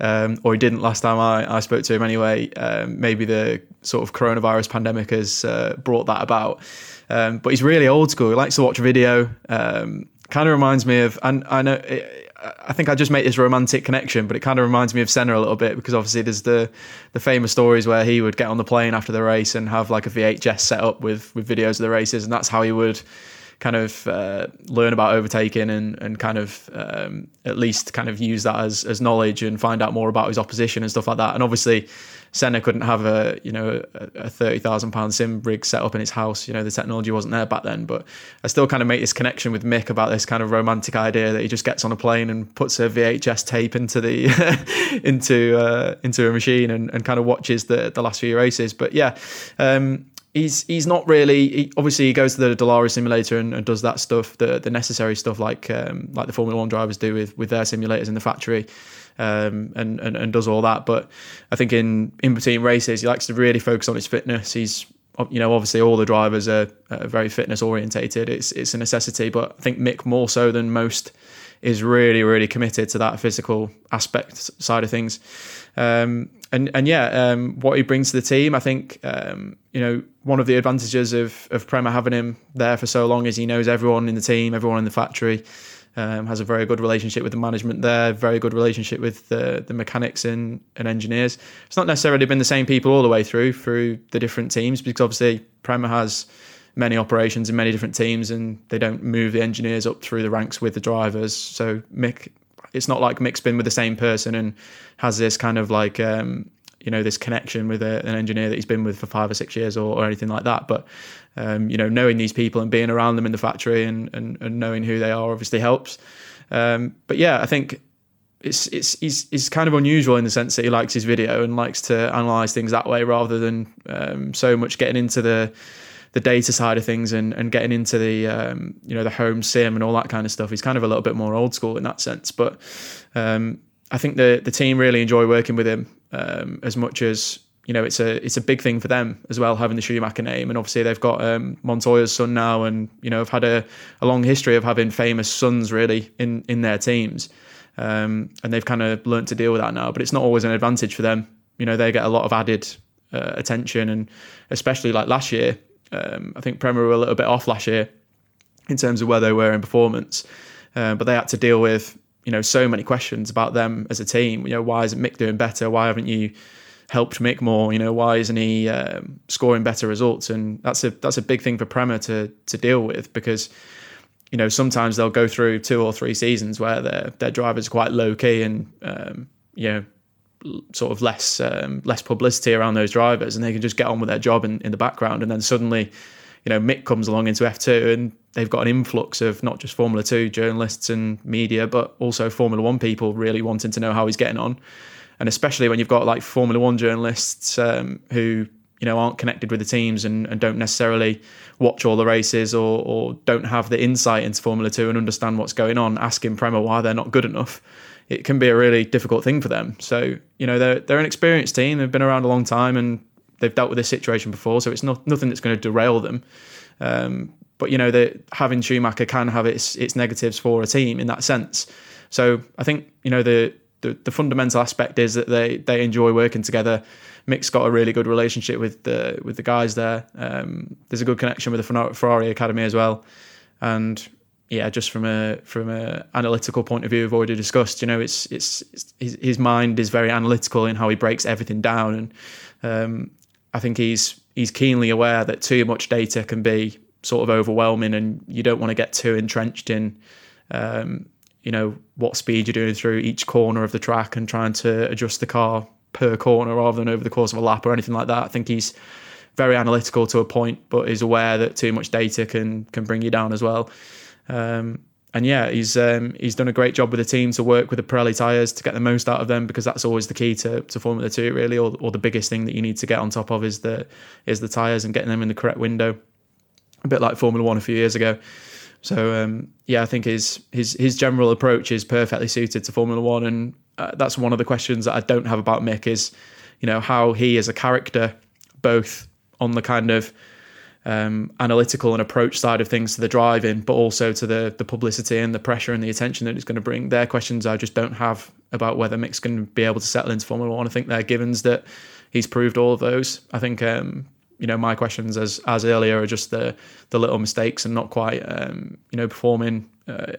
um, 0.01 0.37
or 0.43 0.53
he 0.53 0.59
didn't 0.59 0.81
last 0.81 1.01
time 1.01 1.19
I, 1.19 1.57
I 1.57 1.59
spoke 1.59 1.83
to 1.83 1.93
him 1.93 2.03
anyway. 2.03 2.51
Um, 2.53 2.99
maybe 2.99 3.25
the 3.25 3.61
sort 3.81 4.03
of 4.03 4.13
coronavirus 4.13 4.69
pandemic 4.69 5.11
has 5.11 5.45
uh, 5.45 5.75
brought 5.83 6.05
that 6.07 6.21
about. 6.21 6.61
Um, 7.09 7.39
but 7.39 7.51
he's 7.51 7.63
really 7.63 7.87
old 7.87 8.11
school. 8.11 8.29
He 8.29 8.35
likes 8.35 8.55
to 8.55 8.63
watch 8.63 8.77
video. 8.77 9.29
Um, 9.47 10.09
kind 10.29 10.49
of 10.49 10.53
reminds 10.53 10.85
me 10.85 11.01
of, 11.01 11.19
and 11.23 11.43
I 11.47 11.61
know, 11.61 11.73
it, 11.73 12.25
I 12.67 12.73
think 12.73 12.89
I 12.89 12.95
just 12.95 13.11
made 13.11 13.25
this 13.25 13.37
romantic 13.37 13.85
connection, 13.85 14.27
but 14.27 14.35
it 14.35 14.41
kind 14.41 14.59
of 14.59 14.65
reminds 14.65 14.93
me 14.93 15.01
of 15.01 15.09
Senna 15.09 15.37
a 15.37 15.39
little 15.39 15.55
bit 15.55 15.75
because 15.75 15.93
obviously 15.93 16.21
there's 16.21 16.43
the 16.43 16.69
the 17.13 17.19
famous 17.19 17.51
stories 17.51 17.87
where 17.87 18.03
he 18.03 18.21
would 18.21 18.37
get 18.37 18.47
on 18.47 18.57
the 18.57 18.63
plane 18.63 18.93
after 18.93 19.11
the 19.11 19.23
race 19.23 19.55
and 19.55 19.69
have 19.69 19.89
like 19.89 20.05
a 20.05 20.09
VHS 20.09 20.59
set 20.59 20.81
up 20.81 21.01
with 21.01 21.33
with 21.33 21.47
videos 21.47 21.71
of 21.71 21.77
the 21.79 21.89
races, 21.89 22.23
and 22.23 22.31
that's 22.31 22.47
how 22.47 22.61
he 22.61 22.71
would 22.71 23.01
kind 23.65 23.75
of 23.75 24.05
uh, 24.05 24.45
learn 24.67 24.93
about 24.93 25.15
overtaking 25.15 25.71
and, 25.71 25.99
and 25.99 26.19
kind 26.19 26.37
of 26.37 26.69
um, 26.73 27.27
at 27.45 27.57
least 27.57 27.93
kind 27.93 28.07
of 28.07 28.21
use 28.21 28.43
that 28.43 28.57
as, 28.57 28.83
as 28.85 29.01
knowledge 29.01 29.41
and 29.41 29.59
find 29.59 29.81
out 29.81 29.91
more 29.91 30.07
about 30.07 30.27
his 30.27 30.37
opposition 30.37 30.83
and 30.83 30.91
stuff 30.91 31.07
like 31.07 31.17
that. 31.17 31.33
And 31.33 31.41
obviously, 31.41 31.87
Senna 32.31 32.61
couldn't 32.61 32.81
have 32.81 33.05
a 33.07 33.39
you 33.43 33.51
know 33.51 33.81
a, 33.95 34.25
a 34.25 34.29
thirty 34.29 34.59
thousand 34.59 34.91
pound 34.91 35.15
sim 35.15 35.41
rig 35.41 35.65
set 35.65 35.81
up 35.81 35.95
in 35.95 35.99
his 35.99 36.11
house. 36.11 36.47
You 36.47 36.53
know 36.53 36.63
the 36.63 36.69
technology 36.69 37.09
wasn't 37.09 37.31
there 37.31 37.47
back 37.47 37.63
then. 37.63 37.85
But 37.85 38.05
I 38.43 38.47
still 38.47 38.67
kind 38.67 38.83
of 38.83 38.87
make 38.87 39.01
this 39.01 39.13
connection 39.13 39.51
with 39.51 39.63
Mick 39.63 39.89
about 39.89 40.11
this 40.11 40.27
kind 40.27 40.43
of 40.43 40.51
romantic 40.51 40.95
idea 40.95 41.33
that 41.33 41.41
he 41.41 41.47
just 41.47 41.65
gets 41.65 41.83
on 41.83 41.91
a 41.91 41.95
plane 41.95 42.29
and 42.29 42.53
puts 42.53 42.79
a 42.79 42.87
VHS 42.87 43.47
tape 43.47 43.75
into 43.75 43.99
the 43.99 45.01
into 45.03 45.57
uh, 45.57 45.95
into 46.03 46.29
a 46.29 46.31
machine 46.31 46.69
and, 46.69 46.93
and 46.93 47.03
kind 47.03 47.19
of 47.19 47.25
watches 47.25 47.63
the 47.63 47.89
the 47.89 48.03
last 48.03 48.19
few 48.19 48.37
races. 48.37 48.75
But 48.75 48.93
yeah, 48.93 49.17
um, 49.57 50.05
he's 50.35 50.63
he's 50.63 50.85
not 50.85 51.07
really. 51.07 51.47
He, 51.49 51.71
obviously, 51.77 52.05
he 52.05 52.13
goes 52.13 52.35
to 52.35 52.41
the 52.41 52.55
Dallara 52.55 52.91
simulator 52.91 53.39
and, 53.39 53.55
and, 53.55 53.65
does 53.65 53.81
that 53.81 53.99
stuff, 53.99 54.37
the 54.37 54.59
the 54.59 54.69
necessary 54.69 55.15
stuff 55.15 55.39
like 55.39 55.71
um, 55.71 56.09
like 56.13 56.27
the 56.27 56.33
Formula 56.33 56.59
One 56.59 56.69
drivers 56.69 56.97
do 56.97 57.15
with 57.15 57.35
with 57.37 57.49
their 57.49 57.63
simulators 57.63 58.07
in 58.07 58.13
the 58.13 58.19
factory. 58.19 58.67
Um, 59.17 59.71
and, 59.77 60.01
and 60.01 60.17
and 60.17 60.33
does 60.33 60.45
all 60.45 60.61
that, 60.63 60.85
but 60.85 61.09
I 61.49 61.55
think 61.55 61.71
in 61.71 62.11
in 62.21 62.33
between 62.33 62.61
races 62.61 62.99
he 62.99 63.07
likes 63.07 63.27
to 63.27 63.33
really 63.33 63.59
focus 63.59 63.87
on 63.87 63.95
his 63.95 64.05
fitness. 64.05 64.51
He's 64.51 64.85
you 65.29 65.39
know 65.39 65.53
obviously 65.53 65.79
all 65.79 65.95
the 65.95 66.05
drivers 66.05 66.49
are, 66.49 66.67
are 66.91 67.07
very 67.07 67.29
fitness 67.29 67.61
orientated. 67.61 68.27
It's 68.27 68.51
it's 68.51 68.73
a 68.73 68.77
necessity, 68.77 69.29
but 69.29 69.55
I 69.57 69.61
think 69.61 69.79
Mick 69.79 70.05
more 70.05 70.27
so 70.27 70.51
than 70.51 70.69
most 70.73 71.13
is 71.61 71.81
really 71.81 72.23
really 72.23 72.47
committed 72.47 72.89
to 72.89 72.97
that 72.97 73.21
physical 73.21 73.71
aspect 73.93 74.35
side 74.61 74.83
of 74.83 74.89
things. 74.89 75.21
Um, 75.77 76.29
and 76.51 76.69
and 76.73 76.85
yeah, 76.85 77.05
um, 77.05 77.57
what 77.61 77.77
he 77.77 77.83
brings 77.83 78.11
to 78.11 78.17
the 78.19 78.27
team, 78.27 78.53
I 78.53 78.59
think 78.59 78.99
um, 79.01 79.55
you 79.71 79.79
know 79.79 80.03
one 80.25 80.39
of 80.39 80.47
the 80.47 80.55
advantages 80.55 81.13
of 81.13 81.47
of 81.51 81.65
Prema 81.67 81.91
having 81.91 82.11
him 82.11 82.35
there 82.55 82.75
for 82.75 82.87
so 82.87 83.05
long 83.05 83.25
is 83.25 83.35
he 83.37 83.45
knows 83.45 83.67
everyone 83.67 84.09
in 84.09 84.15
the 84.15 84.21
team, 84.21 84.53
everyone 84.53 84.79
in 84.79 84.85
the 84.85 84.91
factory. 84.91 85.43
Um, 85.97 86.27
has 86.27 86.41
a 86.41 86.43
very 86.43 86.65
good 86.65 86.81
relationship 86.81 87.23
with 87.23 87.31
the 87.31 87.37
management 87.37 87.81
there, 87.81 88.11
very 88.11 88.37
good 88.37 88.53
relationship 88.53 88.99
with 88.99 89.29
the, 89.29 89.63
the 89.65 89.73
mechanics 89.73 90.25
and, 90.25 90.59
and 90.75 90.89
engineers. 90.89 91.37
It's 91.67 91.77
not 91.77 91.87
necessarily 91.87 92.25
been 92.25 92.37
the 92.37 92.43
same 92.43 92.65
people 92.65 92.91
all 92.91 93.01
the 93.01 93.07
way 93.07 93.23
through 93.23 93.53
through 93.53 93.99
the 94.11 94.19
different 94.19 94.51
teams 94.51 94.81
because 94.81 95.01
obviously 95.01 95.39
Prema 95.63 95.87
has 95.87 96.25
many 96.75 96.97
operations 96.97 97.49
in 97.49 97.55
many 97.55 97.71
different 97.71 97.95
teams 97.95 98.29
and 98.29 98.59
they 98.67 98.77
don't 98.77 99.03
move 99.03 99.31
the 99.31 99.41
engineers 99.41 99.87
up 99.87 100.01
through 100.01 100.21
the 100.21 100.29
ranks 100.29 100.59
with 100.59 100.73
the 100.73 100.81
drivers. 100.81 101.33
So 101.33 101.81
Mick 101.95 102.27
it's 102.73 102.89
not 102.89 102.99
like 102.99 103.19
Mick's 103.19 103.39
been 103.39 103.55
with 103.55 103.65
the 103.65 103.71
same 103.71 103.95
person 103.95 104.35
and 104.35 104.53
has 104.97 105.17
this 105.17 105.37
kind 105.37 105.57
of 105.57 105.71
like 105.71 105.97
um, 106.01 106.49
you 106.85 106.91
know 106.91 107.03
this 107.03 107.17
connection 107.17 107.67
with 107.67 107.81
a, 107.81 108.05
an 108.05 108.15
engineer 108.15 108.47
that 108.47 108.55
he's 108.55 108.65
been 108.65 108.83
with 108.83 108.97
for 108.97 109.07
five 109.07 109.29
or 109.29 109.33
six 109.33 109.55
years 109.55 109.75
or, 109.75 109.97
or 109.97 110.05
anything 110.05 110.29
like 110.29 110.43
that. 110.43 110.67
But 110.67 110.85
um, 111.35 111.69
you 111.69 111.77
know, 111.77 111.89
knowing 111.89 112.17
these 112.17 112.31
people 112.31 112.61
and 112.61 112.71
being 112.71 112.89
around 112.89 113.17
them 113.17 113.25
in 113.25 113.31
the 113.31 113.37
factory 113.37 113.83
and 113.83 114.09
and, 114.13 114.37
and 114.39 114.59
knowing 114.59 114.83
who 114.83 114.99
they 114.99 115.11
are 115.11 115.31
obviously 115.31 115.59
helps. 115.59 115.97
Um, 116.51 116.95
but 117.07 117.17
yeah, 117.17 117.41
I 117.41 117.47
think 117.47 117.81
it's 118.41 118.67
it's 118.67 118.97
he's, 118.99 119.27
he's 119.29 119.49
kind 119.49 119.67
of 119.67 119.73
unusual 119.73 120.15
in 120.15 120.23
the 120.23 120.29
sense 120.29 120.55
that 120.55 120.63
he 120.63 120.69
likes 120.69 120.93
his 120.93 121.03
video 121.03 121.43
and 121.43 121.55
likes 121.55 121.81
to 121.81 122.15
analyze 122.15 122.53
things 122.53 122.71
that 122.71 122.87
way 122.87 123.03
rather 123.03 123.39
than 123.39 123.73
um, 123.89 124.33
so 124.33 124.55
much 124.55 124.77
getting 124.77 124.95
into 124.95 125.21
the 125.21 125.51
the 126.11 126.19
data 126.21 126.53
side 126.53 126.77
of 126.77 126.85
things 126.85 127.11
and, 127.11 127.33
and 127.33 127.51
getting 127.51 127.73
into 127.73 127.97
the 127.97 128.27
um, 128.27 128.73
you 128.85 128.95
know 128.95 129.03
the 129.03 129.09
home 129.09 129.41
sim 129.41 129.75
and 129.75 129.83
all 129.83 129.93
that 129.93 130.07
kind 130.07 130.25
of 130.25 130.31
stuff. 130.31 130.51
He's 130.51 130.61
kind 130.61 130.77
of 130.77 130.83
a 130.83 130.87
little 130.87 131.01
bit 131.01 131.15
more 131.15 131.33
old 131.33 131.55
school 131.55 131.75
in 131.75 131.83
that 131.83 131.99
sense, 131.99 132.31
but 132.31 132.61
um, 133.15 133.59
I 133.91 133.97
think 133.97 134.17
the 134.17 134.41
the 134.43 134.51
team 134.51 134.77
really 134.77 135.01
enjoy 135.01 135.27
working 135.27 135.55
with 135.55 135.67
him 135.67 135.87
um, 136.11 136.59
as 136.63 136.75
much 136.75 137.01
as 137.01 137.39
you 137.65 137.73
know 137.73 137.83
it's 137.83 137.99
a 137.99 138.23
it's 138.23 138.37
a 138.37 138.41
big 138.41 138.61
thing 138.61 138.79
for 138.79 138.87
them 138.87 139.19
as 139.29 139.39
well 139.39 139.55
having 139.55 139.75
the 139.75 139.81
Schumacher 139.81 140.23
name. 140.23 140.49
And 140.49 140.57
obviously 140.57 140.83
they've 140.83 140.99
got 140.99 141.23
um, 141.23 141.57
Montoya's 141.63 142.11
son 142.11 142.33
now 142.33 142.63
and 142.63 142.89
you 143.01 143.09
know 143.09 143.19
have 143.19 143.29
had 143.29 143.43
a, 143.43 143.65
a 144.01 144.05
long 144.05 144.23
history 144.23 144.55
of 144.55 144.63
having 144.63 144.91
famous 144.91 145.31
sons 145.31 145.71
really 145.71 146.11
in 146.19 146.43
in 146.47 146.61
their 146.61 146.77
teams. 146.77 147.29
Um, 147.77 148.29
and 148.41 148.53
they've 148.53 148.63
kind 148.63 148.81
of 148.81 149.05
learned 149.05 149.27
to 149.27 149.35
deal 149.35 149.51
with 149.51 149.59
that 149.59 149.73
now 149.73 149.91
but 149.91 150.01
it's 150.01 150.13
not 150.13 150.23
always 150.23 150.43
an 150.43 150.51
advantage 150.51 150.95
for 150.95 151.01
them. 151.01 151.27
You 151.57 151.65
know 151.65 151.77
they 151.77 151.91
get 151.91 152.05
a 152.05 152.09
lot 152.09 152.25
of 152.25 152.33
added 152.33 152.67
uh, 153.13 153.33
attention 153.35 153.89
and 153.89 154.09
especially 154.49 154.91
like 154.91 155.07
last 155.07 155.31
year 155.31 155.57
um, 155.91 156.33
I 156.35 156.41
think 156.41 156.59
Prema 156.59 156.79
were 156.79 156.91
a 156.91 156.97
little 156.97 157.15
bit 157.15 157.25
off 157.27 157.47
last 157.47 157.67
year 157.67 157.89
in 158.69 158.77
terms 158.77 159.01
of 159.01 159.07
where 159.07 159.19
they 159.19 159.31
were 159.31 159.51
in 159.51 159.61
performance. 159.61 160.25
Uh, 160.75 160.95
but 160.95 161.05
they 161.05 161.13
had 161.13 161.27
to 161.29 161.37
deal 161.37 161.61
with 161.61 161.97
you 162.25 162.31
know 162.31 162.41
so 162.41 162.67
many 162.67 162.83
questions 162.83 163.29
about 163.29 163.53
them 163.53 163.87
as 163.89 163.99
a 163.99 164.05
team. 164.05 164.45
You 164.45 164.53
know, 164.53 164.61
why 164.61 164.83
isn't 164.83 164.99
Mick 164.99 165.17
doing 165.17 165.37
better? 165.37 165.69
Why 165.69 165.87
haven't 165.87 166.07
you 166.07 166.33
helped 166.89 167.19
Mick 167.19 167.39
more? 167.39 167.71
You 167.71 167.79
know, 167.79 167.93
why 167.93 168.17
isn't 168.17 168.35
he 168.35 168.67
um, 168.67 169.19
scoring 169.27 169.63
better 169.63 169.87
results? 169.87 170.29
And 170.29 170.61
that's 170.63 170.83
a 170.83 170.89
that's 170.89 171.17
a 171.17 171.21
big 171.21 171.41
thing 171.41 171.57
for 171.57 171.65
Prema 171.65 171.99
to 171.99 172.31
to 172.47 172.57
deal 172.57 172.81
with 172.81 173.13
because 173.13 173.49
you 174.31 174.37
know 174.37 174.49
sometimes 174.49 174.97
they'll 174.97 175.09
go 175.09 175.27
through 175.27 175.59
two 175.59 175.83
or 175.83 175.93
three 175.93 176.13
seasons 176.13 176.59
where 176.59 176.81
their 176.81 177.13
their 177.19 177.31
drivers 177.31 177.69
quite 177.69 177.91
low 177.91 178.15
key 178.15 178.41
and 178.41 178.71
um, 178.81 179.29
you 179.53 179.69
know 179.69 179.85
sort 180.73 180.91
of 180.91 181.01
less 181.01 181.39
um, 181.39 181.81
less 181.85 182.01
publicity 182.01 182.53
around 182.53 182.73
those 182.73 182.91
drivers 182.91 183.35
and 183.35 183.43
they 183.43 183.51
can 183.51 183.61
just 183.61 183.77
get 183.77 183.87
on 183.87 183.99
with 183.99 184.09
their 184.09 184.19
job 184.19 184.45
in, 184.45 184.59
in 184.61 184.71
the 184.71 184.77
background 184.77 185.23
and 185.23 185.31
then 185.31 185.41
suddenly 185.41 185.91
you 186.45 186.51
know 186.51 186.59
Mick 186.59 186.85
comes 186.85 187.07
along 187.07 187.27
into 187.27 187.43
F2 187.43 187.93
and 187.93 188.11
they've 188.33 188.49
got 188.49 188.61
an 188.61 188.67
influx 188.67 189.19
of 189.19 189.41
not 189.41 189.59
just 189.59 189.73
Formula 189.73 190.03
2 190.03 190.29
journalists 190.29 190.89
and 190.89 191.23
media, 191.25 191.65
but 191.65 191.95
also 191.99 192.29
Formula 192.29 192.61
1 192.61 192.77
people 192.79 193.13
really 193.13 193.41
wanting 193.41 193.71
to 193.71 193.79
know 193.79 193.93
how 193.93 194.05
he's 194.05 194.15
getting 194.15 194.37
on. 194.37 194.59
And 195.19 195.27
especially 195.27 195.69
when 195.69 195.79
you've 195.79 195.87
got 195.87 196.05
like 196.05 196.21
Formula 196.21 196.59
1 196.59 196.77
journalists 196.77 197.57
um, 197.57 197.99
who, 198.11 198.45
you 198.79 198.85
know, 198.85 198.99
aren't 198.99 199.17
connected 199.17 199.49
with 199.49 199.59
the 199.59 199.65
teams 199.65 200.05
and, 200.05 200.27
and 200.27 200.39
don't 200.39 200.57
necessarily 200.57 201.21
watch 201.57 201.85
all 201.85 201.95
the 201.95 202.05
races 202.05 202.53
or, 202.53 202.83
or 202.85 203.13
don't 203.25 203.45
have 203.45 203.69
the 203.69 203.81
insight 203.81 204.23
into 204.23 204.41
Formula 204.41 204.69
2 204.69 204.89
and 204.89 204.97
understand 204.97 205.39
what's 205.39 205.53
going 205.53 205.77
on, 205.77 205.97
asking 205.97 206.35
Prema 206.35 206.61
why 206.61 206.81
they're 206.81 206.93
not 206.93 207.09
good 207.09 207.25
enough. 207.25 207.61
It 208.09 208.23
can 208.23 208.37
be 208.37 208.49
a 208.49 208.55
really 208.55 208.83
difficult 208.85 209.23
thing 209.23 209.41
for 209.41 209.47
them. 209.47 209.77
So, 209.79 210.17
you 210.37 210.45
know, 210.45 210.59
they're, 210.59 210.79
they're 210.81 210.99
an 210.99 211.07
experienced 211.07 211.55
team. 211.55 211.79
They've 211.79 211.89
been 211.89 212.03
around 212.03 212.25
a 212.25 212.27
long 212.27 212.43
time 212.43 212.77
and 212.77 213.03
they've 213.39 213.53
dealt 213.53 213.69
with 213.69 213.77
this 213.77 213.89
situation 213.89 214.31
before. 214.31 214.61
So 214.61 214.71
it's 214.71 214.83
not 214.83 215.05
nothing 215.07 215.29
that's 215.29 215.41
going 215.41 215.55
to 215.55 215.61
derail 215.61 215.99
them. 215.99 216.23
Um, 216.79 217.33
but 217.57 217.71
you 217.71 217.77
know 217.77 217.91
that 217.91 218.21
having 218.33 218.61
Schumacher 218.61 219.05
can 219.05 219.27
have 219.27 219.45
its 219.45 219.75
its 219.75 219.95
negatives 219.95 220.37
for 220.37 220.61
a 220.61 220.67
team 220.67 220.99
in 220.99 221.07
that 221.07 221.23
sense. 221.23 221.67
So 222.09 222.41
I 222.57 222.63
think 222.63 222.91
you 223.03 223.11
know 223.11 223.23
the 223.23 223.53
the, 223.81 223.97
the 224.03 224.11
fundamental 224.11 224.61
aspect 224.61 224.99
is 224.99 225.13
that 225.13 225.27
they 225.27 225.57
they 225.57 225.83
enjoy 225.83 226.11
working 226.11 226.41
together. 226.41 226.83
Mick's 227.27 227.49
got 227.49 227.65
a 227.65 227.71
really 227.71 227.93
good 227.93 228.07
relationship 228.07 228.59
with 228.59 228.83
the 228.83 229.19
with 229.23 229.37
the 229.37 229.43
guys 229.43 229.75
there. 229.75 230.05
Um, 230.15 230.75
there's 230.89 231.01
a 231.01 231.05
good 231.05 231.17
connection 231.17 231.51
with 231.51 231.65
the 231.65 231.93
Ferrari 231.93 232.29
Academy 232.29 232.63
as 232.63 232.75
well, 232.75 233.03
and 233.61 234.05
yeah, 234.49 234.69
just 234.69 234.91
from 234.91 235.05
a 235.05 235.37
from 235.43 235.69
a 235.69 236.05
analytical 236.13 236.63
point 236.63 236.85
of 236.85 236.91
view, 236.91 237.03
we've 237.03 237.13
already 237.13 237.35
discussed. 237.35 237.81
You 237.81 237.87
know, 237.87 237.99
it's 237.99 238.25
it's, 238.27 238.61
it's 238.73 238.93
his, 238.99 239.17
his 239.21 239.39
mind 239.39 239.79
is 239.79 239.89
very 239.89 240.11
analytical 240.11 240.65
in 240.65 240.75
how 240.75 240.89
he 240.89 240.95
breaks 240.95 241.25
everything 241.25 241.61
down, 241.61 241.95
and 241.95 242.13
um, 242.63 243.11
I 243.55 243.59
think 243.59 243.77
he's 243.77 244.19
he's 244.35 244.51
keenly 244.51 244.89
aware 244.89 245.23
that 245.23 245.41
too 245.41 245.63
much 245.63 245.87
data 245.87 246.25
can 246.25 246.41
be 246.43 246.77
sort 247.03 247.23
of 247.23 247.29
overwhelming, 247.29 247.93
and 247.93 248.21
you 248.27 248.43
don't 248.43 248.59
want 248.59 248.69
to 248.69 248.75
get 248.75 248.91
too 248.91 249.15
entrenched 249.15 249.69
in, 249.69 249.97
um, 250.51 251.05
you 251.43 251.53
know, 251.53 251.73
what 251.95 252.17
speed 252.17 252.47
you're 252.47 252.53
doing 252.53 252.73
through 252.73 252.97
each 252.97 253.25
corner 253.25 253.63
of 253.63 253.71
the 253.71 253.79
track 253.79 254.17
and 254.17 254.27
trying 254.27 254.51
to 254.51 254.91
adjust 254.91 255.21
the 255.21 255.25
car 255.25 255.65
per 255.93 256.17
corner 256.17 256.53
rather 256.53 256.77
than 256.77 256.89
over 256.89 257.01
the 257.01 257.09
course 257.09 257.31
of 257.31 257.37
a 257.37 257.41
lap 257.41 257.65
or 257.65 257.71
anything 257.71 257.93
like 257.93 258.07
that. 258.07 258.23
I 258.23 258.27
think 258.27 258.49
he's 258.49 258.73
very 259.37 259.55
analytical 259.55 260.05
to 260.07 260.19
a 260.19 260.25
point, 260.25 260.59
but 260.67 260.89
is 260.89 261.01
aware 261.01 261.37
that 261.37 261.55
too 261.55 261.71
much 261.71 261.91
data 261.91 262.25
can 262.25 262.65
can 262.65 262.83
bring 262.83 263.01
you 263.01 263.09
down 263.09 263.31
as 263.31 263.41
well. 263.41 263.69
Um, 264.27 264.79
and 265.15 265.25
yeah, 265.25 265.49
he's 265.49 265.77
um, 265.77 266.13
he's 266.19 266.35
done 266.35 266.49
a 266.49 266.51
great 266.51 266.75
job 266.75 266.91
with 266.91 266.97
the 266.97 267.05
team 267.05 267.31
to 267.31 267.43
work 267.43 267.71
with 267.71 267.77
the 267.77 267.83
Pirelli 267.83 268.15
tires 268.15 268.51
to 268.51 268.61
get 268.61 268.73
the 268.73 268.81
most 268.81 269.07
out 269.07 269.21
of 269.21 269.29
them 269.29 269.47
because 269.47 269.63
that's 269.63 269.85
always 269.85 270.07
the 270.07 270.13
key 270.13 270.35
to, 270.35 270.59
to 270.59 270.77
Formula 270.77 271.09
Two 271.09 271.33
really, 271.33 271.57
or, 271.57 271.73
or 271.79 271.89
the 271.89 271.97
biggest 271.97 272.29
thing 272.29 272.43
that 272.43 272.53
you 272.53 272.61
need 272.61 272.75
to 272.77 272.85
get 272.85 272.99
on 272.99 273.09
top 273.09 273.31
of 273.31 273.45
is 273.45 273.61
the 273.61 273.87
is 274.25 274.41
the 274.41 274.49
tires 274.49 274.83
and 274.83 274.93
getting 274.93 275.07
them 275.09 275.21
in 275.21 275.29
the 275.29 275.33
correct 275.33 275.57
window. 275.57 275.97
A 276.83 276.89
bit 276.89 276.99
like 276.99 277.15
Formula 277.15 277.47
One 277.47 277.55
a 277.55 277.61
few 277.61 277.77
years 277.77 277.95
ago. 277.95 278.19
So 278.81 279.23
um, 279.23 279.47
yeah, 279.67 279.81
I 279.81 279.85
think 279.85 280.03
his 280.03 280.41
his 280.51 280.73
his 280.73 280.97
general 280.97 281.31
approach 281.31 281.71
is 281.71 281.85
perfectly 281.85 282.27
suited 282.27 282.65
to 282.65 282.73
Formula 282.73 283.01
One, 283.01 283.25
and 283.25 283.53
uh, 283.77 283.91
that's 283.95 284.17
one 284.17 284.33
of 284.33 284.37
the 284.37 284.45
questions 284.45 284.83
that 284.83 284.95
I 284.95 284.99
don't 284.99 285.27
have 285.27 285.39
about 285.39 285.61
Mick 285.61 285.87
is, 285.87 286.11
you 286.59 286.65
know, 286.65 286.81
how 286.81 287.13
he 287.13 287.37
as 287.37 287.47
a 287.47 287.53
character, 287.53 288.13
both 288.61 289.07
on 289.39 289.51
the 289.51 289.61
kind 289.61 289.91
of 289.91 290.11
um, 290.85 291.31
analytical 291.39 291.93
and 291.93 292.01
approach 292.01 292.39
side 292.39 292.61
of 292.61 292.67
things 292.67 292.95
to 292.95 293.01
the 293.01 293.07
driving, 293.07 293.61
but 293.61 293.73
also 293.73 294.13
to 294.13 294.27
the 294.27 294.53
the 294.57 294.65
publicity 294.65 295.17
and 295.17 295.33
the 295.33 295.39
pressure 295.39 295.73
and 295.73 295.83
the 295.83 295.89
attention 295.89 296.25
that 296.25 296.35
it's 296.35 296.45
going 296.45 296.55
to 296.55 296.61
bring. 296.61 296.89
Their 296.89 297.07
questions 297.07 297.45
I 297.45 297.57
just 297.57 297.73
don't 297.73 297.93
have 297.93 298.31
about 298.51 298.77
whether 298.77 298.97
Mick's 298.97 299.19
going 299.19 299.37
to 299.37 299.43
be 299.43 299.63
able 299.63 299.79
to 299.79 299.87
settle 299.87 300.11
into 300.11 300.25
Formula 300.25 300.53
One. 300.53 300.65
I 300.65 300.69
think 300.69 300.87
they're 300.87 301.03
givens 301.03 301.41
that 301.41 301.65
he's 302.11 302.27
proved 302.27 302.57
all 302.57 302.73
of 302.73 302.79
those. 302.79 303.21
I 303.33 303.39
think 303.39 303.61
um, 303.61 304.05
you 304.39 304.47
know 304.47 304.57
my 304.57 304.75
questions 304.75 305.17
as 305.17 305.39
as 305.47 305.65
earlier 305.65 306.01
are 306.01 306.07
just 306.07 306.31
the 306.31 306.55
the 306.89 306.99
little 306.99 307.19
mistakes 307.19 307.65
and 307.65 307.73
not 307.73 307.89
quite 307.89 308.19
um, 308.19 308.77
you 308.91 308.97
know 308.97 309.07
performing 309.07 309.69
uh, 309.87 310.13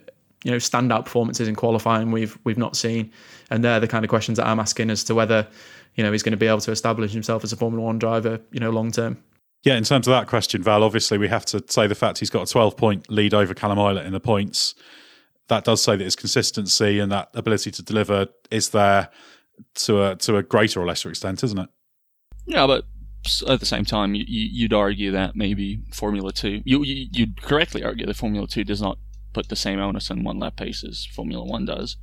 you 0.44 0.50
know 0.50 0.56
standout 0.56 1.04
performances 1.04 1.48
in 1.48 1.54
qualifying 1.54 2.10
we've 2.10 2.38
we've 2.44 2.58
not 2.58 2.76
seen 2.76 3.10
and 3.50 3.64
they're 3.64 3.80
the 3.80 3.88
kind 3.88 4.04
of 4.04 4.08
questions 4.08 4.38
that 4.38 4.46
I'm 4.46 4.60
asking 4.60 4.90
as 4.90 5.04
to 5.04 5.14
whether 5.14 5.46
you 5.94 6.04
know 6.04 6.12
he's 6.12 6.22
going 6.22 6.32
to 6.32 6.36
be 6.38 6.46
able 6.46 6.60
to 6.60 6.70
establish 6.70 7.12
himself 7.12 7.44
as 7.44 7.52
a 7.52 7.56
Formula 7.56 7.84
1 7.84 7.98
driver 7.98 8.40
you 8.52 8.60
know 8.60 8.70
long 8.70 8.90
term 8.90 9.16
yeah 9.64 9.76
in 9.76 9.84
terms 9.84 10.06
of 10.06 10.12
that 10.12 10.26
question 10.26 10.62
Val 10.62 10.82
obviously 10.82 11.18
we 11.18 11.28
have 11.28 11.44
to 11.46 11.62
say 11.68 11.86
the 11.86 11.94
fact 11.94 12.18
he's 12.18 12.30
got 12.30 12.48
a 12.48 12.52
12 12.52 12.76
point 12.76 13.10
lead 13.10 13.34
over 13.34 13.54
Callum 13.54 13.78
Ilott 13.78 14.06
in 14.06 14.12
the 14.12 14.20
points 14.20 14.74
that 15.48 15.64
does 15.64 15.82
say 15.82 15.96
that 15.96 16.04
his 16.04 16.16
consistency 16.16 16.98
and 16.98 17.10
that 17.12 17.30
ability 17.34 17.70
to 17.70 17.82
deliver 17.82 18.26
is 18.50 18.70
there 18.70 19.08
to 19.74 20.02
a 20.02 20.16
to 20.16 20.36
a 20.36 20.42
greater 20.42 20.80
or 20.80 20.86
lesser 20.86 21.08
extent 21.08 21.42
isn't 21.42 21.58
it 21.58 21.68
yeah 22.46 22.66
but 22.66 22.84
at 23.48 23.60
the 23.60 23.66
same 23.66 23.84
time, 23.84 24.14
you, 24.14 24.24
you'd 24.26 24.72
argue 24.72 25.10
that 25.12 25.36
maybe 25.36 25.80
Formula 25.92 26.32
Two, 26.32 26.62
you, 26.64 26.82
you'd 26.84 27.42
correctly 27.42 27.82
argue 27.82 28.06
that 28.06 28.16
Formula 28.16 28.46
Two 28.46 28.64
does 28.64 28.80
not 28.80 28.98
put 29.32 29.48
the 29.48 29.56
same 29.56 29.78
onus 29.78 30.10
on 30.10 30.24
one 30.24 30.38
lap 30.38 30.56
pace 30.56 30.84
as 30.84 31.06
Formula 31.06 31.44
One 31.44 31.64
does. 31.64 31.96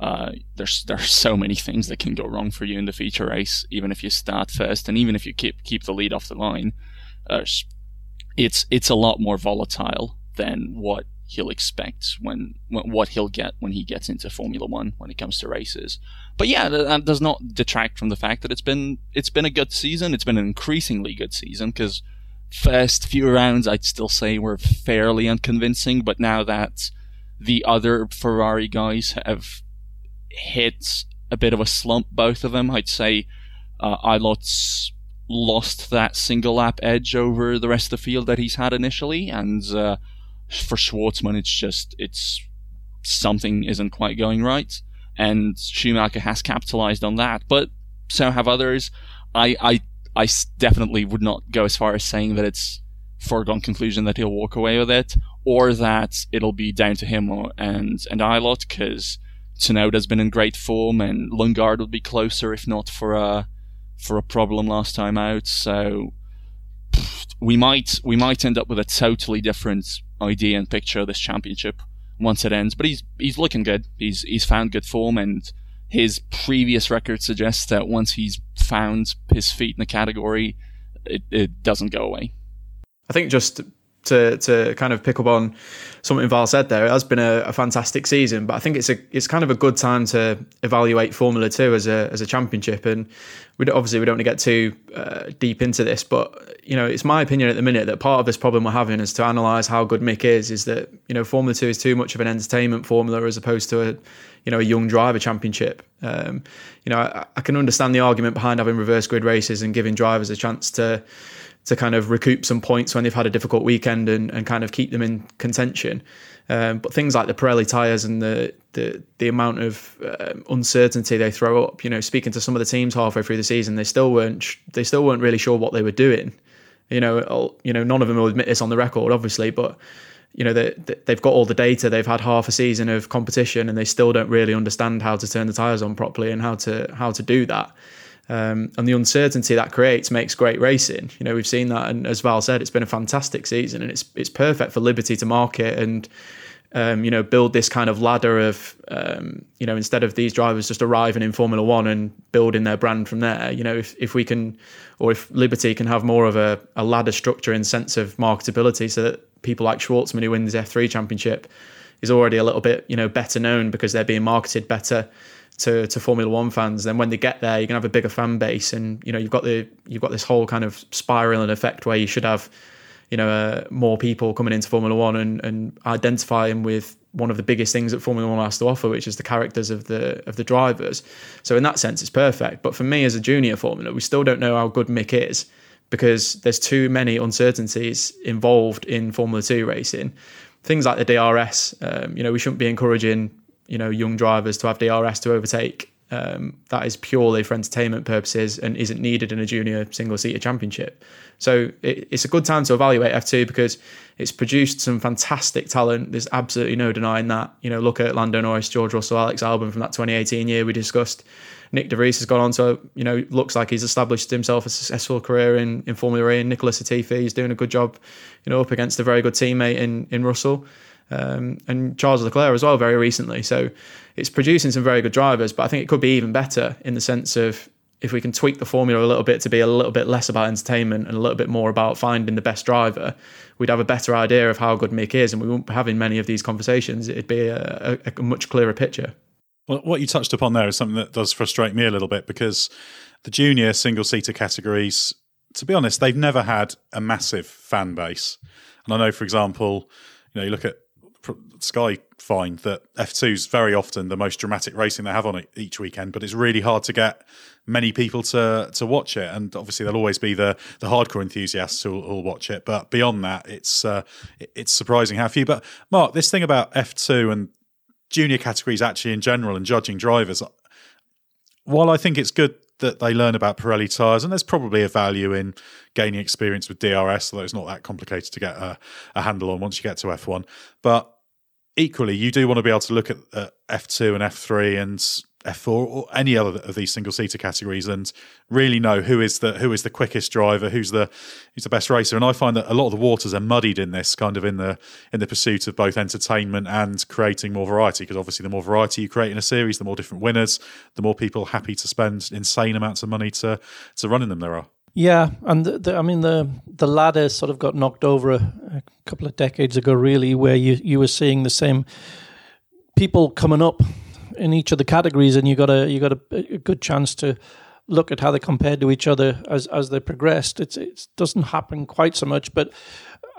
Uh, 0.00 0.32
there's 0.56 0.84
there's 0.84 1.10
so 1.10 1.36
many 1.36 1.54
things 1.54 1.88
that 1.88 1.98
can 1.98 2.14
go 2.14 2.24
wrong 2.24 2.50
for 2.50 2.64
you 2.64 2.78
in 2.78 2.84
the 2.84 2.92
feature 2.92 3.26
race, 3.26 3.66
even 3.70 3.90
if 3.90 4.04
you 4.04 4.10
start 4.10 4.50
first, 4.50 4.88
and 4.88 4.98
even 4.98 5.14
if 5.14 5.26
you 5.26 5.34
keep 5.34 5.62
keep 5.64 5.84
the 5.84 5.94
lead 5.94 6.12
off 6.12 6.28
the 6.28 6.34
line. 6.34 6.72
It's 8.36 8.66
it's 8.70 8.90
a 8.90 8.94
lot 8.94 9.20
more 9.20 9.36
volatile 9.36 10.16
than 10.36 10.74
what 10.76 11.04
he'll 11.28 11.50
expect 11.50 12.16
when, 12.22 12.54
when, 12.68 12.90
what 12.90 13.10
he'll 13.10 13.28
get 13.28 13.52
when 13.60 13.72
he 13.72 13.84
gets 13.84 14.08
into 14.08 14.30
Formula 14.30 14.66
One 14.66 14.94
when 14.96 15.10
it 15.10 15.18
comes 15.18 15.38
to 15.38 15.48
races. 15.48 15.98
But 16.38 16.48
yeah, 16.48 16.68
that 16.70 17.04
does 17.04 17.20
not 17.20 17.54
detract 17.54 17.98
from 17.98 18.08
the 18.08 18.16
fact 18.16 18.42
that 18.42 18.52
it's 18.52 18.62
been 18.62 18.98
it's 19.12 19.30
been 19.30 19.44
a 19.44 19.50
good 19.50 19.72
season. 19.72 20.14
It's 20.14 20.24
been 20.24 20.38
an 20.38 20.46
increasingly 20.46 21.14
good 21.14 21.34
season 21.34 21.70
because 21.70 22.02
first 22.50 23.06
few 23.06 23.30
rounds 23.30 23.68
I'd 23.68 23.84
still 23.84 24.08
say 24.08 24.38
were 24.38 24.56
fairly 24.56 25.28
unconvincing, 25.28 26.00
but 26.00 26.18
now 26.18 26.42
that 26.44 26.90
the 27.38 27.64
other 27.66 28.08
Ferrari 28.10 28.68
guys 28.68 29.14
have 29.26 29.62
hit 30.30 31.04
a 31.30 31.36
bit 31.36 31.52
of 31.52 31.60
a 31.60 31.66
slump, 31.66 32.06
both 32.10 32.42
of 32.42 32.52
them, 32.52 32.70
I'd 32.70 32.88
say 32.88 33.26
uh, 33.80 33.96
Ilott's 34.02 34.92
lost 35.28 35.90
that 35.90 36.16
single 36.16 36.54
lap 36.54 36.80
edge 36.82 37.14
over 37.14 37.58
the 37.58 37.68
rest 37.68 37.86
of 37.86 37.90
the 37.98 38.02
field 38.02 38.26
that 38.26 38.38
he's 38.38 38.56
had 38.56 38.72
initially, 38.72 39.28
and 39.28 39.62
uh, 39.74 39.96
for 40.48 40.76
Shwartzman, 40.76 41.36
it's 41.36 41.50
just 41.50 41.94
it's 41.98 42.42
something 43.02 43.64
isn't 43.64 43.90
quite 43.90 44.18
going 44.18 44.42
right, 44.42 44.80
and 45.16 45.58
Schumacher 45.58 46.20
has 46.20 46.42
capitalized 46.42 47.04
on 47.04 47.16
that. 47.16 47.42
But 47.48 47.70
so 48.08 48.30
have 48.30 48.48
others. 48.48 48.90
I 49.34 49.56
I 49.60 49.80
I 50.16 50.28
definitely 50.58 51.04
would 51.04 51.22
not 51.22 51.50
go 51.50 51.64
as 51.64 51.76
far 51.76 51.94
as 51.94 52.04
saying 52.04 52.34
that 52.36 52.44
it's 52.44 52.82
foregone 53.18 53.60
conclusion 53.60 54.04
that 54.04 54.16
he'll 54.16 54.30
walk 54.30 54.56
away 54.56 54.78
with 54.78 54.90
it, 54.90 55.14
or 55.44 55.74
that 55.74 56.26
it'll 56.32 56.52
be 56.52 56.72
down 56.72 56.94
to 56.96 57.06
him 57.06 57.30
or, 57.30 57.52
and 57.58 58.00
and 58.10 58.20
Ilott, 58.20 58.66
because 58.68 59.18
Tsunoda's 59.58 60.06
been 60.06 60.20
in 60.20 60.30
great 60.30 60.56
form, 60.56 61.00
and 61.00 61.30
Lundgaard 61.30 61.78
would 61.78 61.90
be 61.90 62.00
closer 62.00 62.54
if 62.54 62.66
not 62.66 62.88
for 62.88 63.14
a 63.14 63.48
for 63.98 64.16
a 64.16 64.22
problem 64.22 64.66
last 64.66 64.94
time 64.94 65.18
out. 65.18 65.46
So 65.46 66.12
we 67.40 67.56
might 67.56 68.00
we 68.02 68.16
might 68.16 68.44
end 68.44 68.58
up 68.58 68.68
with 68.68 68.78
a 68.78 68.84
totally 68.84 69.40
different 69.40 69.86
idea 70.20 70.58
and 70.58 70.68
picture 70.68 71.00
of 71.00 71.06
this 71.06 71.18
championship 71.18 71.82
once 72.18 72.44
it 72.44 72.52
ends. 72.52 72.74
But 72.74 72.86
he's 72.86 73.02
he's 73.18 73.38
looking 73.38 73.62
good. 73.62 73.86
He's 73.96 74.22
he's 74.22 74.44
found 74.44 74.72
good 74.72 74.86
form, 74.86 75.18
and 75.18 75.50
his 75.88 76.20
previous 76.30 76.90
record 76.90 77.22
suggests 77.22 77.66
that 77.66 77.88
once 77.88 78.12
he's 78.12 78.40
found 78.56 79.14
his 79.32 79.50
feet 79.52 79.76
in 79.76 79.80
the 79.80 79.86
category, 79.86 80.56
it, 81.04 81.22
it 81.30 81.62
doesn't 81.62 81.92
go 81.92 82.02
away. 82.02 82.32
I 83.08 83.12
think 83.12 83.30
just 83.30 83.60
to 84.08 84.36
to 84.38 84.74
kind 84.74 84.92
of 84.92 85.02
pick 85.02 85.18
up 85.18 85.26
on 85.26 85.54
something 86.02 86.28
Val 86.28 86.46
said 86.46 86.68
there. 86.68 86.86
It 86.86 86.90
has 86.90 87.04
been 87.04 87.18
a, 87.18 87.42
a, 87.42 87.52
fantastic 87.52 88.06
season, 88.06 88.46
but 88.46 88.54
I 88.54 88.58
think 88.58 88.76
it's 88.76 88.88
a 88.88 88.98
it's 89.10 89.26
kind 89.26 89.44
of 89.44 89.50
a 89.50 89.54
good 89.54 89.76
time 89.76 90.04
to 90.06 90.38
evaluate 90.62 91.14
Formula 91.14 91.48
Two 91.48 91.74
as 91.74 91.86
a 91.86 92.08
as 92.12 92.20
a 92.20 92.26
championship. 92.26 92.86
And 92.86 93.08
we 93.58 93.68
obviously 93.70 94.00
we 94.00 94.06
don't 94.06 94.14
want 94.14 94.20
to 94.20 94.24
get 94.24 94.38
too 94.38 94.74
uh, 94.94 95.30
deep 95.38 95.62
into 95.62 95.84
this, 95.84 96.04
but 96.04 96.56
you 96.64 96.76
know 96.76 96.86
it's 96.86 97.04
my 97.04 97.22
opinion 97.22 97.48
at 97.48 97.56
the 97.56 97.62
minute 97.62 97.86
that 97.86 97.98
part 97.98 98.20
of 98.20 98.26
this 98.26 98.36
problem 98.36 98.64
we're 98.64 98.70
having 98.70 99.00
is 99.00 99.12
to 99.14 99.28
analyse 99.28 99.66
how 99.66 99.84
good 99.84 100.00
Mick 100.00 100.24
is. 100.24 100.50
Is 100.50 100.64
that 100.64 100.92
you 101.08 101.14
know 101.14 101.24
Formula 101.24 101.54
Two 101.54 101.68
is 101.68 101.78
too 101.78 101.96
much 101.96 102.14
of 102.14 102.20
an 102.20 102.26
entertainment 102.26 102.86
formula 102.86 103.24
as 103.24 103.36
opposed 103.36 103.70
to 103.70 103.82
a 103.82 103.96
you 104.44 104.50
know 104.50 104.58
a 104.58 104.64
young 104.64 104.88
driver 104.88 105.18
championship. 105.18 105.82
Um, 106.02 106.42
you 106.84 106.90
know 106.90 106.98
I, 106.98 107.26
I 107.36 107.40
can 107.40 107.56
understand 107.56 107.94
the 107.94 108.00
argument 108.00 108.34
behind 108.34 108.60
having 108.60 108.76
reverse 108.76 109.06
grid 109.06 109.24
races 109.24 109.62
and 109.62 109.74
giving 109.74 109.94
drivers 109.94 110.30
a 110.30 110.36
chance 110.36 110.70
to 110.72 111.02
to 111.68 111.76
kind 111.76 111.94
of 111.94 112.08
recoup 112.10 112.46
some 112.46 112.62
points 112.62 112.94
when 112.94 113.04
they've 113.04 113.12
had 113.12 113.26
a 113.26 113.30
difficult 113.30 113.62
weekend 113.62 114.08
and, 114.08 114.30
and 114.30 114.46
kind 114.46 114.64
of 114.64 114.72
keep 114.72 114.90
them 114.90 115.02
in 115.02 115.22
contention. 115.36 116.02
Um, 116.48 116.78
but 116.78 116.94
things 116.94 117.14
like 117.14 117.26
the 117.26 117.34
Pirelli 117.34 117.68
tyres 117.68 118.06
and 118.06 118.22
the, 118.22 118.54
the 118.72 119.02
the 119.18 119.28
amount 119.28 119.60
of 119.60 119.96
uh, 120.02 120.32
uncertainty 120.48 121.18
they 121.18 121.30
throw 121.30 121.62
up, 121.62 121.84
you 121.84 121.90
know, 121.90 122.00
speaking 122.00 122.32
to 122.32 122.40
some 122.40 122.56
of 122.56 122.60
the 122.60 122.64
teams 122.64 122.94
halfway 122.94 123.22
through 123.22 123.36
the 123.36 123.42
season, 123.42 123.74
they 123.74 123.84
still 123.84 124.12
weren't 124.12 124.56
they 124.72 124.82
still 124.82 125.04
weren't 125.04 125.20
really 125.20 125.36
sure 125.36 125.58
what 125.58 125.74
they 125.74 125.82
were 125.82 125.92
doing. 125.92 126.32
You 126.88 127.00
know, 127.00 127.54
you 127.64 127.74
know, 127.74 127.84
none 127.84 128.00
of 128.00 128.08
them 128.08 128.16
will 128.16 128.28
admit 128.28 128.46
this 128.46 128.62
on 128.62 128.70
the 128.70 128.76
record, 128.78 129.12
obviously, 129.12 129.50
but 129.50 129.76
you 130.34 130.44
know 130.44 130.54
they, 130.54 130.74
they've 131.04 131.20
got 131.20 131.32
all 131.32 131.44
the 131.44 131.54
data 131.54 131.90
they've 131.90 132.06
had 132.06 132.20
half 132.20 132.48
a 132.48 132.52
season 132.52 132.88
of 132.88 133.08
competition 133.08 133.68
and 133.68 133.76
they 133.76 133.84
still 133.84 134.12
don't 134.12 134.28
really 134.28 134.54
understand 134.54 135.02
how 135.02 135.16
to 135.16 135.26
turn 135.26 135.46
the 135.46 135.52
tires 135.52 135.82
on 135.82 135.94
properly 135.94 136.30
and 136.30 136.40
how 136.40 136.54
to 136.54 136.88
how 136.94 137.10
to 137.10 137.22
do 137.22 137.44
that 137.46 137.72
um, 138.28 138.70
and 138.76 138.86
the 138.86 138.92
uncertainty 138.92 139.54
that 139.54 139.72
creates 139.72 140.10
makes 140.10 140.34
great 140.34 140.60
racing. 140.60 141.10
You 141.18 141.24
know, 141.24 141.34
we've 141.34 141.46
seen 141.46 141.68
that, 141.68 141.88
and 141.88 142.06
as 142.06 142.20
Val 142.20 142.42
said, 142.42 142.60
it's 142.60 142.70
been 142.70 142.82
a 142.82 142.86
fantastic 142.86 143.46
season, 143.46 143.80
and 143.82 143.90
it's 143.90 144.04
it's 144.14 144.28
perfect 144.28 144.72
for 144.72 144.80
Liberty 144.80 145.16
to 145.16 145.26
market 145.26 145.78
and 145.78 146.08
um, 146.74 147.04
you 147.04 147.10
know 147.10 147.22
build 147.22 147.54
this 147.54 147.68
kind 147.68 147.88
of 147.88 148.02
ladder 148.02 148.38
of 148.38 148.76
um, 148.88 149.44
you 149.58 149.66
know 149.66 149.76
instead 149.76 150.04
of 150.04 150.14
these 150.14 150.32
drivers 150.32 150.68
just 150.68 150.82
arriving 150.82 151.22
in 151.22 151.32
Formula 151.32 151.62
One 151.62 151.86
and 151.86 152.12
building 152.32 152.64
their 152.64 152.76
brand 152.76 153.08
from 153.08 153.20
there. 153.20 153.50
You 153.50 153.64
know, 153.64 153.74
if 153.74 153.94
if 153.98 154.14
we 154.14 154.24
can, 154.24 154.58
or 154.98 155.10
if 155.10 155.30
Liberty 155.30 155.74
can 155.74 155.86
have 155.86 156.04
more 156.04 156.26
of 156.26 156.36
a, 156.36 156.60
a 156.76 156.84
ladder 156.84 157.12
structure 157.12 157.52
in 157.52 157.64
sense 157.64 157.96
of 157.96 158.16
marketability, 158.16 158.90
so 158.90 159.02
that 159.04 159.42
people 159.42 159.64
like 159.64 159.78
Shwartzman 159.78 160.22
who 160.22 160.30
wins 160.30 160.52
the 160.52 160.58
F3 160.58 160.90
championship 160.90 161.46
is 162.02 162.10
already 162.10 162.36
a 162.36 162.44
little 162.44 162.60
bit 162.60 162.84
you 162.88 162.96
know 162.96 163.08
better 163.08 163.40
known 163.40 163.70
because 163.70 163.92
they're 163.92 164.04
being 164.04 164.22
marketed 164.22 164.68
better 164.68 165.08
to, 165.58 165.86
to 165.86 166.00
Formula 166.00 166.30
One 166.30 166.50
fans. 166.50 166.84
Then 166.84 166.98
when 166.98 167.10
they 167.10 167.16
get 167.16 167.40
there, 167.40 167.58
you're 167.58 167.66
gonna 167.66 167.78
have 167.78 167.84
a 167.84 167.88
bigger 167.88 168.08
fan 168.08 168.38
base, 168.38 168.72
and 168.72 169.02
you 169.04 169.12
know 169.12 169.18
you've 169.18 169.30
got 169.30 169.44
the 169.44 169.66
you've 169.86 170.02
got 170.02 170.10
this 170.10 170.22
whole 170.22 170.46
kind 170.46 170.64
of 170.64 170.84
spiraling 170.90 171.50
effect 171.50 171.86
where 171.86 171.96
you 171.96 172.06
should 172.06 172.24
have 172.24 172.48
you 173.10 173.16
know 173.16 173.28
uh, 173.28 173.64
more 173.70 173.98
people 173.98 174.34
coming 174.34 174.52
into 174.52 174.68
Formula 174.68 174.94
One 174.94 175.16
and, 175.16 175.44
and 175.44 175.78
identifying 175.86 176.62
with 176.62 176.96
one 177.12 177.30
of 177.30 177.36
the 177.36 177.42
biggest 177.42 177.72
things 177.72 177.92
that 177.92 178.00
Formula 178.00 178.28
One 178.28 178.44
has 178.44 178.58
to 178.58 178.68
offer, 178.68 178.88
which 178.88 179.08
is 179.08 179.16
the 179.16 179.22
characters 179.22 179.70
of 179.70 179.84
the 179.84 180.22
of 180.28 180.36
the 180.36 180.44
drivers. 180.44 181.02
So 181.42 181.56
in 181.56 181.62
that 181.64 181.78
sense, 181.78 182.00
it's 182.00 182.10
perfect. 182.10 182.62
But 182.62 182.74
for 182.74 182.84
me 182.84 183.04
as 183.04 183.14
a 183.14 183.20
junior 183.20 183.56
Formula, 183.56 183.92
we 183.92 184.00
still 184.00 184.24
don't 184.24 184.40
know 184.40 184.56
how 184.56 184.68
good 184.68 184.88
Mick 184.88 185.12
is 185.12 185.46
because 185.90 186.34
there's 186.42 186.58
too 186.58 186.88
many 186.90 187.16
uncertainties 187.16 188.12
involved 188.24 188.84
in 188.84 189.12
Formula 189.12 189.42
Two 189.42 189.66
racing. 189.66 190.12
Things 190.64 190.84
like 190.84 190.98
the 190.98 191.04
DRS, 191.04 191.74
um, 191.80 192.16
you 192.16 192.22
know, 192.22 192.32
we 192.32 192.38
shouldn't 192.38 192.58
be 192.58 192.66
encouraging 192.66 193.30
you 193.68 193.78
know 193.78 193.90
young 193.90 194.16
drivers 194.16 194.58
to 194.58 194.66
have 194.66 194.78
DRS 194.78 195.20
to 195.20 195.32
overtake. 195.32 195.92
Um, 196.10 196.56
that 196.70 196.86
is 196.86 196.96
purely 196.96 197.42
for 197.42 197.52
entertainment 197.52 198.06
purposes 198.06 198.58
and 198.58 198.78
isn't 198.78 198.98
needed 198.98 199.30
in 199.30 199.38
a 199.38 199.44
junior 199.44 199.86
single 199.92 200.16
seater 200.16 200.38
championship. 200.38 201.04
So 201.36 201.70
it, 201.82 202.08
it's 202.10 202.24
a 202.24 202.28
good 202.28 202.46
time 202.46 202.64
to 202.64 202.74
evaluate 202.74 203.12
F2 203.12 203.46
because 203.46 203.76
it's 204.16 204.32
produced 204.32 204.80
some 204.80 205.00
fantastic 205.00 205.68
talent. 205.68 206.12
There's 206.12 206.26
absolutely 206.32 206.76
no 206.76 206.92
denying 206.92 207.28
that. 207.28 207.52
You 207.60 207.68
know, 207.68 207.80
look 207.80 208.00
at 208.00 208.14
Lando 208.14 208.40
Norris, 208.40 208.70
George 208.70 208.94
Russell, 208.94 209.18
Alex 209.18 209.42
Albon 209.42 209.70
from 209.70 209.80
that 209.80 209.92
2018 209.92 210.48
year 210.48 210.64
we 210.64 210.72
discussed. 210.72 211.24
Nyck 211.74 211.90
de 211.90 211.96
Vries 211.96 212.18
has 212.18 212.24
gone 212.24 212.40
on 212.40 212.52
to, 212.52 212.80
you 212.94 213.04
know, 213.04 213.22
looks 213.28 213.54
like 213.54 213.68
he's 213.68 213.82
established 213.82 214.30
himself 214.30 214.64
a 214.64 214.70
successful 214.70 215.20
career 215.20 215.58
in, 215.58 215.82
in 215.86 215.94
Formula 215.94 216.30
E. 216.30 216.40
And 216.40 216.48
Nicholas 216.48 216.80
Latifi 216.80 217.26
is 217.26 217.34
doing 217.34 217.50
a 217.50 217.54
good 217.54 217.70
job, 217.70 217.98
you 218.46 218.50
know, 218.50 218.62
up 218.62 218.70
against 218.70 218.98
a 218.98 219.02
very 219.02 219.20
good 219.20 219.34
teammate 219.34 219.76
in, 219.76 220.06
in 220.10 220.24
Russell 220.24 220.64
um, 221.10 221.58
and 221.66 221.98
Charles 221.98 222.22
Leclerc 222.22 222.54
as 222.54 222.62
well 222.62 222.76
very 222.76 222.96
recently. 222.96 223.42
So 223.42 223.70
it's 224.16 224.30
producing 224.30 224.70
some 224.70 224.82
very 224.82 225.02
good 225.02 225.12
drivers, 225.12 225.52
but 225.52 225.62
I 225.64 225.68
think 225.68 225.82
it 225.82 225.88
could 225.88 226.00
be 226.00 226.16
even 226.16 226.32
better 226.32 226.76
in 226.84 226.94
the 226.94 227.00
sense 227.00 227.36
of 227.36 227.68
if 228.00 228.12
we 228.12 228.20
can 228.20 228.30
tweak 228.30 228.58
the 228.58 228.64
formula 228.64 229.04
a 229.04 229.06
little 229.06 229.24
bit 229.24 229.40
to 229.40 229.48
be 229.48 229.60
a 229.60 229.66
little 229.66 229.90
bit 229.90 230.06
less 230.06 230.28
about 230.28 230.46
entertainment 230.46 231.08
and 231.08 231.16
a 231.16 231.20
little 231.20 231.36
bit 231.36 231.48
more 231.48 231.68
about 231.68 231.98
finding 231.98 232.36
the 232.36 232.42
best 232.42 232.64
driver, 232.64 233.14
we'd 233.58 233.68
have 233.68 233.80
a 233.80 233.84
better 233.84 234.14
idea 234.14 234.48
of 234.50 234.58
how 234.58 234.76
good 234.76 234.90
Mick 234.90 235.14
is, 235.14 235.32
and 235.32 235.42
we 235.42 235.48
won't 235.48 235.66
be 235.66 235.74
having 235.74 235.98
many 235.98 236.18
of 236.18 236.26
these 236.26 236.42
conversations. 236.42 237.08
It'd 237.08 237.26
be 237.26 237.48
a, 237.48 237.98
a, 238.04 238.12
a 238.16 238.22
much 238.22 238.48
clearer 238.48 238.72
picture. 238.72 239.14
Well, 239.66 239.80
what 239.82 240.00
you 240.00 240.06
touched 240.06 240.32
upon 240.32 240.52
there 240.52 240.68
is 240.68 240.76
something 240.76 240.96
that 240.96 241.12
does 241.12 241.32
frustrate 241.32 241.74
me 241.74 241.84
a 241.84 241.90
little 241.90 242.08
bit 242.08 242.26
because 242.26 242.70
the 243.24 243.30
junior 243.30 243.72
single 243.72 244.04
seater 244.04 244.32
categories, 244.32 245.14
to 245.54 245.66
be 245.66 245.74
honest, 245.74 246.00
they've 246.00 246.16
never 246.16 246.42
had 246.42 246.76
a 246.92 247.00
massive 247.00 247.46
fan 247.46 247.94
base. 247.94 248.38
And 248.86 248.94
I 248.94 248.98
know, 248.98 249.12
for 249.12 249.24
example, 249.24 249.90
you 250.32 250.40
know, 250.40 250.44
you 250.44 250.50
look 250.50 250.64
at 250.64 250.76
Sky 251.60 251.98
find 252.18 252.58
that 252.60 252.82
F2 252.94 253.32
is 253.32 253.46
very 253.46 253.74
often 253.74 254.08
the 254.08 254.16
most 254.16 254.38
dramatic 254.38 254.76
racing 254.76 255.04
they 255.04 255.10
have 255.10 255.26
on 255.26 255.36
it 255.36 255.50
each 255.56 255.80
weekend, 255.80 256.12
but 256.12 256.22
it's 256.22 256.34
really 256.34 256.60
hard 256.60 256.82
to 256.84 256.92
get 256.92 257.22
many 257.66 257.92
people 257.92 258.22
to 258.22 258.70
to 258.72 258.86
watch 258.86 259.16
it. 259.16 259.32
And 259.32 259.54
obviously, 259.56 259.84
there'll 259.84 259.98
always 259.98 260.18
be 260.18 260.34
the 260.34 260.56
the 260.80 260.88
hardcore 260.88 261.22
enthusiasts 261.22 261.82
who'll, 261.82 262.22
watch 262.22 262.50
it. 262.50 262.64
But 262.64 262.90
beyond 262.90 263.24
that, 263.24 263.48
it's 263.48 263.84
uh, 263.84 264.02
it's 264.38 264.72
surprising 264.72 265.16
how 265.18 265.28
few. 265.28 265.44
But 265.44 265.64
Mark, 265.90 266.12
this 266.12 266.30
thing 266.30 266.42
about 266.42 266.72
F2 266.74 267.32
and 267.32 267.48
junior 268.10 268.38
categories 268.38 268.82
actually 268.82 269.12
in 269.12 269.20
general 269.20 269.56
and 269.56 269.64
judging 269.64 269.98
drivers, 269.98 270.42
while 271.64 271.90
I 271.90 271.96
think 271.96 272.18
it's 272.18 272.30
good 272.30 272.54
that 272.78 273.00
they 273.00 273.12
learn 273.12 273.34
about 273.34 273.56
Pirelli 273.56 273.94
tyres, 273.94 274.24
and 274.24 274.32
there's 274.32 274.42
probably 274.42 274.82
a 274.82 274.88
value 274.88 275.32
in 275.32 275.54
gaining 275.94 276.20
experience 276.20 276.68
with 276.68 276.78
DRS, 276.78 277.32
although 277.32 277.44
it's 277.44 277.54
not 277.54 277.66
that 277.66 277.82
complicated 277.82 278.32
to 278.32 278.40
get 278.40 278.56
a, 278.56 278.78
a 279.16 279.22
handle 279.22 279.50
on 279.50 279.60
once 279.60 279.78
you 279.78 279.82
get 279.82 279.96
to 279.98 280.08
F1. 280.08 280.44
But 280.82 281.12
equally, 281.78 282.16
you 282.16 282.30
do 282.30 282.46
want 282.46 282.58
to 282.58 282.62
be 282.62 282.70
able 282.70 282.80
to 282.80 282.92
look 282.92 283.10
at 283.10 283.16
uh, 283.32 283.48
F2 283.70 284.14
and 284.14 284.22
F3 284.22 284.82
and 284.82 284.98
F4 285.44 285.68
or 285.68 286.06
any 286.12 286.36
other 286.36 286.58
of 286.60 286.74
these 286.74 286.92
single 286.92 287.12
seater 287.12 287.38
categories 287.38 287.86
and 287.86 288.12
really 288.50 288.80
know 288.80 289.00
who 289.00 289.20
is 289.20 289.38
the 289.38 289.54
who 289.54 289.72
is 289.72 289.84
the 289.84 289.90
quickest 289.90 290.32
driver, 290.32 290.68
who's 290.68 290.90
the 290.90 291.08
who's 291.54 291.62
the 291.62 291.70
best 291.70 291.88
racer. 291.88 292.16
And 292.16 292.24
I 292.24 292.32
find 292.32 292.56
that 292.56 292.70
a 292.70 292.74
lot 292.74 292.86
of 292.86 292.92
the 292.92 292.98
waters 292.98 293.32
are 293.32 293.40
muddied 293.40 293.78
in 293.78 293.92
this 293.92 294.16
kind 294.16 294.36
of 294.36 294.44
in 294.44 294.56
the 294.56 294.78
in 295.12 295.20
the 295.20 295.26
pursuit 295.26 295.68
of 295.68 295.76
both 295.76 295.96
entertainment 295.96 296.66
and 296.66 297.06
creating 297.08 297.52
more 297.52 297.66
variety. 297.66 298.04
Because 298.04 298.16
obviously, 298.16 298.42
the 298.42 298.50
more 298.50 298.62
variety 298.62 299.02
you 299.02 299.08
create 299.08 299.30
in 299.30 299.38
a 299.38 299.42
series, 299.42 299.78
the 299.78 299.84
more 299.84 299.96
different 299.96 300.22
winners, 300.22 300.58
the 300.96 301.02
more 301.02 301.14
people 301.14 301.46
happy 301.46 301.76
to 301.76 301.88
spend 301.88 302.30
insane 302.32 302.74
amounts 302.74 303.02
of 303.02 303.08
money 303.08 303.30
to 303.30 303.60
to 303.96 304.08
run 304.08 304.22
in 304.22 304.28
them 304.28 304.40
there 304.40 304.56
are. 304.56 304.66
Yeah, 304.94 305.30
and 305.42 305.64
the, 305.64 305.78
the, 305.78 305.96
I 305.96 306.02
mean 306.02 306.20
the 306.22 306.48
the 306.66 306.86
ladder 306.86 307.28
sort 307.28 307.50
of 307.50 307.58
got 307.58 307.74
knocked 307.74 308.04
over 308.04 308.30
a, 308.30 308.36
a, 308.72 308.82
couple 309.06 309.26
of 309.26 309.36
decades 309.36 309.76
ago, 309.76 309.92
really, 309.92 310.34
where 310.34 310.56
you 310.56 310.78
you 310.82 310.98
were 310.98 311.08
seeing 311.08 311.42
the 311.42 311.50
same 311.50 311.84
people 312.96 313.30
coming 313.30 313.62
up 313.62 313.80
in 314.36 314.52
each 314.52 314.72
of 314.72 314.78
the 314.78 314.84
categories, 314.84 315.36
and 315.36 315.46
you 315.46 315.54
got 315.54 315.70
a 315.70 315.90
you 315.90 316.00
got 316.00 316.12
a, 316.12 316.54
a 316.54 316.58
good 316.58 316.80
chance 316.80 317.14
to 317.16 317.36
look 317.86 318.12
at 318.12 318.20
how 318.20 318.30
they 318.30 318.38
compared 318.38 318.80
to 318.80 318.90
each 318.90 319.06
other 319.06 319.42
as 319.48 319.66
as 319.68 319.90
they 319.90 320.00
progressed. 320.00 320.60
It's 320.60 320.76
it 320.76 321.06
doesn't 321.16 321.44
happen 321.44 321.86
quite 321.86 322.16
so 322.16 322.26
much, 322.26 322.52
but 322.54 322.72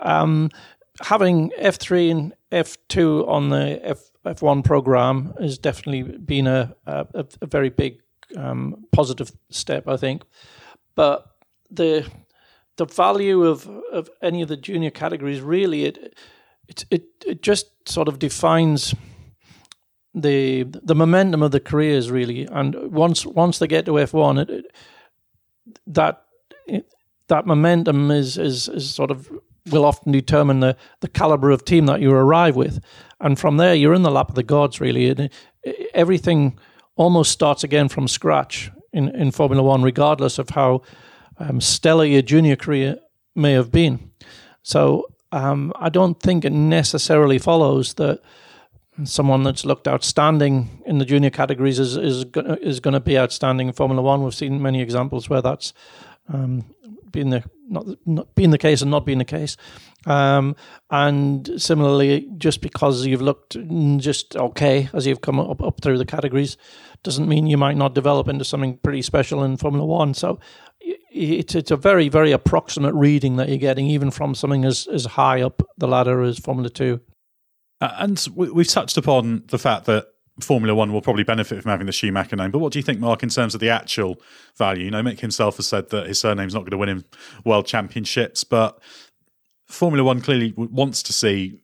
um, 0.02 0.50
having 1.02 1.52
F 1.56 1.76
three 1.76 2.10
and 2.10 2.34
F 2.52 2.76
two 2.88 3.26
on 3.28 3.50
the 3.50 3.80
F 3.82 4.10
F 4.24 4.42
one 4.42 4.62
program 4.62 5.34
has 5.40 5.58
definitely 5.58 6.02
been 6.02 6.46
a 6.46 6.74
a, 6.86 7.26
a 7.40 7.46
very 7.46 7.70
big 7.70 8.00
um, 8.36 8.84
positive 8.92 9.32
step, 9.50 9.88
I 9.88 9.96
think. 9.96 10.24
But 10.94 11.29
the 11.70 12.06
the 12.76 12.86
value 12.86 13.44
of, 13.44 13.68
of 13.92 14.08
any 14.22 14.40
of 14.42 14.48
the 14.48 14.56
junior 14.56 14.90
categories 14.90 15.40
really 15.40 15.84
it 15.84 16.14
it 16.68 16.84
it, 16.90 17.04
it 17.26 17.42
just 17.42 17.66
sort 17.88 18.08
of 18.08 18.18
defines 18.18 18.94
the 20.14 20.64
the 20.64 20.94
momentum 20.94 21.42
of 21.42 21.50
the 21.50 21.60
careers 21.60 22.10
really. 22.10 22.46
And 22.46 22.74
once 22.92 23.24
once 23.24 23.58
they 23.58 23.66
get 23.66 23.84
to 23.86 23.92
F1 23.92 24.42
it, 24.42 24.50
it, 24.50 24.76
that 25.86 26.24
it, 26.66 26.86
that 27.28 27.46
momentum 27.46 28.10
is, 28.10 28.36
is 28.36 28.68
is 28.68 28.90
sort 28.90 29.10
of 29.10 29.30
will 29.70 29.84
often 29.84 30.12
determine 30.12 30.60
the 30.60 30.76
the 31.00 31.08
caliber 31.08 31.50
of 31.50 31.64
team 31.64 31.86
that 31.86 32.00
you 32.00 32.12
arrive 32.12 32.56
with. 32.56 32.80
And 33.20 33.38
from 33.38 33.56
there 33.56 33.74
you're 33.74 33.94
in 33.94 34.02
the 34.02 34.10
lap 34.10 34.28
of 34.28 34.34
the 34.34 34.42
gods 34.42 34.80
really. 34.80 35.10
And 35.10 35.30
everything 35.94 36.58
almost 36.96 37.30
starts 37.30 37.62
again 37.62 37.88
from 37.88 38.08
scratch 38.08 38.70
in, 38.92 39.14
in 39.14 39.30
Formula 39.30 39.62
One, 39.62 39.82
regardless 39.82 40.38
of 40.38 40.50
how 40.50 40.82
um, 41.40 41.60
stellar 41.60 42.04
your 42.04 42.22
junior 42.22 42.54
career 42.54 42.98
may 43.34 43.52
have 43.52 43.72
been. 43.72 44.12
So 44.62 45.06
um, 45.32 45.72
I 45.76 45.88
don't 45.88 46.20
think 46.20 46.44
it 46.44 46.52
necessarily 46.52 47.38
follows 47.38 47.94
that 47.94 48.20
someone 49.04 49.42
that's 49.42 49.64
looked 49.64 49.88
outstanding 49.88 50.82
in 50.84 50.98
the 50.98 51.04
junior 51.04 51.30
categories 51.30 51.78
is 51.78 51.96
is 51.96 52.24
is 52.60 52.80
going 52.80 52.94
to 52.94 53.00
be 53.00 53.18
outstanding 53.18 53.68
in 53.68 53.72
Formula 53.72 54.02
One. 54.02 54.22
We've 54.22 54.34
seen 54.34 54.60
many 54.62 54.82
examples 54.82 55.30
where 55.30 55.40
that's 55.42 55.72
um, 56.28 56.64
been 57.10 57.30
the 57.30 57.44
not, 57.68 57.86
not 58.04 58.34
being 58.34 58.50
the 58.50 58.58
case 58.58 58.82
and 58.82 58.90
not 58.90 59.06
being 59.06 59.18
the 59.18 59.24
case. 59.24 59.56
Um, 60.06 60.56
and 60.90 61.48
similarly, 61.60 62.28
just 62.36 62.60
because 62.60 63.06
you've 63.06 63.22
looked 63.22 63.56
just 63.98 64.36
okay 64.36 64.88
as 64.92 65.06
you've 65.06 65.20
come 65.20 65.38
up, 65.38 65.62
up 65.62 65.80
through 65.80 65.98
the 65.98 66.06
categories, 66.06 66.56
doesn't 67.02 67.28
mean 67.28 67.46
you 67.46 67.56
might 67.56 67.76
not 67.76 67.94
develop 67.94 68.28
into 68.28 68.44
something 68.44 68.78
pretty 68.78 69.02
special 69.02 69.42
in 69.44 69.56
Formula 69.56 69.86
One. 69.86 70.14
So 70.14 70.38
it's 71.12 71.54
it's 71.54 71.70
a 71.70 71.76
very 71.76 72.08
very 72.08 72.32
approximate 72.32 72.94
reading 72.94 73.36
that 73.36 73.48
you're 73.48 73.58
getting, 73.58 73.86
even 73.86 74.10
from 74.10 74.34
something 74.34 74.64
as 74.64 74.86
as 74.86 75.04
high 75.04 75.42
up 75.42 75.62
the 75.78 75.88
ladder 75.88 76.22
as 76.22 76.38
Formula 76.38 76.70
Two. 76.70 77.00
Uh, 77.80 77.94
and 77.98 78.26
we've 78.34 78.68
touched 78.68 78.96
upon 78.96 79.42
the 79.48 79.58
fact 79.58 79.86
that 79.86 80.06
Formula 80.40 80.74
One 80.74 80.92
will 80.92 81.02
probably 81.02 81.24
benefit 81.24 81.62
from 81.62 81.70
having 81.70 81.86
the 81.86 81.92
Schumacher 81.92 82.36
name. 82.36 82.50
But 82.50 82.58
what 82.58 82.72
do 82.72 82.78
you 82.78 82.82
think, 82.82 83.00
Mark, 83.00 83.22
in 83.22 83.28
terms 83.28 83.54
of 83.54 83.60
the 83.60 83.70
actual 83.70 84.20
value? 84.56 84.84
You 84.84 84.90
know, 84.90 85.02
Mick 85.02 85.20
himself 85.20 85.56
has 85.56 85.66
said 85.66 85.90
that 85.90 86.06
his 86.06 86.20
surname's 86.20 86.54
not 86.54 86.60
going 86.60 86.72
to 86.72 86.78
win 86.78 86.88
him 86.88 87.04
world 87.44 87.66
championships, 87.66 88.44
but 88.44 88.80
Formula 89.66 90.04
One 90.04 90.20
clearly 90.20 90.52
wants 90.56 91.02
to 91.04 91.12
see 91.12 91.60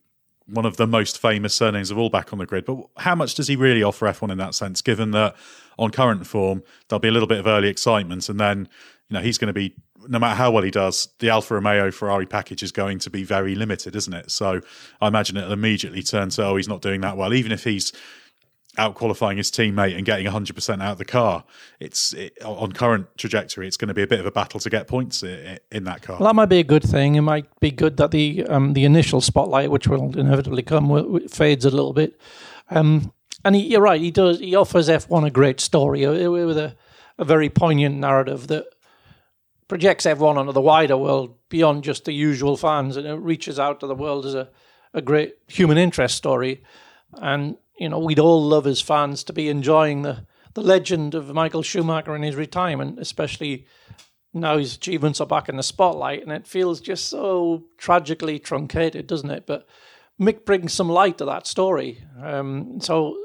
one 0.47 0.65
of 0.65 0.77
the 0.77 0.87
most 0.87 1.21
famous 1.21 1.55
surnames 1.55 1.91
of 1.91 1.99
all 1.99 2.09
back 2.09 2.33
on 2.33 2.39
the 2.39 2.47
grid. 2.47 2.65
But 2.65 2.79
how 2.99 3.15
much 3.15 3.35
does 3.35 3.49
he 3.49 3.57
really 3.57 3.83
offer 3.83 4.07
F1 4.07 4.31
in 4.31 4.39
that 4.39 4.55
sense, 4.55 4.81
given 4.81 5.11
that 5.11 5.35
on 5.77 5.91
current 5.91 6.27
form, 6.27 6.63
there'll 6.89 7.01
be 7.01 7.09
a 7.09 7.13
little 7.13 7.27
bit 7.27 7.41
of 7.41 7.47
early 7.47 7.69
excitement 7.69 8.29
and 8.29 8.39
then 8.39 8.69
you 9.09 9.15
know 9.15 9.21
he's 9.21 9.39
going 9.39 9.49
to 9.49 9.53
be 9.53 9.75
no 10.09 10.19
matter 10.19 10.37
how 10.37 10.51
well 10.51 10.63
he 10.63 10.71
does, 10.71 11.09
the 11.19 11.31
Alfa 11.31 11.55
Romeo 11.55 11.91
Ferrari 11.91 12.27
package 12.27 12.63
is 12.63 12.73
going 12.73 12.99
to 13.01 13.11
be 13.11 13.25
very 13.25 13.55
limited, 13.55 13.97
isn't 13.97 14.15
it? 14.15 14.31
So 14.31 14.61
I 15.01 15.09
imagine 15.09 15.37
it'll 15.37 15.53
immediately 15.53 16.03
turn 16.03 16.31
to 16.31 16.45
oh 16.45 16.57
he's 16.57 16.69
not 16.69 16.83
doing 16.83 17.01
that 17.03 17.17
well, 17.17 17.35
even 17.35 17.53
if 17.53 17.65
he's 17.65 17.93
out 18.79 18.95
qualifying 18.95 19.37
his 19.39 19.51
teammate 19.51 19.97
and 19.97 20.05
getting 20.05 20.27
100% 20.27 20.83
out 20.83 20.93
of 20.93 20.99
the 20.99 21.05
car. 21.05 21.45
It's 21.81 22.13
it, 22.13 22.37
on 22.45 22.73
current 22.73 23.07
trajectory, 23.17 23.67
it's 23.67 23.77
going 23.77 23.89
to 23.89 23.95
be 23.95 24.03
a 24.03 24.07
bit 24.07 24.21
of 24.21 24.27
a 24.27 24.31
battle 24.31 24.61
to 24.61 24.71
get 24.71 24.87
points 24.87 25.23
in, 25.23 25.59
in 25.73 25.85
that 25.85 26.03
car. 26.03 26.19
Well, 26.19 26.29
that 26.29 26.35
might 26.35 26.47
be 26.47 26.59
a 26.59 26.65
good 26.65 26.83
thing. 26.83 27.15
It 27.15 27.23
might 27.23 27.47
be 27.61 27.71
good 27.71 27.97
that 27.97 28.11
the 28.11 28.45
um, 28.49 28.75
the 28.75 28.85
initial 28.85 29.21
spotlight, 29.21 29.71
which 29.71 29.89
will 29.89 30.17
inevitably 30.19 30.63
come, 30.63 31.21
fades 31.29 31.65
a 31.65 31.71
little 31.71 31.93
bit. 31.93 32.21
Um, 32.71 33.13
and 33.45 33.55
he, 33.55 33.63
you're 33.63 33.81
right, 33.81 34.01
he 34.01 34.11
does. 34.11 34.41
He 34.41 34.55
offers 34.55 34.89
F1 34.89 35.27
a 35.27 35.31
great 35.31 35.61
story 35.61 36.05
uh, 36.05 36.31
with 36.31 36.59
a, 36.59 36.77
a 37.19 37.25
very 37.25 37.49
poignant 37.49 37.97
narrative 37.97 38.49
that 38.49 38.67
projects 39.69 40.07
everyone 40.07 40.39
onto 40.39 40.53
the 40.53 40.61
wider 40.61 40.97
world 40.97 41.37
beyond 41.49 41.85
just 41.85 42.05
the 42.05 42.13
usual 42.13 42.57
fans, 42.57 42.97
and 42.97 43.07
it 43.07 43.15
reaches 43.15 43.59
out 43.59 43.81
to 43.81 43.87
the 43.87 43.95
world 43.95 44.27
as 44.27 44.35
a, 44.35 44.49
a 44.95 45.03
great 45.03 45.37
human 45.49 45.79
interest 45.79 46.17
story. 46.17 46.63
And 47.15 47.57
you 47.79 47.89
know, 47.89 47.99
we'd 47.99 48.19
all 48.19 48.43
love 48.43 48.67
as 48.67 48.81
fans 48.81 49.25
to 49.25 49.33
be 49.33 49.49
enjoying 49.49 50.03
the 50.03 50.27
the 50.55 50.63
legend 50.63 51.15
of 51.15 51.35
Michael 51.35 51.63
Schumacher 51.63 52.17
in 52.17 52.23
his 52.23 52.35
retirement, 52.35 52.99
especially 52.99 53.67
now 54.33 54.57
his 54.57 54.75
achievements 54.75 55.21
are 55.21 55.27
back 55.27 55.51
in 55.51 55.57
the 55.57 55.63
spotlight, 55.63 56.23
and 56.23 56.33
it 56.33 56.47
feels 56.47 56.81
just 56.81 57.09
so 57.09 57.65
tragically 57.77 58.39
truncated, 58.39 59.07
doesn't 59.07 59.31
it? 59.31 59.47
But 59.47 59.67
Mick 60.19 60.47
brings 60.47 60.73
some 60.73 60.89
light 60.89 61.19
to 61.19 61.27
that 61.27 61.47
story. 61.47 62.03
Um, 62.23 62.81
so 62.81 63.19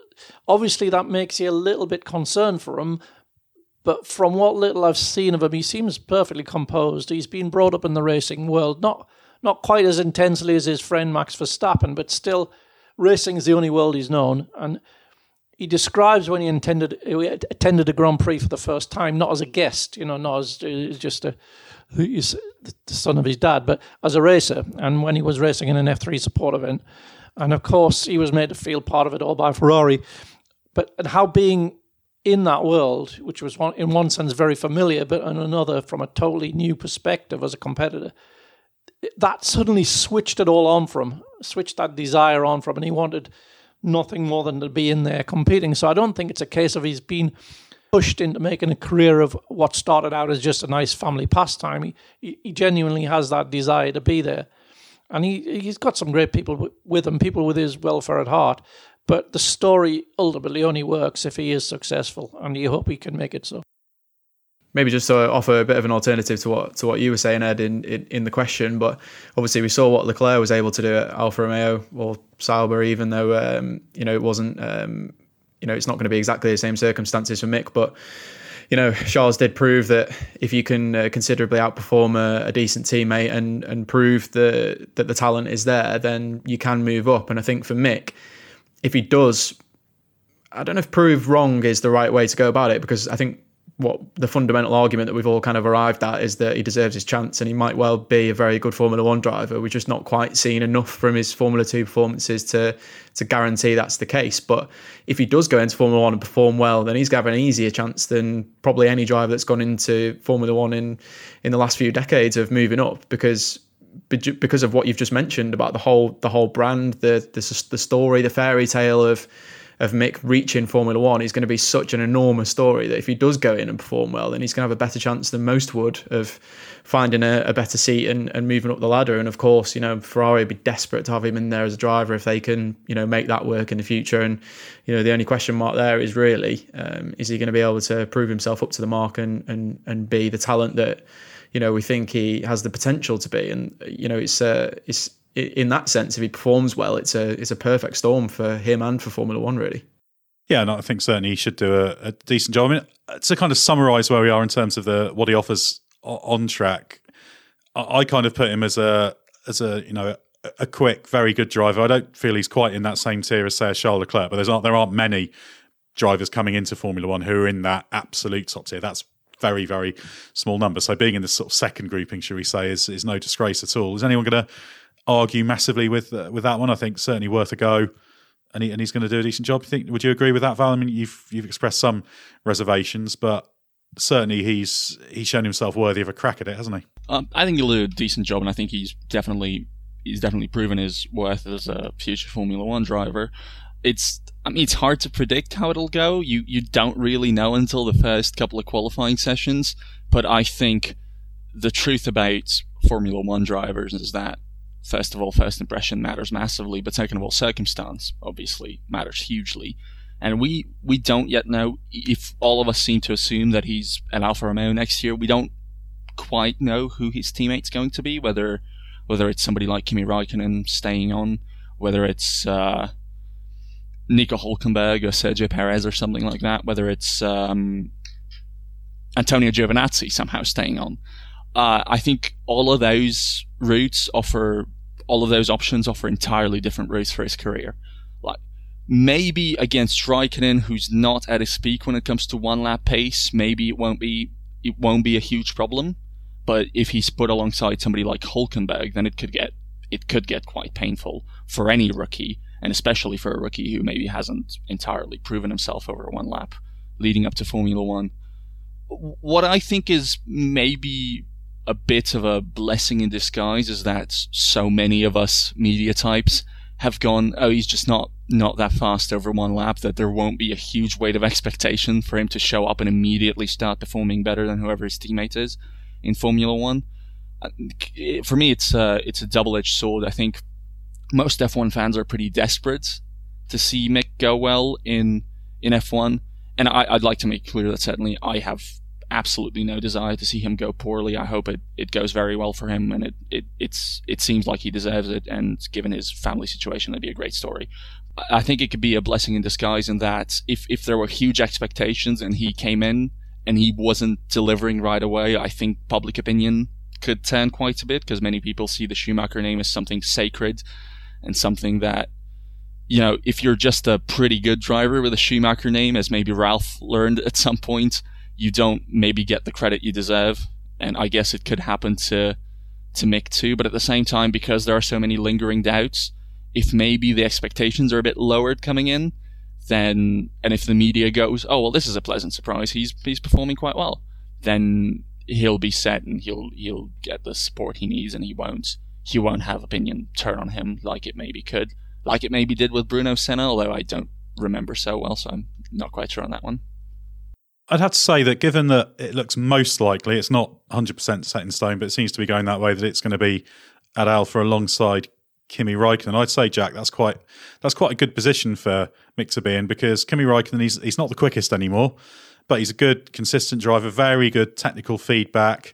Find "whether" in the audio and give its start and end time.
218.19-218.61, 219.07-219.29, 221.77-222.05, 226.65-226.89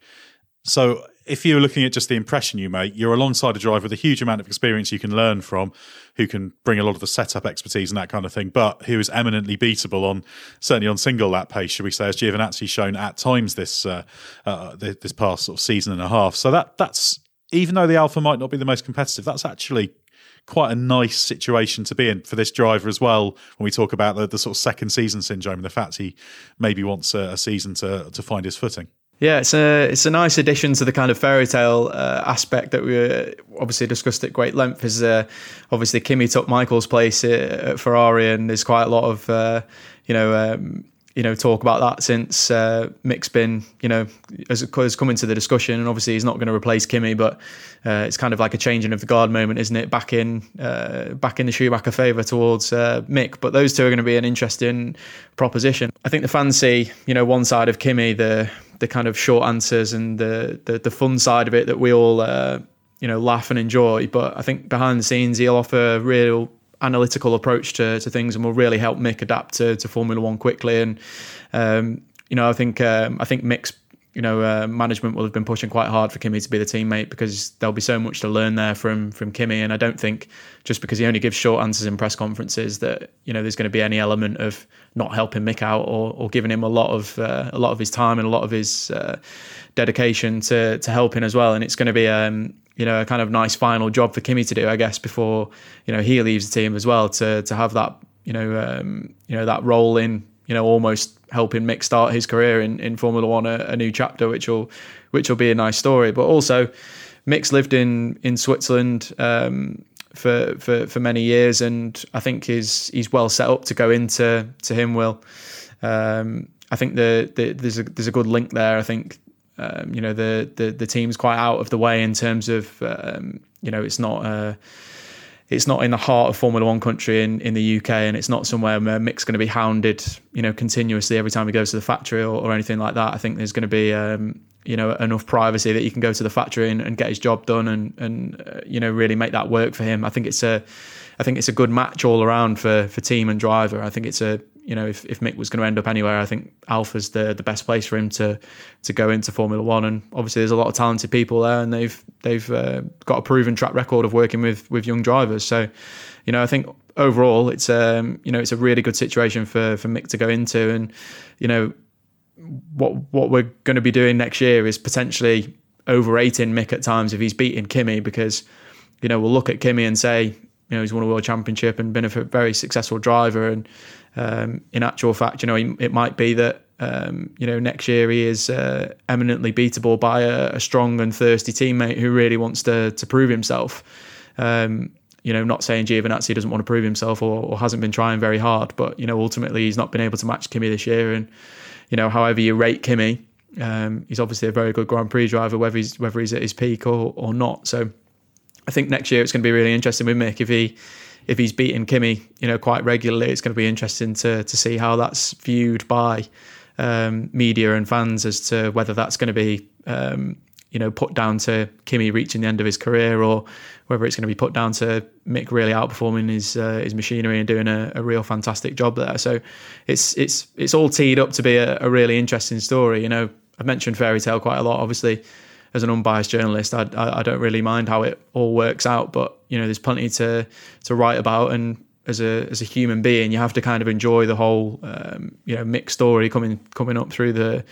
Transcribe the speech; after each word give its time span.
So 0.63 1.05
if 1.28 1.45
you're 1.45 1.59
looking 1.59 1.84
at 1.84 1.93
just 1.93 2.09
the 2.09 2.15
impression 2.15 2.59
you 2.59 2.69
make, 2.69 2.93
you're 2.95 3.13
alongside 3.13 3.55
a 3.55 3.59
driver 3.59 3.84
with 3.84 3.93
a 3.93 3.97
huge 3.97 4.21
amount 4.21 4.41
of 4.41 4.47
experience 4.47 4.91
you 4.91 4.99
can 4.99 5.15
learn 5.15 5.41
from, 5.41 5.71
who 6.15 6.28
can 6.28 6.53
bring 6.63 6.80
a 6.80 6.84
lot 6.84 6.95
of 6.95 6.99
the 6.99 7.07
setup 7.07 7.45
expertise 7.45 7.91
and 7.91 7.97
that 7.97 8.09
kind 8.09 8.25
of 8.25 8.34
thing, 8.34 8.49
but 8.49 8.84
who 8.84 8.99
is 8.99 9.09
eminently 9.09 9.57
beatable 9.57 10.03
on 10.03 10.23
certainly 10.59 10.88
on 10.88 10.97
single 10.97 11.30
lap 11.30 11.49
pace, 11.49 11.71
should 11.71 11.84
we 11.84 11.91
say, 11.91 12.07
as 12.07 12.15
Giovinazzi's 12.15 12.69
shown 12.69 12.95
at 12.95 13.17
times 13.17 13.55
this 13.55 13.86
uh, 13.86 14.03
uh, 14.45 14.75
this 14.75 15.11
past 15.11 15.45
sort 15.45 15.57
of 15.57 15.61
season 15.61 15.93
and 15.93 16.01
a 16.01 16.07
half. 16.07 16.36
So 16.36 16.51
that 16.51 16.78
that's 16.78 17.19
even 17.51 17.75
though 17.75 17.88
the 17.88 17.95
Alfa 17.95 18.21
might 18.21 18.39
not 18.39 18.49
be 18.49 18.57
the 18.57 18.65
most 18.65 18.86
competitive, 18.86 19.25
that's 19.25 19.45
actually 19.45 19.91
quite 20.45 20.71
a 20.71 20.75
nice 20.75 21.19
situation 21.19 21.84
to 21.84 21.93
be 21.93 22.09
in 22.09 22.21
for 22.21 22.36
this 22.36 22.51
driver 22.51 22.88
as 22.88 23.01
well. 23.01 23.38
When 23.57 23.65
we 23.65 23.71
talk 23.71 23.93
about 23.93 24.15
the, 24.15 24.28
the 24.28 24.38
sort 24.38 24.55
of 24.55 24.57
second 24.57 24.89
season 24.89 25.21
syndrome 25.21 25.55
and 25.55 25.65
the 25.65 25.69
fact 25.69 25.97
he 25.97 26.15
maybe 26.57 26.84
wants 26.84 27.13
a, 27.13 27.32
a 27.32 27.38
season 27.38 27.73
to 27.75 28.09
to 28.11 28.23
find 28.23 28.45
his 28.45 28.55
footing. 28.55 28.88
Yeah, 29.20 29.39
it's 29.39 29.53
a 29.53 29.89
it's 29.89 30.05
a 30.05 30.11
nice 30.11 30.38
addition 30.38 30.74
to 30.74 30.86
the 30.86 30.91
kind 30.91 31.09
of 31.09 31.18
fairy 31.18 31.47
tale 31.47 31.89
uh, 31.91 32.24
aspect 32.26 32.72
that 32.72 32.84
we 32.84 32.97
uh, 32.99 33.32
obviously 33.59 33.88
discussed 33.88 34.24
at 34.24 34.32
great 34.32 34.53
length. 34.53 34.86
Is 34.86 35.01
uh, 35.01 35.24
obviously 35.72 35.99
Kimi 36.01 36.28
took 36.28 36.47
Michael's 36.47 36.86
place 36.86 37.24
uh, 37.24 37.72
at 37.72 37.80
Ferrari, 37.80 38.30
and 38.30 38.47
there's 38.47 38.63
quite 38.63 38.84
a 38.84 38.89
lot 38.89 39.05
of 39.05 39.28
uh, 39.28 39.61
you 40.05 40.13
know 40.13 40.36
um, 40.36 40.86
you 41.15 41.24
know 41.24 41.34
talk 41.34 41.63
about 41.63 41.80
that 41.80 42.03
since 42.03 42.51
uh, 42.51 42.89
Mick's 43.03 43.28
been 43.28 43.63
you 43.82 43.89
know 43.89 44.05
has, 44.49 44.61
has 44.76 44.95
come 44.95 45.09
into 45.09 45.26
the 45.26 45.34
discussion, 45.34 45.80
and 45.80 45.89
obviously 45.89 46.13
he's 46.13 46.26
not 46.26 46.36
going 46.36 46.47
to 46.47 46.53
replace 46.53 46.86
Kimi, 46.86 47.15
but 47.15 47.39
it's 47.84 48.18
kind 48.18 48.36
of 48.36 48.39
like 48.39 48.53
a 48.53 48.57
changing 48.57 48.93
of 48.93 48.99
the 48.99 49.07
guard 49.07 49.32
moment, 49.32 49.57
isn't 49.57 49.76
it? 49.76 49.89
Back 49.89 50.13
in 50.13 50.41
back 51.20 51.39
in 51.39 51.47
the 51.47 51.51
Schumacher 51.51 51.89
favour 51.89 52.22
towards 52.22 52.70
Mick, 52.70 53.39
but 53.41 53.51
those 53.51 53.74
two 53.74 53.84
are 53.84 53.89
going 53.89 53.97
to 53.97 54.03
be 54.03 54.18
an 54.18 54.26
interesting 54.26 54.95
proposition. 55.38 55.89
I 56.05 56.09
think 56.09 56.22
the 56.22 56.28
fans 56.28 56.59
see 56.59 56.91
you 57.07 57.15
know 57.15 57.26
one 57.26 57.45
side 57.45 57.68
of 57.68 57.80
Kimi, 57.80 58.13
the 58.13 58.47
the 58.80 58.88
kind 58.88 59.07
of 59.07 59.17
short 59.17 59.43
answers 59.43 59.93
and 59.93 60.19
the 60.19 60.59
the, 60.65 60.80
the 60.80 60.91
fun 60.91 61.19
side 61.19 61.47
of 61.47 61.53
it 61.53 61.67
that 61.67 61.80
we 61.80 61.93
all 61.93 62.21
uh, 62.21 62.59
you 62.99 63.07
know 63.07 63.19
laugh 63.19 63.49
and 63.49 63.59
enjoy, 63.59 64.07
but 64.07 64.38
I 64.38 64.41
think 64.41 64.69
behind 64.69 64.99
the 64.99 65.03
scenes 65.03 65.38
he'll 65.38 65.55
offer 65.55 65.95
a 65.95 65.99
real 65.99 66.49
analytical 66.82 67.34
approach 67.34 67.73
to, 67.73 67.99
to 67.99 68.09
things 68.09 68.36
and 68.36 68.45
will 68.45 68.53
really 68.53 68.78
help 68.78 68.99
Mick 68.99 69.21
adapt 69.21 69.55
to, 69.55 69.75
to 69.75 69.88
Formula 69.88 70.21
One 70.21 70.38
quickly. 70.38 70.80
And 70.82 70.99
um, 71.53 72.01
you 72.30 72.36
know, 72.36 72.49
I 72.49 72.53
think 72.53 72.82
um, 72.82 73.17
I 73.19 73.25
think 73.25 73.43
Mick's 73.43 73.73
you 74.18 74.24
know 74.24 74.41
uh, 74.41 74.65
management 74.65 75.15
will 75.15 75.24
have 75.24 75.32
been 75.32 75.45
pushing 75.45 75.70
quite 75.70 75.89
hard 75.89 76.11
for 76.11 76.18
Kimi 76.18 76.39
to 76.39 76.49
be 76.49 76.57
the 76.57 76.65
teammate 76.65 77.11
because 77.11 77.51
there'll 77.59 77.72
be 77.72 77.82
so 77.82 77.99
much 77.99 78.20
to 78.22 78.28
learn 78.28 78.55
there 78.55 78.74
from 78.74 79.11
from 79.11 79.32
Kimi. 79.32 79.61
And 79.61 79.72
I 79.72 79.78
don't 79.78 79.99
think 79.99 80.28
just 80.63 80.82
because 80.82 80.97
he 80.97 81.05
only 81.05 81.20
gives 81.20 81.36
short 81.36 81.63
answers 81.63 81.86
in 81.86 81.97
press 81.97 82.15
conferences 82.15 82.80
that 82.80 83.11
you 83.26 83.32
know 83.32 83.43
there's 83.43 83.55
going 83.55 83.65
to 83.65 83.70
be 83.70 83.80
any 83.80 83.99
element 83.99 84.38
of 84.38 84.65
not 84.95 85.13
helping 85.13 85.43
Mick 85.43 85.61
out 85.61 85.82
or, 85.82 86.13
or 86.13 86.30
giving 86.30 86.49
him 86.49 86.63
a 86.63 86.68
lot 86.68 86.89
of 86.89 87.20
uh, 87.20 87.51
a 87.53 87.59
lot 87.59 87.70
of 87.70 87.78
his 87.78 87.91
time 87.91 88.18
and 88.18 88.28
a 88.28 88.32
lot 88.32 88.43
of 88.43 88.49
his 88.49 88.89
uh, 88.89 89.20
dedication 89.76 90.41
to 90.41 90.80
to 90.80 90.89
helping 90.89 91.24
as 91.24 91.36
well. 91.36 91.53
And 91.53 91.63
it's 91.63 91.76
going 91.76 91.86
to 91.86 91.93
be 91.93 92.07
um, 92.07 92.55
you 92.76 92.86
know, 92.86 93.01
a 93.01 93.05
kind 93.05 93.22
of 93.22 93.30
nice 93.30 93.53
final 93.53 93.91
job 93.91 94.15
for 94.15 94.22
Kimi 94.22 94.43
to 94.45 94.55
do, 94.55 94.68
I 94.68 94.78
guess, 94.78 94.97
before 94.97 95.51
you 95.86 95.93
know 95.93 96.01
he 96.01 96.24
leaves 96.24 96.49
the 96.49 96.59
team 96.59 96.76
as 96.76 96.88
well 96.88 97.07
to 97.09 97.43
to 97.43 97.55
have 97.55 97.74
that 97.74 97.95
you 98.24 98.34
know 98.34 98.59
um, 98.59 99.13
you 99.28 99.36
know 99.36 99.45
that 99.45 99.63
role 99.63 99.95
in 99.97 100.26
you 100.48 100.54
know 100.54 100.66
almost 100.66 101.18
helping 101.32 101.64
Mick 101.64 101.84
start 101.84 102.14
his 102.14 102.26
career 102.26 102.62
in, 102.62 102.80
in 102.80 102.98
Formula 102.98 103.28
One, 103.28 103.45
a, 103.45 103.58
a 103.68 103.76
new 103.78 103.91
chapter, 103.91 104.28
which 104.28 104.48
will 104.48 104.70
which 105.12 105.30
will 105.30 105.38
be 105.38 105.52
a 105.52 105.56
nice 105.56 105.78
story. 105.78 106.12
But 106.12 106.26
also, 106.26 106.70
Mick's 107.28 107.54
lived 107.54 107.74
in 107.74 108.20
in 108.24 108.36
Switzerland 108.38 109.14
um, 109.20 109.84
for, 110.16 110.56
for, 110.58 110.88
for 110.88 111.00
many 111.00 111.22
years, 111.22 111.62
and 111.62 112.04
I 112.14 112.20
think 112.20 112.45
he's 112.45 112.88
he's 112.89 113.14
well 113.14 113.30
set 113.30 113.50
up 113.50 113.66
to 113.66 113.74
go 113.74 113.91
into 113.91 114.48
to 114.64 114.74
Hinwil 114.74 115.22
um, 115.82 116.48
I 116.72 116.76
think 116.76 116.95
the, 116.95 117.32
the, 117.36 117.54
there's 117.54 117.78
a 117.78 117.84
there's 117.84 118.08
a 118.08 118.12
good 118.12 118.28
link 118.28 118.52
there. 118.52 118.78
I 118.78 118.84
think 118.84 119.20
um, 119.58 119.93
you 119.93 120.02
know 120.02 120.14
the, 120.14 120.50
the 120.56 120.72
the 120.72 120.88
team's 120.88 121.18
quite 121.18 121.38
out 121.38 121.60
of 121.60 121.70
the 121.70 121.78
way 121.78 122.04
in 122.04 122.14
terms 122.14 122.50
of 122.50 122.82
um, 122.82 123.39
you 123.62 123.72
know 123.72 123.84
it's 123.84 124.00
not. 124.00 124.26
Uh, 124.26 124.54
it's 125.50 125.68
not 125.68 125.84
in 125.84 125.91
the 125.91 125.98
heart 125.98 126.30
of 126.30 126.36
Formula 126.36 126.66
One 126.66 126.80
country 126.80 127.24
in, 127.24 127.39
in 127.39 127.54
the 127.54 127.78
UK, 127.78 127.89
and 127.89 128.18
it's 128.18 128.28
not 128.28 128.45
somewhere 128.45 128.80
where 128.80 129.00
Mick's 129.00 129.24
going 129.24 129.34
to 129.34 129.39
be 129.39 129.48
hounded, 129.48 130.04
you 130.34 130.41
know, 130.41 130.52
continuously 130.52 131.18
every 131.18 131.32
time 131.32 131.48
he 131.48 131.54
goes 131.54 131.72
to 131.72 131.78
the 131.78 131.82
factory 131.82 132.22
or, 132.22 132.36
or 132.41 132.52
anything 132.54 132.80
like 132.80 132.95
that. 132.95 133.14
I 133.14 133.18
think 133.18 133.38
there's 133.38 133.54
going 133.54 133.62
to 133.62 133.68
be, 133.68 133.93
um, 133.93 134.41
you 134.66 134.76
know, 134.76 134.91
enough 134.95 135.26
privacy 135.26 135.72
that 135.72 135.82
he 135.82 135.89
can 135.89 136.02
go 136.02 136.12
to 136.12 136.24
the 136.24 136.30
factory 136.30 136.70
and, 136.70 136.82
and 136.82 136.98
get 136.98 137.08
his 137.08 137.20
job 137.20 137.45
done, 137.45 137.70
and 137.70 137.93
and 137.98 138.41
uh, 138.45 138.60
you 138.66 138.82
know, 138.82 138.91
really 138.91 139.16
make 139.16 139.32
that 139.32 139.50
work 139.50 139.74
for 139.74 139.84
him. 139.84 140.04
I 140.04 140.10
think 140.10 140.28
it's 140.28 140.43
a, 140.43 140.64
I 141.20 141.24
think 141.24 141.38
it's 141.38 141.47
a 141.47 141.53
good 141.53 141.70
match 141.70 142.05
all 142.05 142.24
around 142.24 142.59
for 142.59 142.88
for 142.88 143.01
team 143.01 143.30
and 143.30 143.39
driver. 143.39 143.82
I 143.82 143.89
think 143.89 144.05
it's 144.05 144.22
a 144.22 144.39
you 144.68 144.76
know, 144.76 144.86
if, 144.86 145.05
if 145.05 145.22
Mick 145.22 145.38
was 145.38 145.49
going 145.49 145.61
to 145.61 145.65
end 145.65 145.80
up 145.80 145.88
anywhere, 145.88 146.20
I 146.20 146.26
think 146.26 146.51
Alfa's 146.68 147.11
the 147.11 147.34
the 147.34 147.41
best 147.41 147.65
place 147.65 147.86
for 147.86 147.97
him 147.97 148.09
to 148.09 148.38
to 148.84 148.93
go 148.93 149.09
into 149.09 149.32
Formula 149.32 149.63
One. 149.63 149.86
And 149.86 150.01
obviously, 150.11 150.41
there's 150.41 150.51
a 150.51 150.57
lot 150.57 150.68
of 150.68 150.74
talented 150.74 151.09
people 151.09 151.41
there, 151.41 151.61
and 151.61 151.72
they've 151.72 152.03
they've 152.22 152.51
uh, 152.51 152.82
got 153.05 153.20
a 153.20 153.22
proven 153.22 153.55
track 153.55 153.74
record 153.74 154.03
of 154.03 154.11
working 154.11 154.41
with 154.41 154.70
with 154.70 154.86
young 154.86 155.01
drivers. 155.01 155.45
So, 155.45 155.70
you 156.26 156.34
know, 156.34 156.43
I 156.43 156.47
think 156.47 156.68
overall, 156.97 157.49
it's 157.49 157.70
um 157.70 158.20
you 158.26 158.32
know 158.34 158.39
it's 158.39 158.51
a 158.51 158.57
really 158.57 158.82
good 158.82 158.97
situation 158.97 159.45
for 159.45 159.78
for 159.78 159.88
Mick 159.88 160.07
to 160.07 160.18
go 160.18 160.28
into, 160.28 160.70
and 160.70 160.91
you 161.39 161.47
know, 161.47 161.72
what 162.74 162.91
what 163.13 163.30
we're 163.30 163.49
going 163.63 163.76
to 163.76 163.82
be 163.82 163.91
doing 163.91 164.18
next 164.18 164.41
year 164.41 164.68
is 164.68 164.78
potentially 164.78 165.57
overrating 165.88 166.51
Mick 166.51 166.74
at 166.74 166.84
times 166.84 167.13
if 167.13 167.22
he's 167.22 167.34
beating 167.34 167.68
Kimi 167.68 168.01
because 168.01 168.43
you 169.01 169.07
know 169.07 169.18
we'll 169.18 169.32
look 169.32 169.49
at 169.49 169.61
Kimi 169.61 169.86
and 169.86 169.97
say 169.97 170.36
you 170.70 170.78
know 170.78 170.82
he's 170.82 170.93
won 170.93 171.03
a 171.03 171.07
world 171.07 171.24
championship 171.24 171.80
and 171.80 171.93
been 171.93 172.05
a 172.05 172.09
very 172.09 172.53
successful 172.53 172.97
driver 172.97 173.47
and 173.47 173.68
um, 174.18 174.61
in 174.74 174.82
actual 174.82 175.13
fact, 175.13 175.43
you 175.43 175.47
know, 175.47 175.55
it 175.55 175.93
might 175.93 176.18
be 176.18 176.34
that 176.34 176.63
um, 176.80 177.34
you 177.38 177.47
know 177.47 177.59
next 177.59 177.88
year 177.88 178.09
he 178.09 178.26
is 178.26 178.49
uh, 178.49 178.93
eminently 179.09 179.53
beatable 179.53 179.99
by 179.99 180.22
a, 180.22 180.49
a, 180.49 180.59
strong 180.59 181.01
and 181.01 181.15
thirsty 181.15 181.51
teammate 181.51 181.97
who 181.97 182.11
really 182.11 182.38
wants 182.38 182.61
to 182.63 182.91
to 182.91 183.05
prove 183.05 183.30
himself. 183.30 183.84
Um, 184.38 184.91
you 185.24 185.34
know, 185.34 185.43
not 185.43 185.63
saying 185.63 185.86
Giovinazzi 185.86 186.34
doesn't 186.34 186.49
want 186.49 186.59
to 186.61 186.65
prove 186.65 186.84
himself 186.84 187.22
or, 187.22 187.43
or, 187.43 187.57
hasn't 187.59 187.82
been 187.82 187.91
trying 187.91 188.20
very 188.20 188.38
hard, 188.38 188.74
but 188.76 188.97
you 188.99 189.05
know, 189.05 189.20
ultimately 189.20 189.65
he's 189.65 189.76
not 189.76 189.91
been 189.91 190.01
able 190.01 190.18
to 190.18 190.26
match 190.26 190.49
Kimi 190.49 190.70
this 190.70 190.88
year. 190.88 191.13
And 191.13 191.28
you 191.89 191.97
know, 191.97 192.09
however 192.09 192.39
you 192.39 192.55
rate 192.55 192.82
Kimi, 192.82 193.22
um, 193.59 194.05
he's 194.07 194.20
obviously 194.20 194.47
a 194.47 194.51
very 194.51 194.72
good 194.72 194.88
Grand 194.88 195.09
Prix 195.09 195.28
driver, 195.28 195.57
whether 195.57 195.78
he's 195.78 195.99
whether 195.99 196.20
he's 196.20 196.34
at 196.34 196.41
his 196.41 196.53
peak 196.53 196.88
or 196.88 197.13
or 197.15 197.34
not. 197.34 197.68
So 197.68 197.89
I 198.68 198.72
think 198.72 198.89
next 198.89 199.11
year 199.11 199.22
it's 199.24 199.32
going 199.32 199.41
to 199.41 199.47
be 199.47 199.51
really 199.51 199.74
interesting 199.74 200.05
with 200.05 200.18
Mick 200.18 200.41
if 200.41 200.49
he 200.49 200.78
if 201.28 201.38
he's 201.38 201.51
beating 201.51 201.86
Kimi, 201.86 202.22
you 202.39 202.47
know, 202.47 202.57
quite 202.57 202.84
regularly, 202.86 203.30
it's 203.30 203.41
going 203.41 203.53
to 203.53 203.57
be 203.57 203.68
interesting 203.68 204.13
to 204.15 204.43
to 204.43 204.57
see 204.57 204.78
how 204.78 204.95
that's 204.95 205.34
viewed 205.34 205.88
by 205.88 206.26
um, 206.78 207.30
media 207.34 207.76
and 207.76 207.88
fans 207.88 208.26
as 208.26 208.41
to 208.49 208.70
whether 208.72 208.93
that's 208.93 209.18
going 209.18 209.28
to 209.28 209.34
be, 209.34 209.68
um, 209.88 210.38
you 210.72 210.80
know, 210.80 210.91
put 210.91 211.13
down 211.13 211.38
to 211.39 211.70
Kimi 211.86 212.11
reaching 212.11 212.41
the 212.41 212.47
end 212.47 212.59
of 212.59 212.65
his 212.65 212.78
career 212.78 213.22
or 213.22 213.45
whether 213.88 214.05
it's 214.05 214.15
going 214.15 214.24
to 214.24 214.28
be 214.28 214.36
put 214.36 214.53
down 214.53 214.74
to 214.74 215.05
Mick 215.28 215.51
really 215.51 215.72
outperforming 215.72 216.30
his 216.30 216.55
uh, 216.57 216.80
his 216.80 216.93
machinery 216.93 217.39
and 217.39 217.47
doing 217.47 217.68
a, 217.68 217.91
a, 217.95 218.03
real 218.03 218.24
fantastic 218.24 218.76
job 218.76 218.95
there. 218.95 219.18
So 219.18 219.39
it's 219.88 220.18
it's 220.18 220.47
it's 220.55 220.74
all 220.74 220.89
teed 220.89 221.20
up 221.20 221.32
to 221.34 221.43
be 221.43 221.57
a, 221.57 221.78
a 221.82 221.89
really 221.89 222.18
interesting 222.20 222.59
story. 222.59 223.01
You 223.01 223.09
know, 223.09 223.30
I've 223.59 223.65
mentioned 223.65 223.97
fairy 223.97 224.20
tale 224.20 224.39
quite 224.39 224.57
a 224.57 224.63
lot, 224.63 224.80
obviously 224.80 225.24
as 225.78 225.84
an 225.84 225.89
unbiased 225.89 226.30
journalist, 226.30 226.73
I, 226.73 226.84
I, 226.97 227.19
I 227.19 227.23
don't 227.23 227.39
really 227.39 227.61
mind 227.61 227.88
how 227.88 228.03
it 228.03 228.19
all 228.34 228.53
works 228.53 228.86
out. 228.86 229.13
But 229.13 229.38
you 229.47 229.57
know, 229.57 229.65
there's 229.65 229.80
plenty 229.80 230.09
to 230.09 230.45
to 230.84 230.95
write 230.95 231.17
about, 231.17 231.53
and 231.53 231.78
as 232.05 232.19
a 232.19 232.47
as 232.49 232.61
a 232.61 232.65
human 232.65 233.01
being, 233.01 233.32
you 233.32 233.38
have 233.38 233.53
to 233.53 233.61
kind 233.61 233.82
of 233.82 233.88
enjoy 233.88 234.25
the 234.25 234.36
whole 234.36 234.80
um, 234.84 235.38
you 235.45 235.55
know 235.55 235.63
mixed 235.63 235.93
story 235.93 236.30
coming 236.30 236.59
coming 236.73 236.97
up 236.97 237.09
through 237.09 237.34
the 237.34 237.63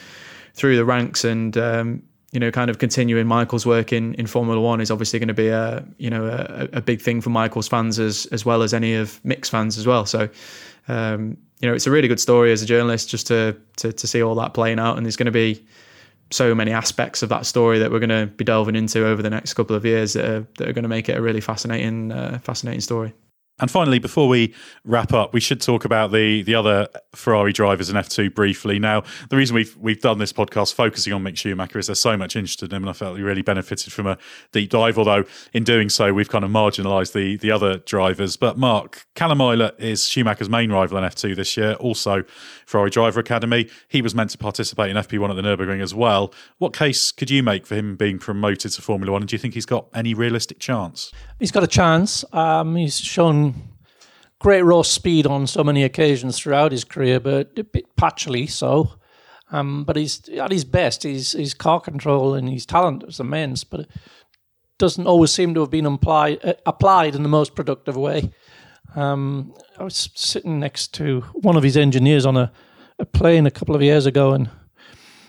through 0.53 0.77
the 0.77 0.85
ranks, 0.85 1.25
and 1.25 1.57
um, 1.57 2.03
you 2.31 2.39
know, 2.39 2.51
kind 2.51 2.69
of 2.69 2.79
continuing 2.79 3.27
Michael's 3.27 3.65
work 3.65 3.91
in, 3.91 4.13
in 4.15 4.27
Formula 4.27 4.59
One 4.61 4.81
is 4.81 4.91
obviously 4.91 5.19
going 5.19 5.29
to 5.29 5.33
be 5.33 5.47
a 5.47 5.85
you 5.97 6.09
know 6.09 6.27
a, 6.27 6.77
a 6.77 6.81
big 6.81 7.01
thing 7.01 7.19
for 7.19 7.31
Michael's 7.31 7.67
fans 7.67 7.99
as 7.99 8.25
as 8.27 8.45
well 8.45 8.61
as 8.61 8.73
any 8.73 8.93
of 8.93 9.19
Mick's 9.25 9.49
fans 9.49 9.77
as 9.77 9.85
well. 9.85 10.05
So. 10.05 10.29
Um, 10.87 11.37
you 11.61 11.69
know, 11.69 11.73
it's 11.73 11.87
a 11.87 11.91
really 11.91 12.07
good 12.07 12.19
story 12.19 12.51
as 12.51 12.61
a 12.61 12.65
journalist 12.65 13.09
just 13.09 13.25
to, 13.27 13.57
to 13.77 13.91
to 13.91 14.07
see 14.07 14.21
all 14.21 14.35
that 14.35 14.53
playing 14.53 14.77
out, 14.77 14.97
and 14.97 15.05
there's 15.05 15.15
going 15.15 15.25
to 15.25 15.31
be 15.31 15.65
so 16.31 16.55
many 16.55 16.71
aspects 16.71 17.21
of 17.21 17.29
that 17.29 17.45
story 17.45 17.79
that 17.79 17.91
we're 17.91 17.99
going 17.99 18.09
to 18.09 18.27
be 18.35 18.43
delving 18.43 18.75
into 18.75 19.05
over 19.05 19.21
the 19.21 19.29
next 19.29 19.53
couple 19.53 19.75
of 19.75 19.85
years 19.85 20.13
that 20.13 20.25
are, 20.25 20.47
that 20.57 20.69
are 20.69 20.73
going 20.73 20.83
to 20.83 20.89
make 20.89 21.09
it 21.09 21.17
a 21.17 21.21
really 21.21 21.41
fascinating, 21.41 22.11
uh, 22.11 22.39
fascinating 22.39 22.81
story. 22.81 23.13
And 23.59 23.71
finally, 23.71 23.99
before 23.99 24.27
we 24.27 24.53
wrap 24.83 25.13
up, 25.13 25.33
we 25.33 25.39
should 25.39 25.61
talk 25.61 25.85
about 25.85 26.11
the 26.11 26.43
the 26.43 26.55
other 26.55 26.89
Ferrari 27.13 27.53
drivers 27.53 27.89
in 27.89 27.95
F2 27.95 28.35
briefly. 28.35 28.79
Now, 28.79 29.03
the 29.29 29.37
reason 29.37 29.55
we've 29.55 29.75
we've 29.77 30.01
done 30.01 30.17
this 30.17 30.33
podcast 30.33 30.73
focusing 30.73 31.13
on 31.13 31.23
Mick 31.23 31.37
Schumacher 31.37 31.79
is 31.79 31.87
there's 31.87 31.99
so 31.99 32.17
much 32.17 32.35
interest 32.35 32.63
in 32.63 32.71
him, 32.71 32.83
and 32.83 32.89
I 32.89 32.93
felt 32.93 33.15
he 33.15 33.23
really 33.23 33.41
benefited 33.41 33.93
from 33.93 34.07
a 34.07 34.17
deep 34.51 34.71
dive. 34.71 34.97
Although 34.97 35.23
in 35.53 35.63
doing 35.63 35.89
so, 35.89 36.13
we've 36.13 36.27
kind 36.27 36.43
of 36.43 36.51
marginalised 36.51 37.13
the 37.13 37.37
the 37.37 37.49
other 37.49 37.77
drivers. 37.77 38.35
But 38.35 38.57
Mark 38.57 39.05
Callum 39.15 39.39
Ilott 39.39 39.79
is 39.79 40.05
Schumacher's 40.05 40.49
main 40.49 40.69
rival 40.69 40.97
in 40.97 41.05
F2 41.05 41.33
this 41.33 41.55
year, 41.55 41.73
also 41.75 42.23
Ferrari 42.65 42.89
Driver 42.89 43.21
Academy. 43.21 43.69
He 43.87 44.01
was 44.01 44.13
meant 44.13 44.31
to 44.31 44.37
participate 44.37 44.91
in 44.91 44.97
FP1 44.97 45.29
at 45.29 45.35
the 45.37 45.41
Nurburgring 45.41 45.81
as 45.81 45.93
well. 45.95 46.33
What 46.57 46.73
case 46.73 47.13
could 47.13 47.29
you 47.29 47.41
make 47.41 47.65
for 47.65 47.75
him 47.75 47.95
being 47.95 48.19
promoted 48.19 48.73
to 48.73 48.81
Formula 48.81 49.13
One? 49.13 49.21
And 49.21 49.29
do 49.29 49.33
you 49.33 49.39
think 49.39 49.53
he's 49.53 49.65
got 49.65 49.87
any 49.93 50.13
realistic 50.13 50.59
chance? 50.59 51.13
He's 51.39 51.51
got 51.51 51.63
a 51.63 51.67
chance. 51.67 52.23
Um, 52.31 52.75
he's 52.75 52.97
shown 52.97 53.55
great 54.39 54.61
raw 54.61 54.83
speed 54.83 55.27
on 55.27 55.47
so 55.47 55.63
many 55.63 55.83
occasions 55.83 56.39
throughout 56.39 56.71
his 56.71 56.83
career, 56.83 57.19
but 57.19 57.57
a 57.57 57.63
bit 57.63 57.95
patchily 57.97 58.49
so. 58.49 58.95
Um, 59.51 59.83
but 59.83 59.95
he's 59.95 60.27
at 60.29 60.51
his 60.51 60.65
best. 60.65 61.03
His 61.03 61.33
his 61.33 61.53
car 61.53 61.79
control 61.79 62.33
and 62.33 62.49
his 62.49 62.65
talent 62.65 63.03
is 63.03 63.19
immense, 63.19 63.63
but 63.63 63.81
it 63.81 63.89
doesn't 64.79 65.07
always 65.07 65.31
seem 65.31 65.53
to 65.53 65.59
have 65.59 65.69
been 65.69 65.85
applied 65.85 66.43
uh, 66.43 66.53
applied 66.65 67.15
in 67.15 67.23
the 67.23 67.29
most 67.29 67.53
productive 67.53 67.97
way. 67.97 68.31
Um, 68.95 69.53
I 69.77 69.83
was 69.83 70.09
sitting 70.15 70.59
next 70.59 70.93
to 70.95 71.21
one 71.33 71.57
of 71.57 71.63
his 71.63 71.75
engineers 71.75 72.25
on 72.25 72.37
a, 72.37 72.51
a 72.97 73.05
plane 73.05 73.45
a 73.45 73.51
couple 73.51 73.75
of 73.75 73.81
years 73.81 74.05
ago, 74.05 74.31
and 74.31 74.49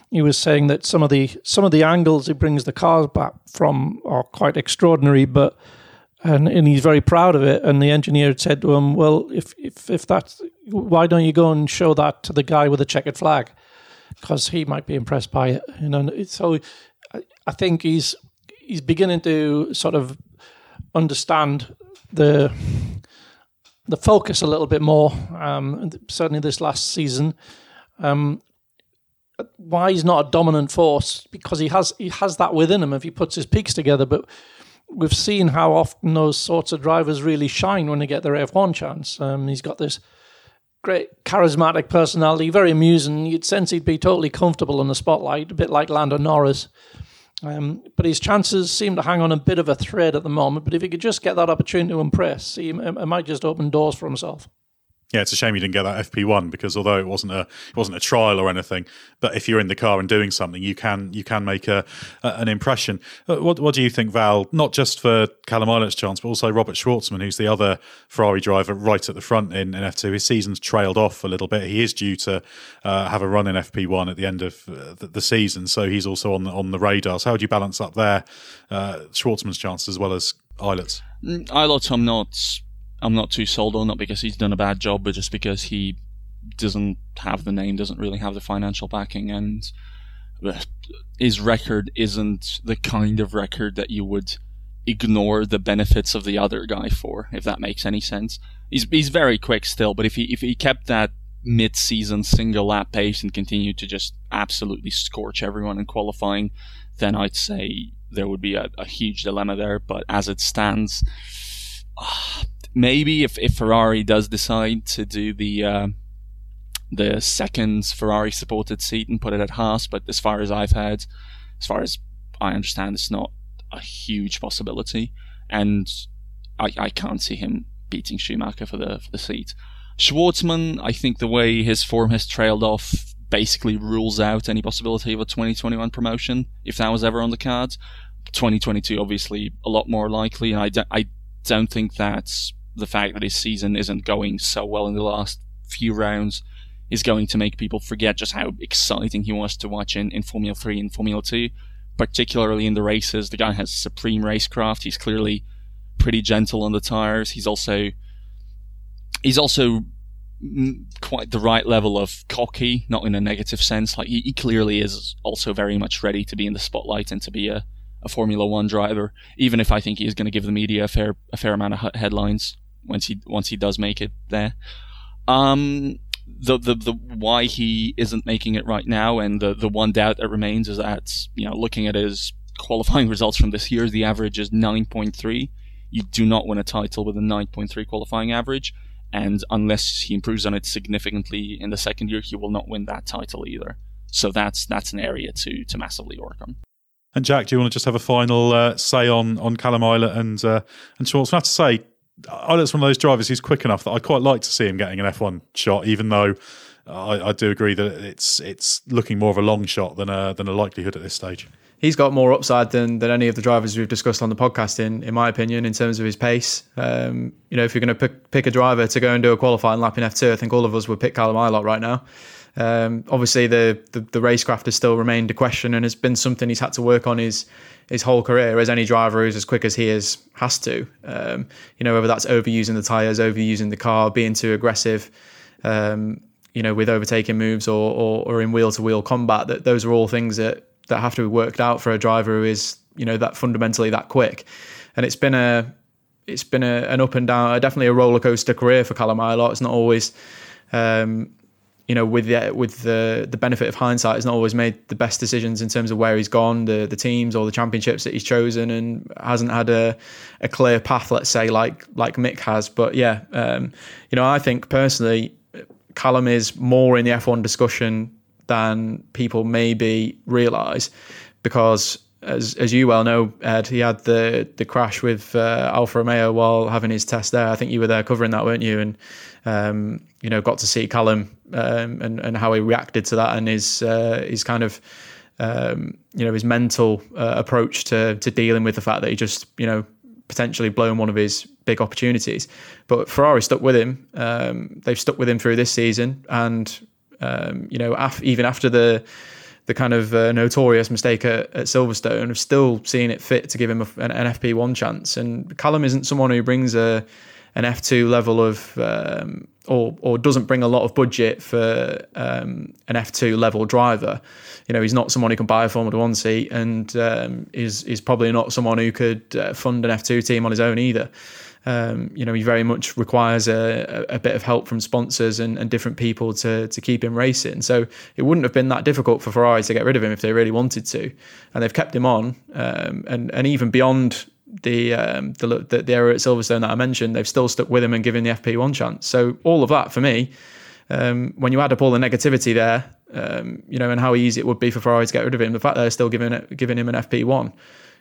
he 0.09 0.21
was 0.21 0.37
saying 0.37 0.67
that 0.67 0.85
some 0.85 1.03
of 1.03 1.09
the 1.09 1.29
some 1.43 1.63
of 1.63 1.71
the 1.71 1.83
angles 1.83 2.27
he 2.27 2.33
brings 2.33 2.63
the 2.63 2.71
cars 2.71 3.07
back 3.13 3.33
from 3.51 4.01
are 4.05 4.23
quite 4.23 4.57
extraordinary, 4.57 5.25
but 5.25 5.57
and, 6.27 6.47
and 6.47 6.67
he's 6.67 6.83
very 6.83 7.01
proud 7.01 7.35
of 7.35 7.43
it. 7.43 7.63
And 7.63 7.81
the 7.81 7.89
engineer 7.89 8.35
said 8.37 8.61
to 8.61 8.73
him, 8.73 8.93
"Well, 8.93 9.29
if 9.33 9.53
if 9.57 9.89
if 9.89 10.05
that's 10.05 10.41
why 10.65 11.07
don't 11.07 11.23
you 11.23 11.33
go 11.33 11.51
and 11.51 11.69
show 11.69 11.93
that 11.93 12.23
to 12.23 12.33
the 12.33 12.43
guy 12.43 12.67
with 12.67 12.79
the 12.79 12.85
checkered 12.85 13.17
flag, 13.17 13.51
because 14.19 14.49
he 14.49 14.65
might 14.65 14.85
be 14.85 14.95
impressed 14.95 15.31
by 15.31 15.49
it." 15.49 15.63
You 15.81 15.89
know, 15.89 16.23
so 16.23 16.59
I 17.13 17.51
think 17.51 17.83
he's 17.83 18.15
he's 18.59 18.81
beginning 18.81 19.21
to 19.21 19.73
sort 19.73 19.95
of 19.95 20.17
understand 20.93 21.75
the 22.11 22.51
the 23.87 23.97
focus 23.97 24.41
a 24.41 24.47
little 24.47 24.67
bit 24.67 24.81
more. 24.81 25.13
Um, 25.33 25.89
certainly 26.09 26.41
this 26.41 26.59
last 26.59 26.91
season. 26.91 27.33
Um, 27.99 28.41
why 29.57 29.91
he's 29.91 30.03
not 30.03 30.27
a 30.27 30.31
dominant 30.31 30.71
force 30.71 31.27
because 31.31 31.59
he 31.59 31.67
has 31.67 31.93
he 31.97 32.09
has 32.09 32.37
that 32.37 32.53
within 32.53 32.81
him 32.81 32.91
if 32.91 33.03
he 33.03 33.11
puts 33.11 33.35
his 33.35 33.45
peaks 33.45 33.73
together, 33.73 34.05
but 34.05 34.25
we've 34.89 35.13
seen 35.13 35.49
how 35.49 35.73
often 35.73 36.13
those 36.13 36.37
sorts 36.37 36.71
of 36.71 36.81
drivers 36.81 37.21
really 37.21 37.47
shine 37.47 37.89
when 37.89 37.99
they 37.99 38.07
get 38.07 38.23
their 38.23 38.33
F1 38.33 38.73
chance. 38.73 39.19
Um, 39.19 39.47
he's 39.47 39.61
got 39.61 39.77
this 39.77 39.99
great 40.83 41.23
charismatic 41.25 41.89
personality, 41.89 42.49
very 42.49 42.71
amusing. 42.71 43.25
You'd 43.25 43.45
sense 43.45 43.71
he'd 43.71 43.85
be 43.85 43.97
totally 43.97 44.29
comfortable 44.29 44.81
in 44.81 44.87
the 44.87 44.95
spotlight, 44.95 45.51
a 45.51 45.55
bit 45.55 45.69
like 45.69 45.89
Lando 45.89 46.17
Norris. 46.17 46.67
Um, 47.43 47.83
but 47.95 48.05
his 48.05 48.19
chances 48.19 48.71
seem 48.71 48.95
to 48.95 49.03
hang 49.03 49.21
on 49.21 49.31
a 49.31 49.37
bit 49.37 49.59
of 49.59 49.69
a 49.69 49.75
thread 49.75 50.15
at 50.15 50.23
the 50.23 50.29
moment. 50.29 50.65
But 50.65 50.73
if 50.73 50.81
he 50.81 50.89
could 50.89 51.01
just 51.01 51.21
get 51.21 51.35
that 51.35 51.49
opportunity 51.49 51.89
to 51.89 51.99
impress, 51.99 52.55
he, 52.55 52.69
it 52.69 53.05
might 53.05 53.25
just 53.25 53.45
open 53.45 53.69
doors 53.69 53.95
for 53.95 54.07
himself. 54.07 54.49
Yeah, 55.13 55.21
it's 55.21 55.31
a 55.31 55.37
shame 55.37 55.55
you 55.55 55.61
didn't 55.61 55.73
get 55.73 55.83
that 55.83 56.11
FP1 56.11 56.51
because 56.51 56.75
although 56.75 56.99
it 56.99 57.07
wasn't 57.07 57.31
a 57.31 57.41
it 57.41 57.77
wasn't 57.77 57.95
a 57.95 57.99
trial 58.01 58.41
or 58.41 58.49
anything, 58.49 58.85
but 59.21 59.37
if 59.37 59.47
you're 59.47 59.59
in 59.59 59.69
the 59.69 59.75
car 59.75 60.01
and 60.01 60.09
doing 60.09 60.31
something, 60.31 60.61
you 60.61 60.75
can 60.75 61.13
you 61.13 61.23
can 61.23 61.45
make 61.45 61.69
a, 61.69 61.85
a 62.23 62.27
an 62.41 62.49
impression. 62.49 62.99
Uh, 63.29 63.37
what 63.37 63.57
what 63.61 63.73
do 63.73 63.81
you 63.81 63.89
think, 63.89 64.11
Val? 64.11 64.47
Not 64.51 64.73
just 64.73 64.99
for 64.99 65.27
Callum 65.45 65.69
Ilott's 65.69 65.95
chance, 65.95 66.19
but 66.19 66.27
also 66.27 66.51
Robert 66.51 66.75
Shwartzman, 66.75 67.21
who's 67.21 67.37
the 67.37 67.47
other 67.47 67.79
Ferrari 68.09 68.41
driver 68.41 68.73
right 68.73 69.07
at 69.07 69.15
the 69.15 69.21
front 69.21 69.53
in, 69.53 69.73
in 69.73 69.81
F2. 69.81 70.11
His 70.11 70.25
season's 70.25 70.59
trailed 70.59 70.97
off 70.97 71.23
a 71.23 71.27
little 71.29 71.47
bit. 71.47 71.63
He 71.69 71.81
is 71.81 71.93
due 71.93 72.17
to 72.17 72.43
uh, 72.83 73.07
have 73.07 73.21
a 73.21 73.27
run 73.29 73.47
in 73.47 73.55
FP1 73.55 74.09
at 74.09 74.17
the 74.17 74.25
end 74.25 74.41
of 74.41 74.67
uh, 74.67 74.93
the, 74.93 75.07
the, 75.07 75.21
season, 75.21 75.67
so 75.67 75.89
he's 75.89 76.05
also 76.05 76.33
on 76.33 76.43
the, 76.43 76.51
on 76.51 76.71
the 76.71 76.79
radar. 76.79 77.19
So 77.19 77.29
how 77.29 77.37
do 77.37 77.43
you 77.43 77.47
balance 77.47 77.79
up 77.79 77.93
there, 77.93 78.25
uh, 78.69 78.99
Shwartzman's 79.11 79.57
chances 79.57 79.87
as 79.87 79.99
well 79.99 80.11
as? 80.11 80.33
Mm, 81.23 81.45
Ilott, 81.47 81.91
I'm 81.91 82.03
not 82.03 82.61
I'm 83.01 83.13
not 83.13 83.31
too 83.31 83.45
sold 83.45 83.75
on, 83.75 83.87
not 83.87 83.97
because 83.97 84.21
he's 84.21 84.37
done 84.37 84.53
a 84.53 84.57
bad 84.57 84.79
job, 84.79 85.03
but 85.03 85.13
just 85.13 85.31
because 85.31 85.63
he 85.63 85.97
doesn't 86.55 86.97
have 87.17 87.43
the 87.43 87.51
name, 87.51 87.75
doesn't 87.75 87.99
really 87.99 88.19
have 88.19 88.33
the 88.33 88.41
financial 88.41 88.87
backing, 88.87 89.31
and 89.31 89.71
his 91.19 91.39
record 91.39 91.91
isn't 91.95 92.61
the 92.63 92.75
kind 92.75 93.19
of 93.19 93.33
record 93.33 93.75
that 93.75 93.89
you 93.89 94.05
would 94.05 94.37
ignore 94.85 95.45
the 95.45 95.59
benefits 95.59 96.15
of 96.15 96.23
the 96.23 96.37
other 96.37 96.65
guy 96.65 96.89
for, 96.89 97.27
if 97.31 97.43
that 97.43 97.59
makes 97.59 97.85
any 97.85 97.99
sense. 97.99 98.39
He's 98.69 98.87
he's 98.89 99.09
very 99.09 99.37
quick 99.37 99.65
still, 99.65 99.93
but 99.93 100.05
if 100.05 100.15
he 100.15 100.31
if 100.33 100.41
he 100.41 100.55
kept 100.55 100.87
that 100.87 101.11
mid-season 101.43 102.23
single 102.23 102.67
lap 102.67 102.91
pace 102.91 103.23
and 103.23 103.33
continued 103.33 103.77
to 103.77 103.87
just 103.87 104.13
absolutely 104.31 104.89
scorch 104.89 105.41
everyone 105.41 105.79
in 105.79 105.85
qualifying, 105.85 106.51
then 106.97 107.15
I'd 107.15 107.35
say 107.35 107.93
there 108.11 108.27
would 108.27 108.41
be 108.41 108.55
a, 108.55 108.69
a 108.77 108.85
huge 108.85 109.23
dilemma 109.23 109.55
there. 109.55 109.79
But 109.79 110.03
as 110.09 110.27
it 110.27 110.39
stands, 110.39 111.03
uh, 111.97 112.43
maybe 112.77 113.23
if, 113.23 113.39
if 113.39 113.55
Ferrari 113.55 114.03
does 114.03 114.27
decide 114.27 114.85
to 114.85 115.03
do 115.03 115.33
the 115.33 115.63
uh, 115.63 115.87
the 116.91 117.19
second 117.19 117.85
Ferrari 117.85 118.31
supported 118.31 118.81
seat 118.81 119.09
and 119.09 119.19
put 119.19 119.33
it 119.33 119.41
at 119.41 119.51
Haas, 119.51 119.87
but 119.87 120.03
as 120.07 120.19
far 120.19 120.39
as 120.39 120.51
I've 120.51 120.71
heard, 120.71 121.05
as 121.59 121.67
far 121.67 121.81
as 121.81 121.97
I 122.39 122.53
understand, 122.53 122.95
it's 122.95 123.11
not 123.11 123.31
a 123.73 123.79
huge 123.79 124.39
possibility, 124.39 125.11
and 125.49 125.91
I, 126.59 126.69
I 126.77 126.89
can't 126.89 127.21
see 127.21 127.35
him 127.35 127.65
beating 127.89 128.17
Schumacher 128.17 128.67
for 128.67 128.77
the 128.77 128.99
for 128.99 129.11
the 129.11 129.17
seat. 129.17 129.55
Shwartzman, 129.97 130.79
I 130.81 130.91
think 130.91 131.17
the 131.17 131.27
way 131.27 131.63
his 131.63 131.83
form 131.83 132.11
has 132.11 132.27
trailed 132.27 132.63
off 132.63 133.15
basically 133.29 133.75
rules 133.75 134.19
out 134.19 134.47
any 134.47 134.61
possibility 134.61 135.11
of 135.11 135.19
a 135.19 135.25
2021 135.25 135.89
promotion 135.89 136.45
if 136.63 136.77
that 136.77 136.89
was 136.89 137.03
ever 137.03 137.19
on 137.21 137.31
the 137.31 137.37
cards. 137.37 137.77
2022, 138.31 138.99
obviously, 138.99 139.53
a 139.65 139.69
lot 139.69 139.89
more 139.89 140.09
likely, 140.09 140.51
and 140.51 140.61
I, 140.61 140.69
do, 140.69 140.83
I 140.91 141.07
don't 141.43 141.71
think 141.71 141.95
that's 141.95 142.53
the 142.77 142.87
fact 142.87 143.13
that 143.13 143.23
his 143.23 143.35
season 143.35 143.75
isn't 143.75 144.05
going 144.05 144.39
so 144.39 144.65
well 144.65 144.87
in 144.87 144.95
the 144.95 145.03
last 145.03 145.39
few 145.67 145.93
rounds 145.93 146.43
is 146.89 147.03
going 147.03 147.27
to 147.27 147.37
make 147.37 147.57
people 147.57 147.79
forget 147.79 148.17
just 148.17 148.31
how 148.31 148.53
exciting 148.59 149.23
he 149.23 149.31
was 149.31 149.57
to 149.57 149.67
watch 149.67 149.95
in, 149.95 150.09
in 150.11 150.23
Formula 150.23 150.55
3 150.55 150.79
and 150.79 150.93
Formula 150.93 151.21
2, 151.21 151.49
particularly 151.97 152.65
in 152.65 152.75
the 152.75 152.83
races. 152.83 153.29
The 153.29 153.37
guy 153.37 153.53
has 153.53 153.71
supreme 153.71 154.23
racecraft. 154.23 154.83
He's 154.83 154.97
clearly 154.97 155.43
pretty 155.97 156.21
gentle 156.21 156.63
on 156.63 156.71
the 156.71 156.79
tires. 156.79 157.31
He's 157.31 157.47
also 157.47 157.89
he's 159.23 159.37
also 159.37 159.81
quite 161.01 161.31
the 161.31 161.39
right 161.39 161.65
level 161.65 161.97
of 161.97 162.23
cocky, 162.29 162.85
not 162.89 163.05
in 163.05 163.15
a 163.15 163.21
negative 163.21 163.61
sense. 163.61 163.97
Like 163.97 164.07
he, 164.07 164.21
he, 164.21 164.33
clearly 164.33 164.81
is 164.81 165.15
also 165.23 165.51
very 165.51 165.79
much 165.79 166.03
ready 166.03 166.23
to 166.25 166.35
be 166.35 166.45
in 166.45 166.53
the 166.53 166.59
spotlight 166.59 167.11
and 167.11 167.19
to 167.23 167.31
be 167.31 167.47
a, 167.47 167.65
a 168.03 168.09
Formula 168.09 168.45
One 168.45 168.67
driver. 168.67 169.13
Even 169.37 169.59
if 169.59 169.71
I 169.71 169.81
think 169.81 169.97
he 169.97 170.05
is 170.05 170.13
going 170.13 170.25
to 170.25 170.31
give 170.31 170.45
the 170.45 170.51
media 170.51 170.83
a 170.83 170.87
fair 170.87 171.15
a 171.33 171.37
fair 171.37 171.53
amount 171.53 171.73
of 171.73 171.95
headlines 171.95 172.55
once 172.87 173.07
he 173.07 173.19
once 173.25 173.47
he 173.49 173.57
does 173.57 173.77
make 173.77 174.01
it 174.01 174.11
there. 174.29 174.55
Um, 175.27 175.99
the 176.27 176.57
the 176.57 176.75
the 176.75 176.93
why 176.93 177.45
he 177.45 177.93
isn't 177.97 178.25
making 178.25 178.55
it 178.55 178.65
right 178.65 178.87
now, 178.87 179.19
and 179.19 179.41
the 179.41 179.53
the 179.53 179.69
one 179.69 179.91
doubt 179.91 180.17
that 180.17 180.29
remains 180.29 180.69
is 180.69 180.77
that 180.77 181.11
you 181.35 181.45
know 181.45 181.55
looking 181.55 181.87
at 181.87 181.95
his 181.95 182.33
qualifying 182.57 183.09
results 183.15 183.37
from 183.37 183.51
this 183.51 183.71
year, 183.71 183.89
the 183.89 184.03
average 184.03 184.39
is 184.39 184.51
nine 184.51 184.85
point 184.85 185.15
three. 185.15 185.51
You 185.89 186.03
do 186.03 186.25
not 186.25 186.47
win 186.47 186.57
a 186.57 186.63
title 186.63 187.05
with 187.05 187.17
a 187.17 187.21
nine 187.21 187.47
point 187.47 187.69
three 187.69 187.85
qualifying 187.85 188.31
average 188.31 188.73
and 189.13 189.43
unless 189.49 190.01
he 190.01 190.13
improves 190.13 190.45
on 190.45 190.53
it 190.53 190.65
significantly 190.65 191.57
in 191.59 191.69
the 191.69 191.77
second 191.77 192.09
year, 192.09 192.21
he 192.21 192.35
will 192.35 192.51
not 192.51 192.67
win 192.67 192.85
that 192.85 193.05
title 193.05 193.47
either. 193.47 193.77
So 194.07 194.31
that's 194.31 194.65
that's 194.65 194.93
an 194.93 194.99
area 194.99 195.31
to 195.31 195.63
to 195.65 195.77
massively 195.77 196.17
work 196.19 196.37
on. 196.41 196.55
And 197.15 197.25
Jack, 197.25 197.47
do 197.47 197.55
you 197.55 197.59
want 197.59 197.71
to 197.71 197.75
just 197.75 197.85
have 197.85 197.95
a 197.95 197.99
final 197.99 198.53
uh, 198.53 198.77
say 198.77 199.07
on 199.07 199.37
on 199.39 199.57
Callum 199.57 199.81
Ilott 199.81 200.15
and 200.15 200.43
uh, 200.43 200.61
and 200.99 201.07
Schwartz? 201.07 201.33
I 201.33 201.37
have 201.37 201.43
to 201.43 201.49
say, 201.49 201.85
Ilott's 202.27 202.73
one 202.73 202.83
of 202.83 202.87
those 202.87 202.97
drivers 202.97 203.27
who's 203.27 203.41
quick 203.41 203.65
enough 203.65 203.83
that 203.85 203.91
I 203.91 203.99
quite 203.99 204.21
like 204.21 204.41
to 204.41 204.49
see 204.49 204.67
him 204.67 204.77
getting 204.77 204.99
an 204.99 205.05
F1 205.05 205.41
shot, 205.55 205.87
even 205.87 206.09
though 206.09 206.35
I, 206.85 207.29
I 207.29 207.31
do 207.31 207.49
agree 207.51 207.73
that 207.73 208.03
it's 208.03 208.39
it's 208.39 208.81
looking 208.87 209.19
more 209.19 209.31
of 209.31 209.37
a 209.37 209.41
long 209.41 209.65
shot 209.65 209.95
than 209.95 210.09
a 210.09 210.33
than 210.33 210.47
a 210.47 210.53
likelihood 210.53 210.95
at 210.95 211.01
this 211.01 211.13
stage 211.13 211.47
he's 211.79 211.95
got 211.95 212.11
more 212.11 212.33
upside 212.33 212.71
than 212.71 212.99
than 212.99 213.11
any 213.11 213.27
of 213.27 213.35
the 213.35 213.41
drivers 213.41 213.77
we've 213.77 213.87
discussed 213.87 214.21
on 214.21 214.29
the 214.29 214.35
podcast. 214.35 214.79
In 214.79 215.03
in 215.03 215.13
my 215.13 215.29
opinion, 215.29 215.65
in 215.65 215.73
terms 215.73 215.99
of 215.99 216.05
his 216.05 216.15
pace, 216.15 216.63
um, 216.75 217.33
you 217.49 217.57
know, 217.57 217.63
if 217.63 217.73
you're 217.73 217.79
going 217.79 217.95
to 217.95 217.95
pick, 217.95 218.31
pick 218.31 218.47
a 218.47 218.51
driver 218.51 218.87
to 218.87 218.99
go 218.99 219.13
and 219.13 219.23
do 219.23 219.31
a 219.31 219.37
qualifying 219.37 219.79
lap 219.79 219.97
in 219.97 220.03
F2, 220.03 220.31
I 220.31 220.35
think 220.35 220.53
all 220.53 220.65
of 220.65 220.75
us 220.75 220.87
would 220.87 220.99
pick 220.99 221.15
Callum 221.15 221.35
Ilott 221.35 221.63
right 221.63 221.81
now. 221.81 222.03
Um, 222.57 223.03
obviously, 223.09 223.47
the, 223.47 223.79
the 223.91 224.01
the 224.01 224.19
racecraft 224.19 224.65
has 224.65 224.75
still 224.75 224.97
remained 224.97 225.31
a 225.31 225.33
question, 225.33 225.73
and 225.73 225.85
has 225.85 225.95
been 225.95 226.15
something 226.15 226.49
he's 226.49 226.59
had 226.59 226.73
to 226.73 226.81
work 226.81 227.07
on 227.07 227.17
his 227.17 227.45
his 227.89 228.01
whole 228.01 228.23
career, 228.23 228.59
as 228.59 228.69
any 228.69 228.83
driver 228.83 229.23
who's 229.23 229.35
as 229.35 229.45
quick 229.45 229.63
as 229.63 229.75
he 229.75 229.87
is 229.87 230.17
has 230.33 230.57
to. 230.59 230.87
Um, 231.03 231.47
you 231.77 231.83
know, 231.83 231.93
whether 231.93 232.07
that's 232.07 232.25
overusing 232.25 232.73
the 232.73 232.81
tires, 232.81 233.19
overusing 233.19 233.69
the 233.69 233.77
car, 233.77 234.11
being 234.11 234.33
too 234.33 234.53
aggressive. 234.53 235.09
Um, 235.63 236.21
you 236.53 236.63
know, 236.63 236.73
with 236.73 236.89
overtaking 236.89 237.37
moves 237.37 237.67
or, 237.67 237.93
or, 237.93 238.23
or 238.25 238.41
in 238.41 238.51
wheel 238.51 238.71
to 238.71 238.81
wheel 238.81 239.03
combat, 239.03 239.47
that 239.47 239.63
those 239.63 239.85
are 239.85 239.91
all 239.91 240.07
things 240.07 240.37
that 240.37 240.63
that 240.87 240.99
have 240.99 241.13
to 241.15 241.21
be 241.21 241.27
worked 241.27 241.59
out 241.59 241.81
for 241.81 241.91
a 241.91 241.99
driver 241.99 242.39
who 242.39 242.43
is 242.43 242.77
you 242.95 243.05
know 243.05 243.17
that 243.17 243.37
fundamentally 243.37 243.91
that 243.91 244.09
quick. 244.09 244.45
And 244.95 245.05
it's 245.05 245.15
been 245.15 245.35
a 245.35 245.71
it's 246.25 246.43
been 246.43 246.63
a, 246.63 246.81
an 246.87 246.99
up 246.99 247.15
and 247.15 247.25
down, 247.25 247.59
definitely 247.61 247.87
a 247.87 247.93
roller 247.93 248.19
coaster 248.19 248.53
career 248.53 248.83
for 248.83 248.93
Callum 248.93 249.19
Ilott. 249.19 249.51
It's 249.51 249.61
not 249.61 249.71
always, 249.71 250.13
um, 250.73 251.33
you 251.87 251.95
know, 251.95 252.05
with 252.05 252.25
the 252.25 252.51
with 252.53 252.81
the 252.81 253.25
the 253.29 253.37
benefit 253.37 253.69
of 253.69 253.75
hindsight, 253.75 254.15
he's 254.15 254.25
not 254.25 254.33
always 254.33 254.53
made 254.53 254.87
the 254.89 254.95
best 254.95 255.19
decisions 255.19 255.61
in 255.61 255.69
terms 255.69 255.89
of 255.89 255.97
where 255.97 256.17
he's 256.17 256.27
gone, 256.27 256.65
the 256.65 256.85
the 256.85 256.97
teams 256.97 257.35
or 257.35 257.45
the 257.45 257.51
championships 257.51 258.03
that 258.03 258.13
he's 258.13 258.23
chosen, 258.23 258.69
and 258.69 259.09
hasn't 259.21 259.51
had 259.51 259.69
a 259.69 259.95
a 260.41 260.49
clear 260.49 260.79
path, 260.81 261.11
let's 261.11 261.29
say, 261.29 261.49
like 261.49 261.85
like 261.95 262.17
Mick 262.17 262.39
has. 262.41 262.67
But 262.67 262.95
yeah, 262.95 263.21
um, 263.31 263.71
you 264.11 264.17
know, 264.17 264.25
I 264.25 264.37
think 264.37 264.67
personally, 264.67 265.33
Callum 265.95 266.27
is 266.27 266.57
more 266.57 266.97
in 266.97 267.05
the 267.05 267.11
F1 267.11 267.41
discussion 267.41 268.13
than 268.47 269.03
people 269.13 269.45
maybe 269.45 270.19
realise, 270.25 270.89
because 271.41 271.97
as 272.21 272.53
as 272.55 272.73
you 272.73 272.87
well 272.87 273.05
know, 273.05 273.31
Edd, 273.41 273.67
he 273.67 273.79
had 273.79 274.03
the 274.03 274.45
the 274.57 274.65
crash 274.65 275.01
with 275.01 275.35
uh, 275.35 275.71
Alfa 275.73 275.99
Romeo 275.99 276.33
while 276.33 276.67
having 276.67 276.91
his 276.91 277.05
test 277.05 277.31
there. 277.31 277.47
I 277.47 277.55
think 277.55 277.71
you 277.71 277.79
were 277.79 277.87
there 277.87 278.03
covering 278.03 278.31
that, 278.31 278.43
weren't 278.43 278.63
you? 278.63 278.79
And 278.79 278.97
um, 279.45 280.01
you 280.21 280.29
know, 280.29 280.41
got 280.41 280.57
to 280.59 280.67
see 280.67 280.87
Callum 280.87 281.36
um, 281.53 282.01
and 282.01 282.19
and 282.19 282.37
how 282.37 282.53
he 282.53 282.59
reacted 282.59 283.05
to 283.05 283.15
that 283.15 283.37
and 283.37 283.47
his 283.47 283.81
uh, 283.81 284.25
his 284.27 284.43
kind 284.43 284.63
of 284.63 284.81
um, 285.39 285.97
you 286.13 286.25
know 286.25 286.33
his 286.33 286.43
mental 286.43 287.01
uh, 287.15 287.33
approach 287.37 287.83
to 287.85 288.15
to 288.15 288.31
dealing 288.31 288.63
with 288.63 288.75
the 288.75 288.81
fact 288.81 289.01
that 289.01 289.09
he 289.09 289.15
just 289.15 289.47
you 289.57 289.65
know 289.65 289.85
potentially 290.27 290.69
blown 290.69 290.97
one 290.97 291.09
of 291.09 291.15
his 291.15 291.45
big 291.65 291.81
opportunities. 291.81 292.47
But 292.87 293.09
Ferrari 293.09 293.41
stuck 293.41 293.61
with 293.61 293.75
him. 293.75 294.07
Um, 294.15 294.81
they've 294.83 294.99
stuck 294.99 295.17
with 295.17 295.29
him 295.29 295.39
through 295.39 295.55
this 295.55 295.71
season, 295.71 296.25
and 296.29 296.87
um, 297.21 297.67
you 297.69 297.77
know, 297.77 297.93
af- 297.93 298.23
even 298.23 298.45
after 298.45 298.69
the 298.69 299.03
the 299.67 299.73
kind 299.73 299.93
of 299.93 300.13
uh, 300.13 300.31
notorious 300.31 300.89
mistake 300.89 301.25
at, 301.25 301.53
at, 301.53 301.65
Silverstone, 301.65 302.29
I've 302.29 302.39
still 302.39 302.81
seen 302.85 303.11
it 303.11 303.21
fit 303.21 303.49
to 303.49 303.57
give 303.57 303.69
him 303.69 303.81
a, 303.81 303.87
an, 303.97 304.11
an, 304.11 304.27
FP1 304.27 304.77
chance. 304.77 305.17
And 305.17 305.57
Callum 305.57 305.83
isn't 305.83 306.05
someone 306.05 306.31
who 306.31 306.41
brings 306.41 306.73
a 306.73 307.05
an 307.55 307.65
F2 307.65 308.09
level 308.09 308.41
of 308.41 308.77
um, 308.77 309.45
or 309.67 309.95
or 310.01 310.17
doesn't 310.17 310.45
bring 310.45 310.63
a 310.63 310.67
lot 310.67 310.83
of 310.83 310.95
budget 310.95 311.41
for 311.41 311.99
um, 312.15 312.73
an 312.87 312.95
F2 312.95 313.37
level 313.37 313.65
driver. 313.65 314.21
You 314.67 314.73
know, 314.73 314.81
he's 314.81 314.93
not 314.93 315.11
someone 315.11 315.31
who 315.31 315.37
can 315.37 315.45
buy 315.45 315.65
a 315.65 315.69
Formula 315.69 315.97
One 315.99 316.15
seat, 316.15 316.51
and 316.51 316.95
um, 316.95 317.47
is 317.53 317.83
is 317.83 318.01
probably 318.01 318.31
not 318.31 318.53
someone 318.53 318.77
who 318.77 318.91
could 318.91 319.35
uh, 319.35 319.53
fund 319.53 319.85
an 319.85 319.91
F2 319.91 320.25
team 320.25 320.45
on 320.45 320.51
his 320.51 320.59
own 320.59 320.79
either. 320.79 321.09
Um, 321.65 322.11
you 322.15 322.23
know, 322.23 322.33
he 322.33 322.43
very 322.43 322.63
much 322.63 322.95
requires 322.95 323.49
a, 323.49 324.05
a, 324.07 324.19
bit 324.19 324.35
of 324.37 324.41
help 324.41 324.69
from 324.69 324.79
sponsors 324.79 325.37
and, 325.41 325.57
and, 325.57 325.69
different 325.69 325.97
people 325.97 326.33
to 326.35 326.69
to 326.69 326.79
keep 326.79 327.03
him 327.03 327.13
racing. 327.13 327.61
So 327.61 327.85
it 328.15 328.21
wouldn't 328.21 328.45
have 328.45 328.53
been 328.53 328.69
that 328.69 328.85
difficult 328.85 329.21
for 329.21 329.33
Ferrari 329.33 329.63
to 329.63 329.73
get 329.73 329.83
rid 329.83 329.97
of 329.97 330.03
him 330.03 330.13
if 330.13 330.21
they 330.21 330.31
really 330.31 330.51
wanted 330.51 330.85
to, 330.85 331.11
and 331.53 331.61
they've 331.61 331.73
kept 331.73 331.93
him 331.93 332.05
on. 332.05 332.37
Um, 332.53 333.03
and 333.07 333.33
and 333.33 333.45
even 333.45 333.69
beyond 333.69 334.27
the, 334.63 334.93
um, 334.93 335.33
the, 335.33 335.47
the 335.47 335.83
the 335.83 335.93
era 335.93 336.11
at 336.11 336.17
Silverstone 336.17 336.61
that 336.61 336.71
I 336.71 336.75
mentioned, 336.75 337.15
they've 337.15 337.27
still 337.27 337.47
stuck 337.47 337.69
with 337.69 337.83
him 337.83 337.93
and 337.93 338.03
given 338.03 338.23
the 338.23 338.31
FP1 338.31 338.73
chance. 338.73 339.07
So 339.07 339.37
all 339.43 339.63
of 339.63 339.69
that 339.69 339.91
for 339.91 340.01
me, 340.01 340.31
um, 340.89 341.33
when 341.35 341.51
you 341.51 341.61
add 341.61 341.73
up 341.73 341.81
all 341.81 341.91
the 341.91 341.99
negativity 341.99 342.53
there, 342.53 342.89
um, 343.13 343.61
you 343.67 343.77
know, 343.77 343.89
and 343.89 343.99
how 343.99 344.15
easy 344.15 344.39
it 344.39 344.47
would 344.47 344.59
be 344.59 344.71
for 344.71 344.79
Ferrari 344.79 345.05
to 345.05 345.13
get 345.13 345.23
rid 345.23 345.35
of 345.35 345.41
him, 345.41 345.53
the 345.53 345.59
fact 345.59 345.75
they're 345.75 345.91
still 345.91 346.09
giving 346.09 346.31
it, 346.33 346.55
giving 346.55 346.77
him 346.77 346.89
an 346.89 346.95
FP1 346.95 347.53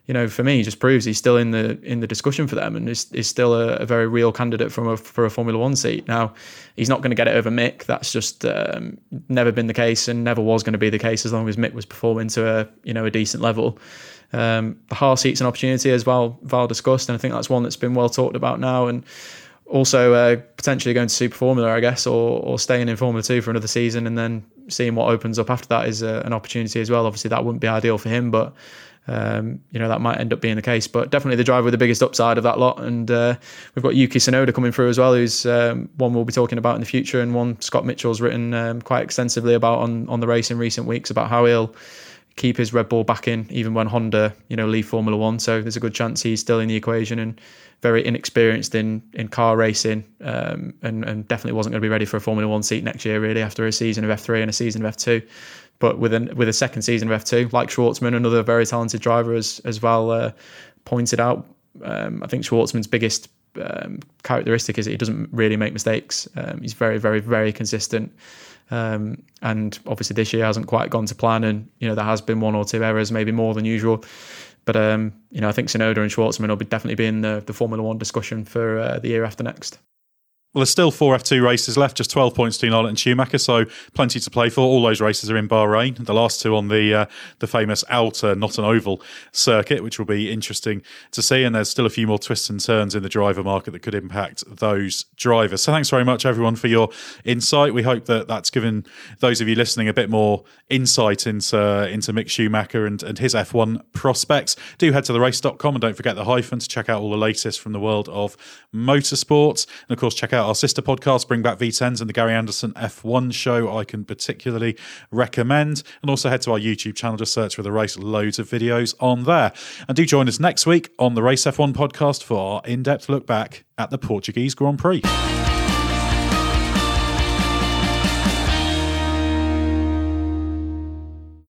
you 0.07 0.15
know, 0.15 0.29
for 0.29 0.45
me, 0.45 0.63
just 0.63 0.79
proves 0.79 1.05
he's 1.05 1.19
still 1.19 1.37
in 1.37 1.51
the 1.51 1.81
in 1.83 1.99
the 2.01 2.07
discussion 2.07 2.47
for 2.47 2.55
them 2.55 2.77
and 2.77 2.89
is, 2.89 3.11
is 3.13 3.29
still 3.29 3.55
a, 3.55 3.75
a 3.77 3.87
very 3.87 4.07
real 4.07 4.31
candidate 4.31 4.71
from 4.71 4.87
a, 4.87 4.97
for 4.97 5.25
a 5.25 5.31
Formula 5.31 5.59
One 5.59 5.75
seat. 5.75 6.07
Now, 6.07 6.33
he's 6.77 6.89
not 6.89 7.01
going 7.01 7.11
to 7.11 7.17
get 7.17 7.27
it 7.27 7.35
over 7.35 7.51
Mick. 7.51 7.85
That's 7.87 8.13
just 8.13 8.45
um, 8.45 8.99
never 9.29 9.51
been 9.51 9.67
the 9.67 9.75
case 9.75 10.07
and 10.07 10.23
never 10.23 10.41
was 10.41 10.63
going 10.63 10.75
to 10.75 10.79
be 10.79 10.91
the 10.91 10.99
case 10.99 11.27
as 11.27 11.33
long 11.33 11.49
as 11.49 11.57
Mick 11.57 11.73
was 11.73 11.85
performing 11.85 12.29
to 12.29 12.49
a 12.49 12.69
you 12.85 12.95
know 12.95 13.05
a 13.05 13.11
decent 13.11 13.43
level. 13.43 13.79
Um, 14.37 14.79
the 14.89 14.95
Haas 14.95 15.23
seat's 15.23 15.41
an 15.41 15.47
opportunity 15.47 15.91
as 15.91 16.05
well, 16.05 16.39
Val 16.43 16.67
discussed, 16.67 17.09
and 17.09 17.17
I 17.17 17.19
think 17.19 17.33
that's 17.33 17.49
one 17.49 17.63
that's 17.63 17.77
been 17.77 17.95
well 17.95 18.11
talked 18.11 18.37
about 18.37 18.61
now. 18.61 18.87
And 18.87 19.05
also 19.65 20.13
uh, 20.13 20.37
potentially 20.57 20.95
going 20.95 21.09
to 21.09 21.15
Super 21.15 21.35
Formula, 21.35 21.73
I 21.73 21.81
guess, 21.81 22.07
or 22.07 22.41
or 22.43 22.59
staying 22.59 22.89
in 22.89 22.97
Formula 22.97 23.23
Two 23.23 23.41
for 23.41 23.51
another 23.51 23.67
season, 23.67 24.07
and 24.07 24.17
then 24.17 24.45
seeing 24.69 24.95
what 24.95 25.09
opens 25.09 25.39
up 25.39 25.51
after 25.51 25.69
that 25.69 25.89
is 25.89 26.03
uh, 26.03 26.23
an 26.25 26.33
opportunity 26.33 26.81
as 26.81 26.91
well. 26.91 27.07
Obviously, 27.07 27.31
that 27.31 27.45
wouldn't 27.45 27.63
be 27.63 27.69
ideal 27.69 27.97
for 27.97 28.11
him, 28.11 28.31
but 28.31 28.55
um, 29.09 29.61
you 29.71 29.79
know 29.79 29.89
that 29.89 30.01
might 30.03 30.19
end 30.19 30.35
up 30.35 30.41
being 30.41 30.57
the 30.57 30.63
case. 30.63 30.87
But 30.87 31.11
definitely 31.11 31.37
the 31.37 31.45
driver 31.45 31.65
with 31.65 31.73
the 31.73 31.79
biggest 31.79 32.03
upside 32.03 32.37
of 32.37 32.45
that 32.45 32.59
lot. 32.59 32.81
And 32.81 33.11
uh, 33.11 33.37
we've 33.75 33.83
got 33.83 33.95
Yuki 33.95 34.19
Tsunoda 34.19 34.55
coming 34.55 34.71
through 34.71 34.91
as 34.91 34.99
well, 34.99 35.15
who's 35.15 35.47
um, 35.47 35.89
one 35.97 36.13
we'll 36.13 36.25
be 36.25 36.33
talking 36.33 36.59
about 36.59 36.75
in 36.75 36.81
the 36.81 36.87
future, 36.87 37.23
and 37.23 37.35
one 37.35 37.59
Scott 37.63 37.87
Mitchell's 37.87 38.21
written 38.21 38.53
um, 38.53 38.83
quite 38.83 39.03
extensively 39.03 39.55
about 39.55 39.79
on 39.79 40.09
on 40.09 40.21
the 40.21 40.27
race 40.27 40.51
in 40.51 40.59
recent 40.59 40.87
weeks 40.87 41.11
about 41.11 41.29
how 41.29 41.47
he'll 41.47 41.75
keep 42.37 42.57
his 42.57 42.73
Red 42.73 42.89
Bull 42.89 43.03
back 43.03 43.27
in, 43.27 43.47
even 43.51 43.75
when 43.75 43.87
Honda, 43.87 44.35
you 44.49 44.57
know, 44.57 44.67
leave 44.67 44.87
Formula 44.87 45.17
One. 45.17 45.39
So 45.39 45.63
there's 45.63 45.77
a 45.77 45.81
good 45.81 45.95
chance 45.95 46.23
he's 46.23 46.41
still 46.41 46.61
in 46.61 46.69
the 46.69 46.77
equation 46.77 47.19
and 47.19 47.41
very 47.83 48.05
inexperienced 48.05 48.75
in 48.75 49.03
in 49.15 49.29
car 49.29 49.57
racing, 49.57 50.05
um, 50.23 50.75
and 50.83 51.05
and 51.05 51.27
definitely 51.29 51.53
wasn't 51.53 51.73
going 51.73 51.81
to 51.81 51.85
be 51.85 51.91
ready 51.91 52.05
for 52.05 52.17
a 52.17 52.21
Formula 52.21 52.51
One 52.51 52.63
seat 52.63 52.85
next 52.85 53.05
year, 53.05 53.21
really, 53.21 53.43
after 53.43 53.67
a 53.67 53.73
season 53.73 54.05
of 54.05 54.21
F3 54.21 54.41
and 54.43 54.51
a 54.51 54.53
season 54.53 54.85
of 54.85 54.97
F2. 54.97 55.27
But 55.79 55.99
with 55.99 56.15
a 56.15 56.33
with 56.35 56.49
a 56.49 56.53
second 56.53 56.83
season 56.83 57.11
of 57.11 57.23
F2, 57.23 57.53
like 57.53 57.69
Shwartzman, 57.69 58.15
another 58.15 58.43
very 58.43 58.67
talented 58.67 59.01
driver, 59.01 59.35
as 59.35 59.61
as 59.65 59.83
well 59.83 60.11
uh, 60.11 60.33
pointed 60.85 61.21
out, 61.21 61.47
um, 61.83 62.23
I 62.23 62.27
think 62.27 62.45
Shwartzman's 62.45 62.87
biggest 62.87 63.29
um, 63.61 64.01
characteristic 64.23 64.79
is 64.79 64.85
that 64.87 64.91
he 64.91 64.97
doesn't 64.97 65.29
really 65.33 65.57
make 65.57 65.73
mistakes. 65.73 66.29
Um, 66.37 66.61
he's 66.61 66.75
very, 66.75 66.99
very, 66.99 67.21
very 67.21 67.53
consistent. 67.53 68.13
Um, 68.71 69.23
and 69.43 69.79
obviously 69.87 70.15
this 70.15 70.33
year 70.33 70.45
hasn't 70.45 70.67
quite 70.67 70.91
gone 70.91 71.07
to 71.07 71.15
plan, 71.15 71.45
and 71.45 71.69
you 71.79 71.89
know 71.89 71.95
there 71.95 72.05
has 72.05 72.21
been 72.21 72.41
one 72.41 72.55
or 72.55 72.65
two 72.65 72.83
errors, 72.83 73.13
maybe 73.13 73.33
more 73.33 73.55
than 73.55 73.65
usual. 73.65 74.05
But 74.65 74.77
um, 74.77 75.13
you 75.31 75.41
know 75.41 75.49
I 75.49 75.53
think 75.53 75.69
Tsunoda 75.69 75.99
and 75.99 76.11
Shwartzman 76.11 76.49
will 76.49 76.57
be 76.57 76.65
definitely 76.65 76.97
be 76.97 77.07
in 77.07 77.21
the, 77.21 77.43
the 77.47 77.53
Formula 77.53 77.83
One 77.83 77.99
discussion 77.99 78.45
for 78.45 78.79
uh, 78.79 78.99
the 78.99 79.09
year 79.09 79.25
after 79.25 79.45
next. 79.45 79.79
There's 80.57 80.71
still 80.71 80.91
four 80.91 81.15
F2 81.17 81.43
races 81.43 81.77
left, 81.77 81.99
just 81.99 82.11
12 82.11 82.35
points 82.35 82.57
between 82.57 82.73
Ilott 82.73 82.89
and 82.89 82.99
Schumacher, 82.99 83.37
so 83.37 83.67
plenty 83.93 84.19
to 84.19 84.31
play 84.31 84.49
for. 84.49 84.63
All 84.63 84.83
those 84.83 85.03
races 85.03 85.31
are 85.31 85.37
in 85.37 85.49
Bahrain. 85.49 86.03
The 86.05 86.15
last 86.15 86.41
two 86.41 86.57
on 86.57 86.69
the 86.69 86.95
uh, 86.95 87.07
the 87.41 87.47
famous 87.47 87.85
outer, 87.91 88.35
not 88.35 88.57
an 88.59 88.65
oval 88.65 89.03
circuit, 89.33 89.83
which 89.83 89.99
will 89.99 90.07
be 90.07 90.33
interesting 90.33 90.83
to 91.11 91.21
see. 91.21 91.45
And 91.45 91.55
there's 91.55 91.69
still 91.69 91.85
a 91.85 91.91
few 91.91 92.07
more 92.07 92.19
twists 92.19 92.49
and 92.49 92.59
turns 92.59 92.95
in 92.95 93.03
the 93.03 93.09
driver 93.09 93.43
market 93.43 93.73
that 93.73 93.81
could 93.83 93.95
impact 93.95 94.45
those 94.49 95.05
drivers. 95.17 95.63
So 95.63 95.73
thanks 95.73 95.91
very 95.91 96.05
much, 96.05 96.25
everyone, 96.25 96.57
for 96.57 96.69
your 96.69 96.89
insight. 97.25 97.75
We 97.75 97.83
hope 97.83 98.07
that 98.07 98.27
that's 98.27 98.51
given 98.51 98.87
those 99.21 99.41
of 99.41 99.49
you 99.49 99.57
listening 99.57 99.89
a 99.89 99.95
bit 99.95 100.09
more 100.09 100.45
insight 100.71 101.27
into 101.27 101.87
into 101.91 102.13
Mick 102.13 102.31
Schumacher 102.31 102.87
and, 102.87 103.03
and 103.03 103.19
his 103.19 103.35
F1 103.35 103.83
prospects. 103.93 104.57
Do 104.79 104.93
head 104.93 105.05
to 105.05 105.13
therace.com 105.13 105.75
and 105.75 105.83
don't 105.83 105.97
forget 105.97 106.17
the 106.17 106.25
hyphen 106.25 106.59
to 106.61 106.69
check 106.69 106.89
out 106.89 107.03
all 107.03 107.11
the 107.11 107.17
latest 107.17 107.61
from 107.61 107.73
the 107.73 107.81
world 107.81 108.09
of 108.09 108.37
motorsports. 108.75 109.67
And 109.89 109.97
of 109.97 110.01
course, 110.01 110.15
check 110.15 110.33
out 110.33 110.46
our 110.47 110.55
sister 110.55 110.81
podcast, 110.81 111.27
Bring 111.27 111.43
Back 111.43 111.59
V10s, 111.59 112.01
and 112.01 112.09
the 112.09 112.13
Gary 112.13 112.33
Anderson 112.33 112.73
F1 112.75 113.35
show, 113.35 113.77
I 113.77 113.85
can 113.85 114.05
particularly 114.05 114.77
recommend. 115.11 115.83
And 116.03 116.11
also 116.11 116.31
head 116.31 116.43
to 116.43 116.53
our 116.53 116.59
YouTube 116.59 116.95
channel 116.95 117.19
to 117.19 117.27
search 117.27 117.57
for 117.57 117.63
the 117.63 117.73
race, 117.73 117.99
loads 117.99 118.39
of 118.39 118.49
videos 118.49 118.95
on 119.01 119.25
there. 119.25 119.53
And 119.89 119.97
do 119.97 120.07
join 120.07 120.29
us 120.29 120.39
next 120.39 120.65
week 120.65 120.91
on 120.99 121.15
the 121.15 121.23
Race 121.23 121.45
F1 121.45 121.73
podcast 121.73 122.23
for 122.23 122.39
our 122.39 122.63
in 122.65 122.85
depth 122.85 123.09
look 123.09 123.27
back 123.27 123.65
at 123.77 123.91
the 123.91 123.99
Portuguese 123.99 124.55
Grand 124.55 124.79
Prix. 124.79 125.03